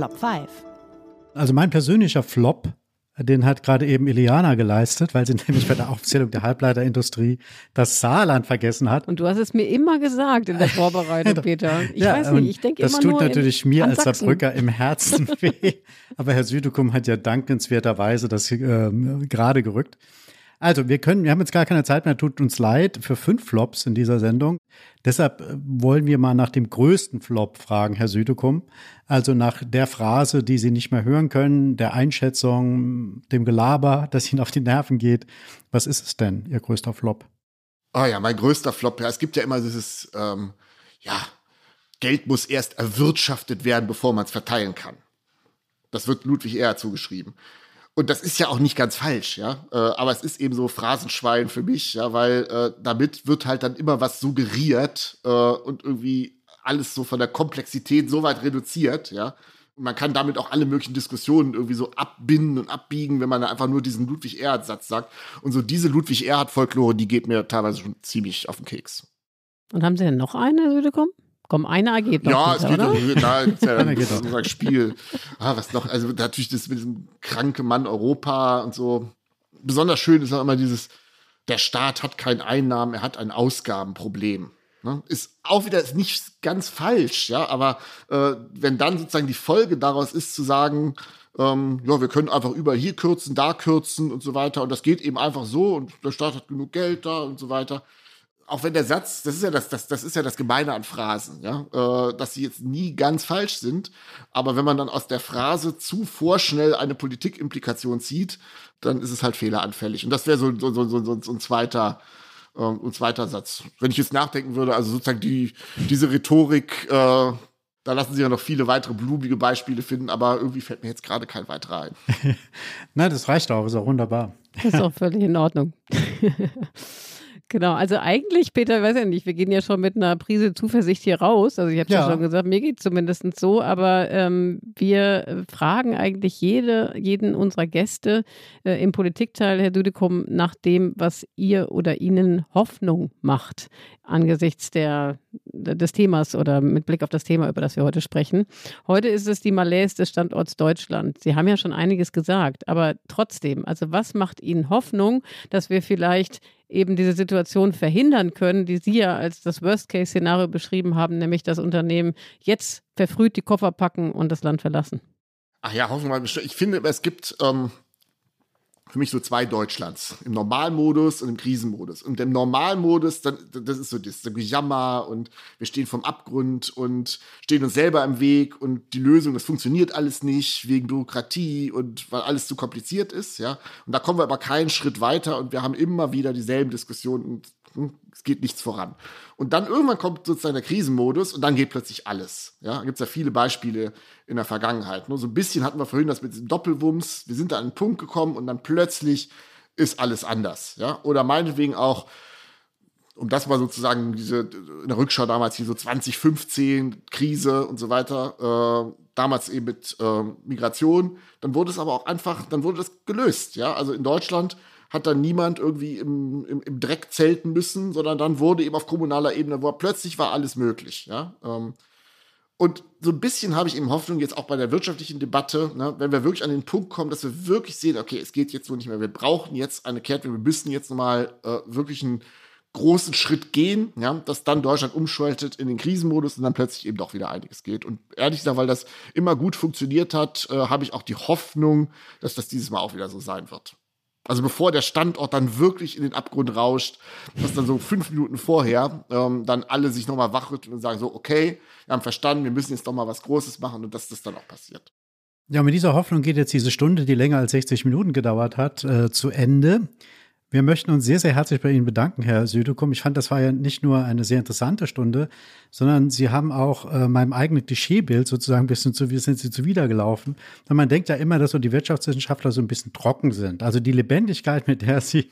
Flop 0.00 0.18
5. 0.18 0.48
Also 1.34 1.52
mein 1.52 1.68
persönlicher 1.68 2.22
Flop, 2.22 2.68
den 3.18 3.44
hat 3.44 3.62
gerade 3.62 3.86
eben 3.86 4.06
Iliana 4.06 4.54
geleistet, 4.54 5.12
weil 5.12 5.26
sie 5.26 5.34
nämlich 5.46 5.68
bei 5.68 5.74
der 5.74 5.90
Aufzählung 5.90 6.30
der 6.30 6.40
Halbleiterindustrie 6.40 7.38
das 7.74 8.00
Saarland 8.00 8.46
vergessen 8.46 8.88
hat. 8.88 9.06
Und 9.08 9.20
du 9.20 9.26
hast 9.26 9.36
es 9.36 9.52
mir 9.52 9.68
immer 9.68 9.98
gesagt 9.98 10.48
in 10.48 10.56
der 10.56 10.68
Vorbereitung, 10.70 11.34
Peter. 11.42 11.82
Ich 11.92 12.02
ja, 12.02 12.14
weiß 12.14 12.30
nicht, 12.30 12.48
ich 12.48 12.60
denke 12.60 12.80
immer 12.80 12.90
Das 12.90 13.00
tut 13.00 13.20
natürlich 13.20 13.66
mir 13.66 13.84
als 13.84 14.04
Saarbrücker 14.04 14.54
im 14.54 14.68
Herzen 14.68 15.28
weh. 15.40 15.74
Aber 16.16 16.32
Herr 16.32 16.44
Südekum 16.44 16.94
hat 16.94 17.06
ja 17.06 17.18
dankenswerterweise 17.18 18.28
das 18.28 18.50
äh, 18.50 18.58
gerade 19.28 19.62
gerückt. 19.62 19.98
Also, 20.62 20.88
wir 20.90 20.98
können, 20.98 21.24
wir 21.24 21.30
haben 21.30 21.40
jetzt 21.40 21.52
gar 21.52 21.64
keine 21.64 21.84
Zeit 21.84 22.04
mehr, 22.04 22.18
tut 22.18 22.38
uns 22.38 22.58
leid 22.58 22.98
für 23.00 23.16
fünf 23.16 23.46
Flops 23.46 23.86
in 23.86 23.94
dieser 23.94 24.20
Sendung. 24.20 24.58
Deshalb 25.06 25.40
äh, 25.40 25.56
wollen 25.56 26.06
wir 26.06 26.18
mal 26.18 26.34
nach 26.34 26.50
dem 26.50 26.68
größten 26.68 27.22
Flop 27.22 27.56
fragen, 27.56 27.94
Herr 27.94 28.08
Südekum. 28.08 28.68
Also 29.06 29.32
nach 29.32 29.62
der 29.64 29.86
Phrase, 29.86 30.44
die 30.44 30.58
Sie 30.58 30.70
nicht 30.70 30.90
mehr 30.90 31.02
hören 31.02 31.30
können, 31.30 31.78
der 31.78 31.94
Einschätzung, 31.94 33.22
dem 33.32 33.46
Gelaber, 33.46 34.06
das 34.12 34.30
Ihnen 34.30 34.40
auf 34.40 34.50
die 34.50 34.60
Nerven 34.60 34.98
geht. 34.98 35.26
Was 35.70 35.86
ist 35.86 36.06
es 36.06 36.16
denn, 36.18 36.44
Ihr 36.50 36.60
größter 36.60 36.92
Flop? 36.92 37.24
Oh 37.94 38.04
ja, 38.04 38.20
mein 38.20 38.36
größter 38.36 38.74
Flop. 38.74 39.00
Ja, 39.00 39.08
es 39.08 39.18
gibt 39.18 39.36
ja 39.36 39.42
immer 39.42 39.62
dieses, 39.62 40.10
ähm, 40.14 40.52
ja, 41.00 41.26
Geld 42.00 42.26
muss 42.26 42.44
erst 42.44 42.78
erwirtschaftet 42.78 43.64
werden, 43.64 43.86
bevor 43.86 44.12
man 44.12 44.26
es 44.26 44.30
verteilen 44.30 44.74
kann. 44.74 44.96
Das 45.90 46.06
wird 46.06 46.24
Ludwig 46.24 46.56
Erhard 46.56 46.78
zugeschrieben. 46.78 47.34
Und 48.00 48.08
das 48.08 48.22
ist 48.22 48.38
ja 48.38 48.48
auch 48.48 48.58
nicht 48.58 48.76
ganz 48.76 48.96
falsch, 48.96 49.36
ja. 49.36 49.66
Äh, 49.72 49.76
aber 49.76 50.10
es 50.10 50.22
ist 50.22 50.40
eben 50.40 50.54
so 50.54 50.68
Phrasenschwein 50.68 51.50
für 51.50 51.62
mich, 51.62 51.92
ja, 51.92 52.14
weil 52.14 52.46
äh, 52.50 52.72
damit 52.82 53.26
wird 53.26 53.44
halt 53.44 53.62
dann 53.62 53.76
immer 53.76 54.00
was 54.00 54.20
suggeriert 54.20 55.18
äh, 55.22 55.28
und 55.28 55.84
irgendwie 55.84 56.40
alles 56.62 56.94
so 56.94 57.04
von 57.04 57.18
der 57.18 57.28
Komplexität 57.28 58.08
so 58.08 58.22
weit 58.22 58.42
reduziert, 58.42 59.10
ja. 59.10 59.36
Und 59.74 59.84
man 59.84 59.94
kann 59.94 60.14
damit 60.14 60.38
auch 60.38 60.50
alle 60.50 60.64
möglichen 60.64 60.94
Diskussionen 60.94 61.52
irgendwie 61.52 61.74
so 61.74 61.90
abbinden 61.90 62.56
und 62.56 62.70
abbiegen, 62.70 63.20
wenn 63.20 63.28
man 63.28 63.42
da 63.42 63.48
einfach 63.48 63.68
nur 63.68 63.82
diesen 63.82 64.06
Ludwig 64.06 64.40
Erhard-Satz 64.40 64.88
sagt. 64.88 65.12
Und 65.42 65.52
so 65.52 65.60
diese 65.60 65.88
Ludwig 65.88 66.26
Erhard-Folklore, 66.26 66.94
die 66.94 67.06
geht 67.06 67.26
mir 67.26 67.48
teilweise 67.48 67.82
schon 67.82 67.96
ziemlich 68.00 68.48
auf 68.48 68.56
den 68.56 68.64
Keks. 68.64 69.08
Und 69.74 69.84
haben 69.84 69.98
Sie 69.98 70.04
denn 70.04 70.16
noch 70.16 70.34
eine, 70.34 70.72
Südekom? 70.72 71.10
Komm, 71.50 71.66
einer 71.66 72.00
geht 72.00 72.22
noch. 72.22 72.30
Ja, 72.30 72.54
es 72.54 72.62
geht 72.62 72.78
oder? 72.78 72.94
Noch, 72.94 73.14
da 73.20 73.40
ist 73.40 73.62
ja 73.64 73.82
dann 73.82 73.96
das 73.96 74.48
Spiel. 74.48 74.94
Ah, 75.40 75.56
was 75.56 75.72
noch? 75.72 75.84
Also 75.84 76.06
natürlich 76.06 76.48
das 76.48 76.68
mit 76.68 76.78
diesem 76.78 77.08
kranken 77.20 77.66
Mann 77.66 77.88
Europa 77.88 78.60
und 78.60 78.72
so. 78.72 79.10
Besonders 79.60 79.98
schön 79.98 80.22
ist 80.22 80.32
auch 80.32 80.42
immer 80.42 80.54
dieses, 80.54 80.90
der 81.48 81.58
Staat 81.58 82.04
hat 82.04 82.16
keine 82.18 82.44
Einnahmen, 82.44 82.94
er 82.94 83.02
hat 83.02 83.16
ein 83.16 83.32
Ausgabenproblem. 83.32 84.52
Ne? 84.84 85.02
Ist 85.08 85.40
auch 85.42 85.66
wieder 85.66 85.82
nicht 85.92 86.40
ganz 86.40 86.68
falsch, 86.68 87.30
ja, 87.30 87.48
aber 87.48 87.78
äh, 88.10 88.34
wenn 88.52 88.78
dann 88.78 88.98
sozusagen 88.98 89.26
die 89.26 89.34
Folge 89.34 89.76
daraus 89.76 90.12
ist 90.12 90.36
zu 90.36 90.44
sagen, 90.44 90.94
ähm, 91.36 91.82
ja, 91.84 92.00
wir 92.00 92.06
können 92.06 92.28
einfach 92.28 92.52
überall 92.52 92.78
hier 92.78 92.94
kürzen, 92.94 93.34
da 93.34 93.54
kürzen 93.54 94.12
und 94.12 94.22
so 94.22 94.34
weiter 94.34 94.62
und 94.62 94.70
das 94.70 94.82
geht 94.82 95.00
eben 95.00 95.18
einfach 95.18 95.46
so 95.46 95.74
und 95.74 95.92
der 96.04 96.12
Staat 96.12 96.36
hat 96.36 96.46
genug 96.46 96.70
Geld 96.70 97.06
da 97.06 97.22
und 97.22 97.40
so 97.40 97.48
weiter 97.48 97.82
auch 98.50 98.64
wenn 98.64 98.72
der 98.72 98.84
Satz, 98.84 99.22
das 99.22 99.36
ist 99.36 99.44
ja 99.44 99.50
das, 99.50 99.68
das, 99.68 99.86
das 99.86 100.02
ist 100.02 100.16
ja 100.16 100.22
das 100.22 100.36
Gemeine 100.36 100.74
an 100.74 100.82
Phrasen, 100.82 101.40
ja, 101.42 101.66
äh, 101.72 102.14
dass 102.16 102.34
sie 102.34 102.42
jetzt 102.42 102.60
nie 102.60 102.96
ganz 102.96 103.24
falsch 103.24 103.58
sind, 103.58 103.92
aber 104.32 104.56
wenn 104.56 104.64
man 104.64 104.76
dann 104.76 104.88
aus 104.88 105.06
der 105.06 105.20
Phrase 105.20 105.78
zu 105.78 106.04
vorschnell 106.04 106.74
eine 106.74 106.96
Politikimplikation 106.96 108.00
zieht, 108.00 108.40
dann 108.80 109.02
ist 109.02 109.10
es 109.10 109.22
halt 109.22 109.36
fehleranfällig. 109.36 110.04
Und 110.04 110.10
das 110.10 110.26
wäre 110.26 110.36
so, 110.36 110.52
so, 110.58 110.72
so, 110.72 110.88
so, 110.88 111.20
so 111.22 111.32
ein 111.32 111.38
zweiter, 111.38 112.00
ähm, 112.56 112.80
ein 112.84 112.92
zweiter 112.92 113.28
Satz. 113.28 113.62
Wenn 113.78 113.92
ich 113.92 113.98
jetzt 113.98 114.12
nachdenken 114.12 114.56
würde, 114.56 114.74
also 114.74 114.90
sozusagen 114.90 115.20
die, 115.20 115.52
diese 115.76 116.10
Rhetorik, 116.10 116.88
äh, 116.90 117.32
Da 117.82 117.94
lassen 117.94 118.12
sich 118.12 118.22
ja 118.22 118.28
noch 118.28 118.40
viele 118.40 118.66
weitere 118.66 118.94
blumige 118.94 119.36
Beispiele 119.36 119.82
finden, 119.82 120.10
aber 120.10 120.38
irgendwie 120.38 120.60
fällt 120.60 120.82
mir 120.82 120.90
jetzt 120.90 121.02
gerade 121.02 121.26
kein 121.26 121.48
weiterer 121.48 121.82
ein. 121.82 121.94
Nein, 122.94 123.10
das 123.10 123.28
reicht 123.28 123.50
auch, 123.50 123.64
ist 123.64 123.74
auch 123.74 123.86
wunderbar. 123.86 124.34
Das 124.54 124.74
ist 124.74 124.80
auch 124.80 124.92
völlig 124.92 125.22
in 125.22 125.36
Ordnung. 125.36 125.72
Genau, 127.52 127.72
also 127.74 127.96
eigentlich, 127.96 128.52
Peter, 128.52 128.80
weiß 128.80 128.96
ja 128.96 129.04
nicht, 129.04 129.26
wir 129.26 129.34
gehen 129.34 129.50
ja 129.50 129.60
schon 129.60 129.80
mit 129.80 129.96
einer 129.96 130.14
Prise 130.14 130.54
Zuversicht 130.54 131.02
hier 131.02 131.20
raus. 131.20 131.58
Also 131.58 131.72
ich 131.72 131.80
habe 131.80 131.92
ja. 131.92 132.08
schon 132.08 132.20
gesagt, 132.20 132.46
mir 132.46 132.60
geht 132.60 132.78
es 132.78 132.84
zumindest 132.84 133.24
so, 133.36 133.60
aber 133.60 134.08
ähm, 134.08 134.60
wir 134.76 135.44
fragen 135.50 135.96
eigentlich 135.96 136.40
jede, 136.40 136.94
jeden 136.96 137.34
unserer 137.34 137.66
Gäste 137.66 138.22
äh, 138.62 138.80
im 138.80 138.92
Politikteil, 138.92 139.60
Herr 139.60 139.72
Düdekum, 139.72 140.24
nach 140.28 140.54
dem, 140.54 140.92
was 140.94 141.26
ihr 141.34 141.72
oder 141.72 142.00
ihnen 142.00 142.46
Hoffnung 142.54 143.10
macht 143.20 143.66
angesichts 144.10 144.70
der, 144.70 145.18
des 145.44 145.92
Themas 145.92 146.34
oder 146.34 146.60
mit 146.60 146.86
Blick 146.86 147.02
auf 147.02 147.08
das 147.08 147.24
Thema, 147.24 147.48
über 147.48 147.60
das 147.60 147.76
wir 147.76 147.84
heute 147.84 148.00
sprechen. 148.00 148.46
Heute 148.86 149.08
ist 149.08 149.26
es 149.26 149.40
die 149.40 149.52
Malaise 149.52 149.96
des 149.96 150.08
Standorts 150.08 150.56
Deutschland. 150.56 151.18
Sie 151.22 151.34
haben 151.34 151.48
ja 151.48 151.56
schon 151.56 151.72
einiges 151.72 152.12
gesagt, 152.12 152.68
aber 152.68 152.94
trotzdem, 153.08 153.64
also 153.64 153.90
was 153.90 154.14
macht 154.14 154.40
Ihnen 154.40 154.68
Hoffnung, 154.68 155.22
dass 155.50 155.70
wir 155.70 155.82
vielleicht 155.82 156.40
eben 156.70 156.96
diese 156.96 157.12
Situation 157.12 157.72
verhindern 157.72 158.34
können, 158.34 158.66
die 158.66 158.78
Sie 158.78 158.98
ja 158.98 159.16
als 159.16 159.42
das 159.42 159.62
Worst-Case-Szenario 159.62 160.48
beschrieben 160.48 160.94
haben, 160.94 161.18
nämlich 161.18 161.42
das 161.42 161.58
Unternehmen 161.58 162.14
jetzt 162.40 162.82
verfrüht 162.96 163.36
die 163.36 163.42
Koffer 163.42 163.72
packen 163.72 164.12
und 164.12 164.30
das 164.30 164.42
Land 164.42 164.60
verlassen? 164.60 165.00
Ach 165.62 165.72
ja, 165.72 165.88
hoffen 165.88 166.08
wir 166.08 166.18
mal. 166.20 166.24
Ich 166.24 166.56
finde, 166.56 166.80
es 166.84 167.02
gibt 167.02 167.36
ähm, 167.42 167.70
für 168.90 168.98
mich 168.98 169.10
so 169.10 169.20
zwei 169.20 169.46
Deutschlands. 169.46 170.16
Im 170.24 170.32
Normalmodus 170.32 171.22
und 171.22 171.28
im 171.28 171.36
Krisenmodus. 171.36 172.02
Und 172.02 172.20
im 172.20 172.30
Normalmodus, 172.30 173.20
dann, 173.20 173.38
das 173.52 173.78
ist 173.78 173.90
so 173.90 173.98
das, 173.98 174.22
das 174.22 174.34
Gejammer 174.34 175.06
und 175.08 175.30
wir 175.58 175.66
stehen 175.66 175.86
vom 175.86 176.04
Abgrund 176.04 176.70
und 176.70 177.20
stehen 177.42 177.64
uns 177.64 177.74
selber 177.74 178.04
im 178.04 178.20
Weg 178.20 178.60
und 178.60 178.92
die 178.94 178.98
Lösung, 178.98 179.34
das 179.34 179.44
funktioniert 179.44 179.94
alles 179.94 180.22
nicht 180.22 180.68
wegen 180.68 180.86
Bürokratie 180.86 181.70
und 181.70 182.10
weil 182.10 182.22
alles 182.22 182.46
zu 182.46 182.56
kompliziert 182.56 183.12
ist, 183.12 183.38
ja. 183.38 183.58
Und 183.86 183.92
da 183.92 183.98
kommen 183.98 184.18
wir 184.18 184.24
aber 184.24 184.38
keinen 184.38 184.70
Schritt 184.70 185.00
weiter 185.00 185.38
und 185.38 185.52
wir 185.52 185.62
haben 185.62 185.74
immer 185.74 186.12
wieder 186.12 186.32
dieselben 186.32 186.70
Diskussionen 186.70 187.24
und 187.24 187.48
es 188.12 188.24
geht 188.24 188.42
nichts 188.42 188.60
voran. 188.60 188.94
Und 189.36 189.52
dann 189.52 189.66
irgendwann 189.66 189.98
kommt 189.98 190.26
sozusagen 190.26 190.54
der 190.54 190.62
Krisenmodus 190.62 191.32
und 191.32 191.40
dann 191.40 191.54
geht 191.54 191.70
plötzlich 191.70 192.06
alles. 192.06 192.56
Ja, 192.60 192.78
da 192.78 192.84
gibt 192.84 192.94
es 192.94 193.00
ja 193.00 193.06
viele 193.06 193.30
Beispiele 193.30 193.92
in 194.26 194.36
der 194.36 194.44
Vergangenheit. 194.44 195.08
Nur 195.08 195.18
so 195.18 195.26
ein 195.26 195.34
bisschen 195.34 195.64
hatten 195.64 195.78
wir 195.78 195.86
vorhin 195.86 196.08
das 196.08 196.22
mit 196.22 196.32
diesem 196.32 196.48
Doppelwumms. 196.48 197.24
Wir 197.26 197.34
sind 197.34 197.52
da 197.52 197.56
an 197.56 197.62
einen 197.62 197.74
Punkt 197.74 198.00
gekommen 198.00 198.36
und 198.36 198.46
dann 198.46 198.62
plötzlich 198.62 199.30
ist 199.76 199.98
alles 200.00 200.24
anders. 200.24 200.76
Ja, 200.76 201.00
oder 201.02 201.24
meinetwegen 201.24 201.74
auch, 201.74 202.06
um 203.14 203.28
das 203.28 203.46
mal 203.46 203.58
sozusagen 203.58 204.14
diese 204.14 204.40
in 204.82 204.88
der 204.88 204.96
Rückschau 204.96 205.26
damals 205.26 205.56
hier 205.56 205.66
so 205.66 205.74
2015 205.74 207.06
Krise 207.10 207.66
und 207.66 207.78
so 207.78 207.88
weiter, 207.88 208.92
äh, 208.96 209.02
damals 209.14 209.48
eben 209.48 209.66
mit 209.66 209.96
äh, 210.00 210.22
Migration, 210.44 211.18
dann 211.40 211.54
wurde 211.54 211.70
es 211.70 211.78
aber 211.78 211.92
auch 211.92 212.06
einfach, 212.06 212.46
dann 212.46 212.62
wurde 212.62 212.78
das 212.78 213.04
gelöst. 213.06 213.56
Ja, 213.56 213.74
also 213.74 213.92
in 213.92 214.02
Deutschland 214.02 214.56
hat 214.90 215.06
dann 215.06 215.20
niemand 215.20 215.58
irgendwie 215.58 215.98
im, 215.98 216.44
im, 216.46 216.62
im 216.62 216.80
Dreck 216.80 217.08
zelten 217.10 217.52
müssen, 217.52 217.92
sondern 217.92 218.18
dann 218.18 218.38
wurde 218.40 218.64
eben 218.64 218.74
auf 218.74 218.86
kommunaler 218.86 219.34
Ebene, 219.34 219.62
wo 219.62 219.70
plötzlich 219.72 220.18
war 220.18 220.32
alles 220.32 220.56
möglich. 220.56 221.06
Ja? 221.06 221.36
Ähm, 221.42 221.74
und 222.60 222.84
so 223.00 223.10
ein 223.10 223.20
bisschen 223.20 223.56
habe 223.56 223.70
ich 223.70 223.76
eben 223.76 223.88
Hoffnung, 223.88 224.20
jetzt 224.20 224.36
auch 224.36 224.44
bei 224.44 224.56
der 224.56 224.70
wirtschaftlichen 224.70 225.18
Debatte, 225.18 225.72
ne, 225.74 225.94
wenn 225.96 226.12
wir 226.12 226.24
wirklich 226.24 226.44
an 226.44 226.50
den 226.50 226.64
Punkt 226.64 226.90
kommen, 226.90 227.08
dass 227.08 227.24
wir 227.24 227.46
wirklich 227.46 227.76
sehen, 227.76 227.96
okay, 227.96 228.18
es 228.18 228.32
geht 228.32 228.52
jetzt 228.52 228.66
so 228.66 228.76
nicht 228.76 228.86
mehr. 228.86 229.00
Wir 229.00 229.08
brauchen 229.08 229.56
jetzt 229.56 229.86
eine 229.86 230.02
Kehrtwende, 230.02 230.36
wir 230.36 230.44
müssen 230.44 230.70
jetzt 230.70 230.90
nochmal 230.90 231.32
äh, 231.42 231.60
wirklich 231.64 232.02
einen 232.02 232.22
großen 232.74 233.14
Schritt 233.14 233.54
gehen, 233.54 233.94
ja, 233.96 234.12
dass 234.12 234.44
dann 234.44 234.60
Deutschland 234.60 234.94
umschaltet 234.94 235.56
in 235.56 235.68
den 235.68 235.78
Krisenmodus 235.78 236.36
und 236.36 236.42
dann 236.42 236.52
plötzlich 236.52 236.86
eben 236.86 236.98
doch 236.98 237.14
wieder 237.14 237.30
einiges 237.30 237.62
geht. 237.62 237.86
Und 237.86 237.98
ehrlich 238.16 238.40
gesagt, 238.40 238.58
weil 238.58 238.66
das 238.66 238.84
immer 239.14 239.36
gut 239.36 239.56
funktioniert 239.56 240.12
hat, 240.12 240.46
äh, 240.50 240.54
habe 240.54 240.84
ich 240.84 240.92
auch 240.92 241.02
die 241.02 241.16
Hoffnung, 241.16 241.90
dass 242.20 242.34
das 242.34 242.48
dieses 242.48 242.68
Mal 242.68 242.80
auch 242.80 242.94
wieder 242.94 243.08
so 243.08 243.20
sein 243.20 243.50
wird. 243.50 243.74
Also 244.28 244.42
bevor 244.42 244.70
der 244.70 244.82
Standort 244.82 245.32
dann 245.32 245.58
wirklich 245.58 245.96
in 245.96 246.02
den 246.02 246.12
Abgrund 246.12 246.54
rauscht, 246.54 246.98
dass 247.40 247.54
dann 247.54 247.66
so 247.66 247.78
fünf 247.78 248.10
Minuten 248.10 248.36
vorher 248.36 249.04
ähm, 249.10 249.46
dann 249.46 249.64
alle 249.64 249.90
sich 249.90 250.06
nochmal 250.06 250.32
wachrütteln 250.32 250.74
und 250.74 250.80
sagen 250.80 250.98
so, 250.98 251.14
okay, 251.14 251.58
wir 251.86 251.94
haben 251.94 252.02
verstanden, 252.02 252.44
wir 252.44 252.50
müssen 252.50 252.72
jetzt 252.72 252.86
doch 252.86 252.92
mal 252.92 253.06
was 253.06 253.22
Großes 253.22 253.60
machen 253.60 253.84
und 253.84 253.94
dass 253.94 254.08
das 254.08 254.22
dann 254.22 254.36
auch 254.36 254.46
passiert. 254.46 254.92
Ja, 255.48 255.62
mit 255.64 255.74
dieser 255.74 255.94
Hoffnung 255.94 256.22
geht 256.22 256.36
jetzt 256.36 256.52
diese 256.52 256.70
Stunde, 256.70 257.06
die 257.06 257.14
länger 257.14 257.38
als 257.38 257.50
60 257.52 257.84
Minuten 257.84 258.12
gedauert 258.12 258.56
hat, 258.56 258.84
äh, 258.84 259.10
zu 259.10 259.30
Ende. 259.30 259.88
Wir 260.52 260.64
möchten 260.64 260.90
uns 260.90 261.04
sehr, 261.04 261.20
sehr 261.20 261.36
herzlich 261.36 261.60
bei 261.60 261.70
Ihnen 261.70 261.84
bedanken, 261.84 262.22
Herr 262.22 262.44
Südekum. 262.48 262.90
Ich 262.90 263.02
fand, 263.02 263.16
das 263.16 263.30
war 263.30 263.40
ja 263.40 263.52
nicht 263.52 263.84
nur 263.84 264.04
eine 264.04 264.24
sehr 264.24 264.40
interessante 264.40 264.88
Stunde, 264.88 265.28
sondern 265.70 266.10
Sie 266.10 266.30
haben 266.30 266.50
auch 266.50 266.92
äh, 266.92 267.06
meinem 267.06 267.32
eigenen 267.32 267.64
Klischeebild 267.64 268.26
sozusagen 268.26 268.64
ein 268.64 268.66
bisschen 268.66 268.92
zu, 268.92 269.10
wie 269.10 269.18
sind 269.18 269.38
Sie 269.38 269.50
zuwidergelaufen. 269.50 270.34
Und 270.68 270.76
man 270.76 270.88
denkt 270.88 271.08
ja 271.08 271.14
immer, 271.14 271.38
dass 271.38 271.52
so 271.52 271.60
die 271.60 271.70
Wirtschaftswissenschaftler 271.70 272.50
so 272.50 272.60
ein 272.60 272.66
bisschen 272.66 272.92
trocken 272.92 273.30
sind. 273.30 273.62
Also 273.62 273.78
die 273.78 273.92
Lebendigkeit, 273.92 274.66
mit 274.66 274.82
der 274.82 275.00
Sie 275.00 275.30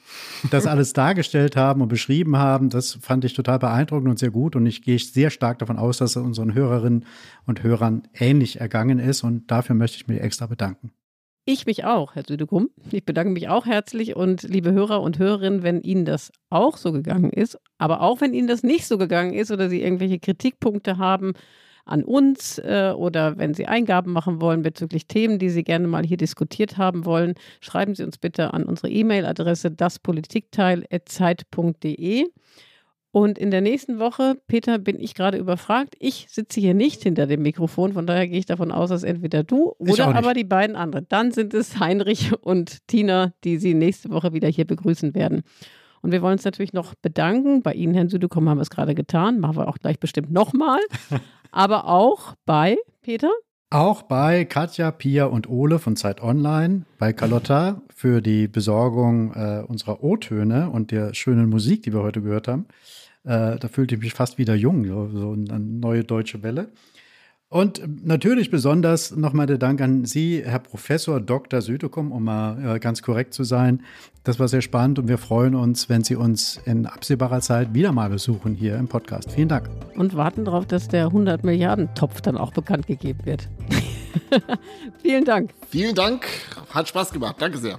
das 0.53 0.67
alles 0.69 0.93
dargestellt 0.93 1.57
haben 1.57 1.83
und 1.83 1.89
beschrieben 1.89 2.37
haben, 2.37 2.71
das 2.71 2.97
fand 3.01 3.25
ich 3.25 3.35
total 3.35 3.59
beeindruckend 3.59 4.11
und 4.11 4.21
sehr 4.21 4.31
gut. 4.31 4.55
Und 4.55 4.67
ich 4.67 4.83
gehe 4.83 5.01
sehr 5.01 5.31
stark 5.31 5.59
davon 5.59 5.79
aus, 5.79 5.99
dass 5.99 6.15
es 6.15 6.23
unseren 6.23 6.55
Hörerinnen 6.55 7.05
und 7.45 7.65
Hörern 7.65 8.05
ähnlich 8.15 8.61
ergangen 8.61 9.01
ist. 9.01 9.25
Und 9.25 9.51
dafür 9.51 9.75
möchte 9.75 9.97
ich 9.97 10.07
mich 10.07 10.21
extra 10.21 10.47
bedanken. 10.47 10.93
Ich 11.51 11.65
mich 11.65 11.87
auch, 11.87 12.15
Herr 12.15 12.25
Südekum. 12.29 12.69
Ich 12.91 13.07
bedanke 13.07 13.33
mich 13.33 13.49
auch 13.49 13.65
herzlich 13.65 14.15
und 14.15 14.43
liebe 14.43 14.73
Hörer 14.73 15.01
und 15.01 15.19
Hörerinnen, 15.19 15.63
wenn 15.63 15.81
Ihnen 15.81 16.05
das 16.05 16.31
auch 16.51 16.77
so 16.77 16.93
gegangen 16.93 17.31
ist, 17.31 17.59
aber 17.79 18.03
auch 18.03 18.21
wenn 18.21 18.35
Ihnen 18.35 18.49
das 18.49 18.63
nicht 18.63 18.87
so 18.87 18.99
gegangen 18.99 19.33
ist 19.33 19.51
oder 19.51 19.71
Sie 19.71 19.81
irgendwelche 19.81 20.19
Kritikpunkte 20.19 20.99
haben 20.99 21.33
an 21.87 22.05
uns 22.05 22.59
äh, 22.59 22.93
oder 22.95 23.39
wenn 23.39 23.55
Sie 23.55 23.65
Eingaben 23.65 24.13
machen 24.13 24.43
wollen 24.43 24.61
bezüglich 24.61 25.07
Themen, 25.07 25.39
die 25.39 25.49
Sie 25.49 25.65
gerne 25.65 25.89
mal 25.89 26.05
hier 26.05 26.19
diskutiert 26.19 26.77
haben 26.77 27.07
wollen, 27.07 27.33
schreiben 27.63 27.95
Sie 27.95 28.05
uns 28.05 28.19
bitte 28.19 28.53
an 28.53 28.65
unsere 28.65 28.91
E-Mail-Adresse 28.91 29.71
daspolitikteil.zeit.de. 29.71 32.27
Und 33.11 33.39
in 33.39 33.51
der 33.51 33.63
nächsten 33.63 33.99
Woche, 33.99 34.37
Peter, 34.47 34.79
bin 34.79 35.01
ich 35.01 35.15
gerade 35.15 35.39
überfragt. 35.39 35.95
Ich 35.99 36.27
sitze 36.29 36.61
hier 36.61 36.75
nicht 36.75 37.03
hinter 37.03 37.27
dem 37.27 37.43
Mikrofon, 37.43 37.95
von 37.95 38.07
daher 38.07 38.29
gehe 38.29 38.39
ich 38.39 38.47
davon 38.47 38.71
aus, 38.71 38.91
dass 38.91 39.03
entweder 39.03 39.43
du 39.45 39.75
oder 39.79 40.15
aber 40.15 40.35
die 40.35 40.45
beiden 40.45 40.77
anderen. 40.77 41.07
Dann 41.09 41.33
sind 41.33 41.55
es 41.55 41.81
Heinrich 41.81 42.33
und 42.43 42.87
Tina, 42.87 43.33
die 43.45 43.57
Sie 43.57 43.75
nächste 43.75 44.11
Woche 44.11 44.35
wieder 44.35 44.49
hier 44.49 44.67
begrüßen 44.67 45.15
werden. 45.15 45.43
Und 46.03 46.13
wir 46.13 46.23
wollen 46.23 46.35
uns 46.35 46.45
natürlich 46.45 46.73
noch 46.73 46.95
bedanken. 46.95 47.63
Bei 47.63 47.73
Ihnen, 47.73 47.95
Herrn 47.95 48.09
Südekom, 48.09 48.49
haben 48.49 48.59
wir 48.59 48.63
es 48.63 48.71
gerade 48.71 48.95
getan. 48.95 49.41
Machen 49.41 49.57
wir 49.57 49.69
auch 49.69 49.79
gleich 49.79 49.99
bestimmt 49.99 50.31
nochmal. 50.31 50.81
aber 51.51 51.89
auch 51.89 52.35
bei 52.45 52.77
Peter. 53.03 53.31
Auch 53.71 54.01
bei 54.01 54.47
Katja, 54.47 54.91
Pia 54.91 55.27
und 55.27 55.47
Ole 55.51 55.79
von 55.79 55.95
Zeit 55.95 56.23
Online, 56.23 56.87
bei 56.99 57.13
Carlotta 57.13 57.83
für 57.95 58.23
die 58.23 58.49
Besorgung 58.49 59.35
äh, 59.35 59.63
unserer 59.67 60.03
O-Töne 60.03 60.71
und 60.71 60.91
der 60.91 61.13
schönen 61.13 61.51
Musik, 61.51 61.83
die 61.83 61.93
wir 61.93 62.03
heute 62.03 62.23
gehört 62.23 62.49
haben. 62.49 62.65
Äh, 63.25 63.59
da 63.59 63.69
fühlte 63.69 63.97
ich 63.97 64.01
mich 64.01 64.15
fast 64.15 64.39
wieder 64.39 64.55
jung, 64.55 64.87
so, 64.87 65.11
so 65.11 65.33
eine 65.33 65.61
neue 65.61 66.03
deutsche 66.03 66.43
Welle. 66.43 66.71
Und 67.51 68.05
natürlich 68.07 68.51
besonders 68.51 69.17
nochmal 69.17 69.47
der 69.47 69.57
Dank 69.57 69.81
an 69.81 70.05
Sie, 70.05 70.43
Herr 70.45 70.59
Professor 70.59 71.19
Dr. 71.19 71.63
Südekum, 71.63 72.13
um 72.13 72.25
mal 72.25 72.77
äh, 72.77 72.79
ganz 72.79 73.01
korrekt 73.01 73.33
zu 73.33 73.43
sein. 73.43 73.83
Das 74.23 74.39
war 74.39 74.49
sehr 74.49 74.61
spannend 74.61 74.99
und 74.99 75.09
wir 75.09 75.17
freuen 75.17 75.55
uns, 75.55 75.89
wenn 75.89 76.05
Sie 76.05 76.15
uns 76.15 76.61
in 76.67 76.85
absehbarer 76.85 77.41
Zeit 77.41 77.73
wieder 77.73 77.93
mal 77.93 78.11
besuchen 78.11 78.55
hier 78.55 78.77
im 78.77 78.87
Podcast. 78.87 79.33
Vielen 79.33 79.49
Dank. 79.49 79.71
Und 79.95 80.15
warten 80.15 80.45
darauf, 80.45 80.67
dass 80.67 80.89
der 80.89 81.07
100 81.07 81.43
Milliarden 81.43 81.89
Topf 81.95 82.21
dann 82.21 82.37
auch 82.37 82.53
bekannt 82.53 82.87
gegeben 82.87 83.21
wird. 83.25 83.49
Vielen 85.03 85.25
Dank. 85.25 85.55
Vielen 85.71 85.95
Dank. 85.95 86.27
Hat 86.69 86.89
Spaß 86.89 87.13
gemacht. 87.13 87.37
Danke 87.39 87.57
sehr. 87.57 87.79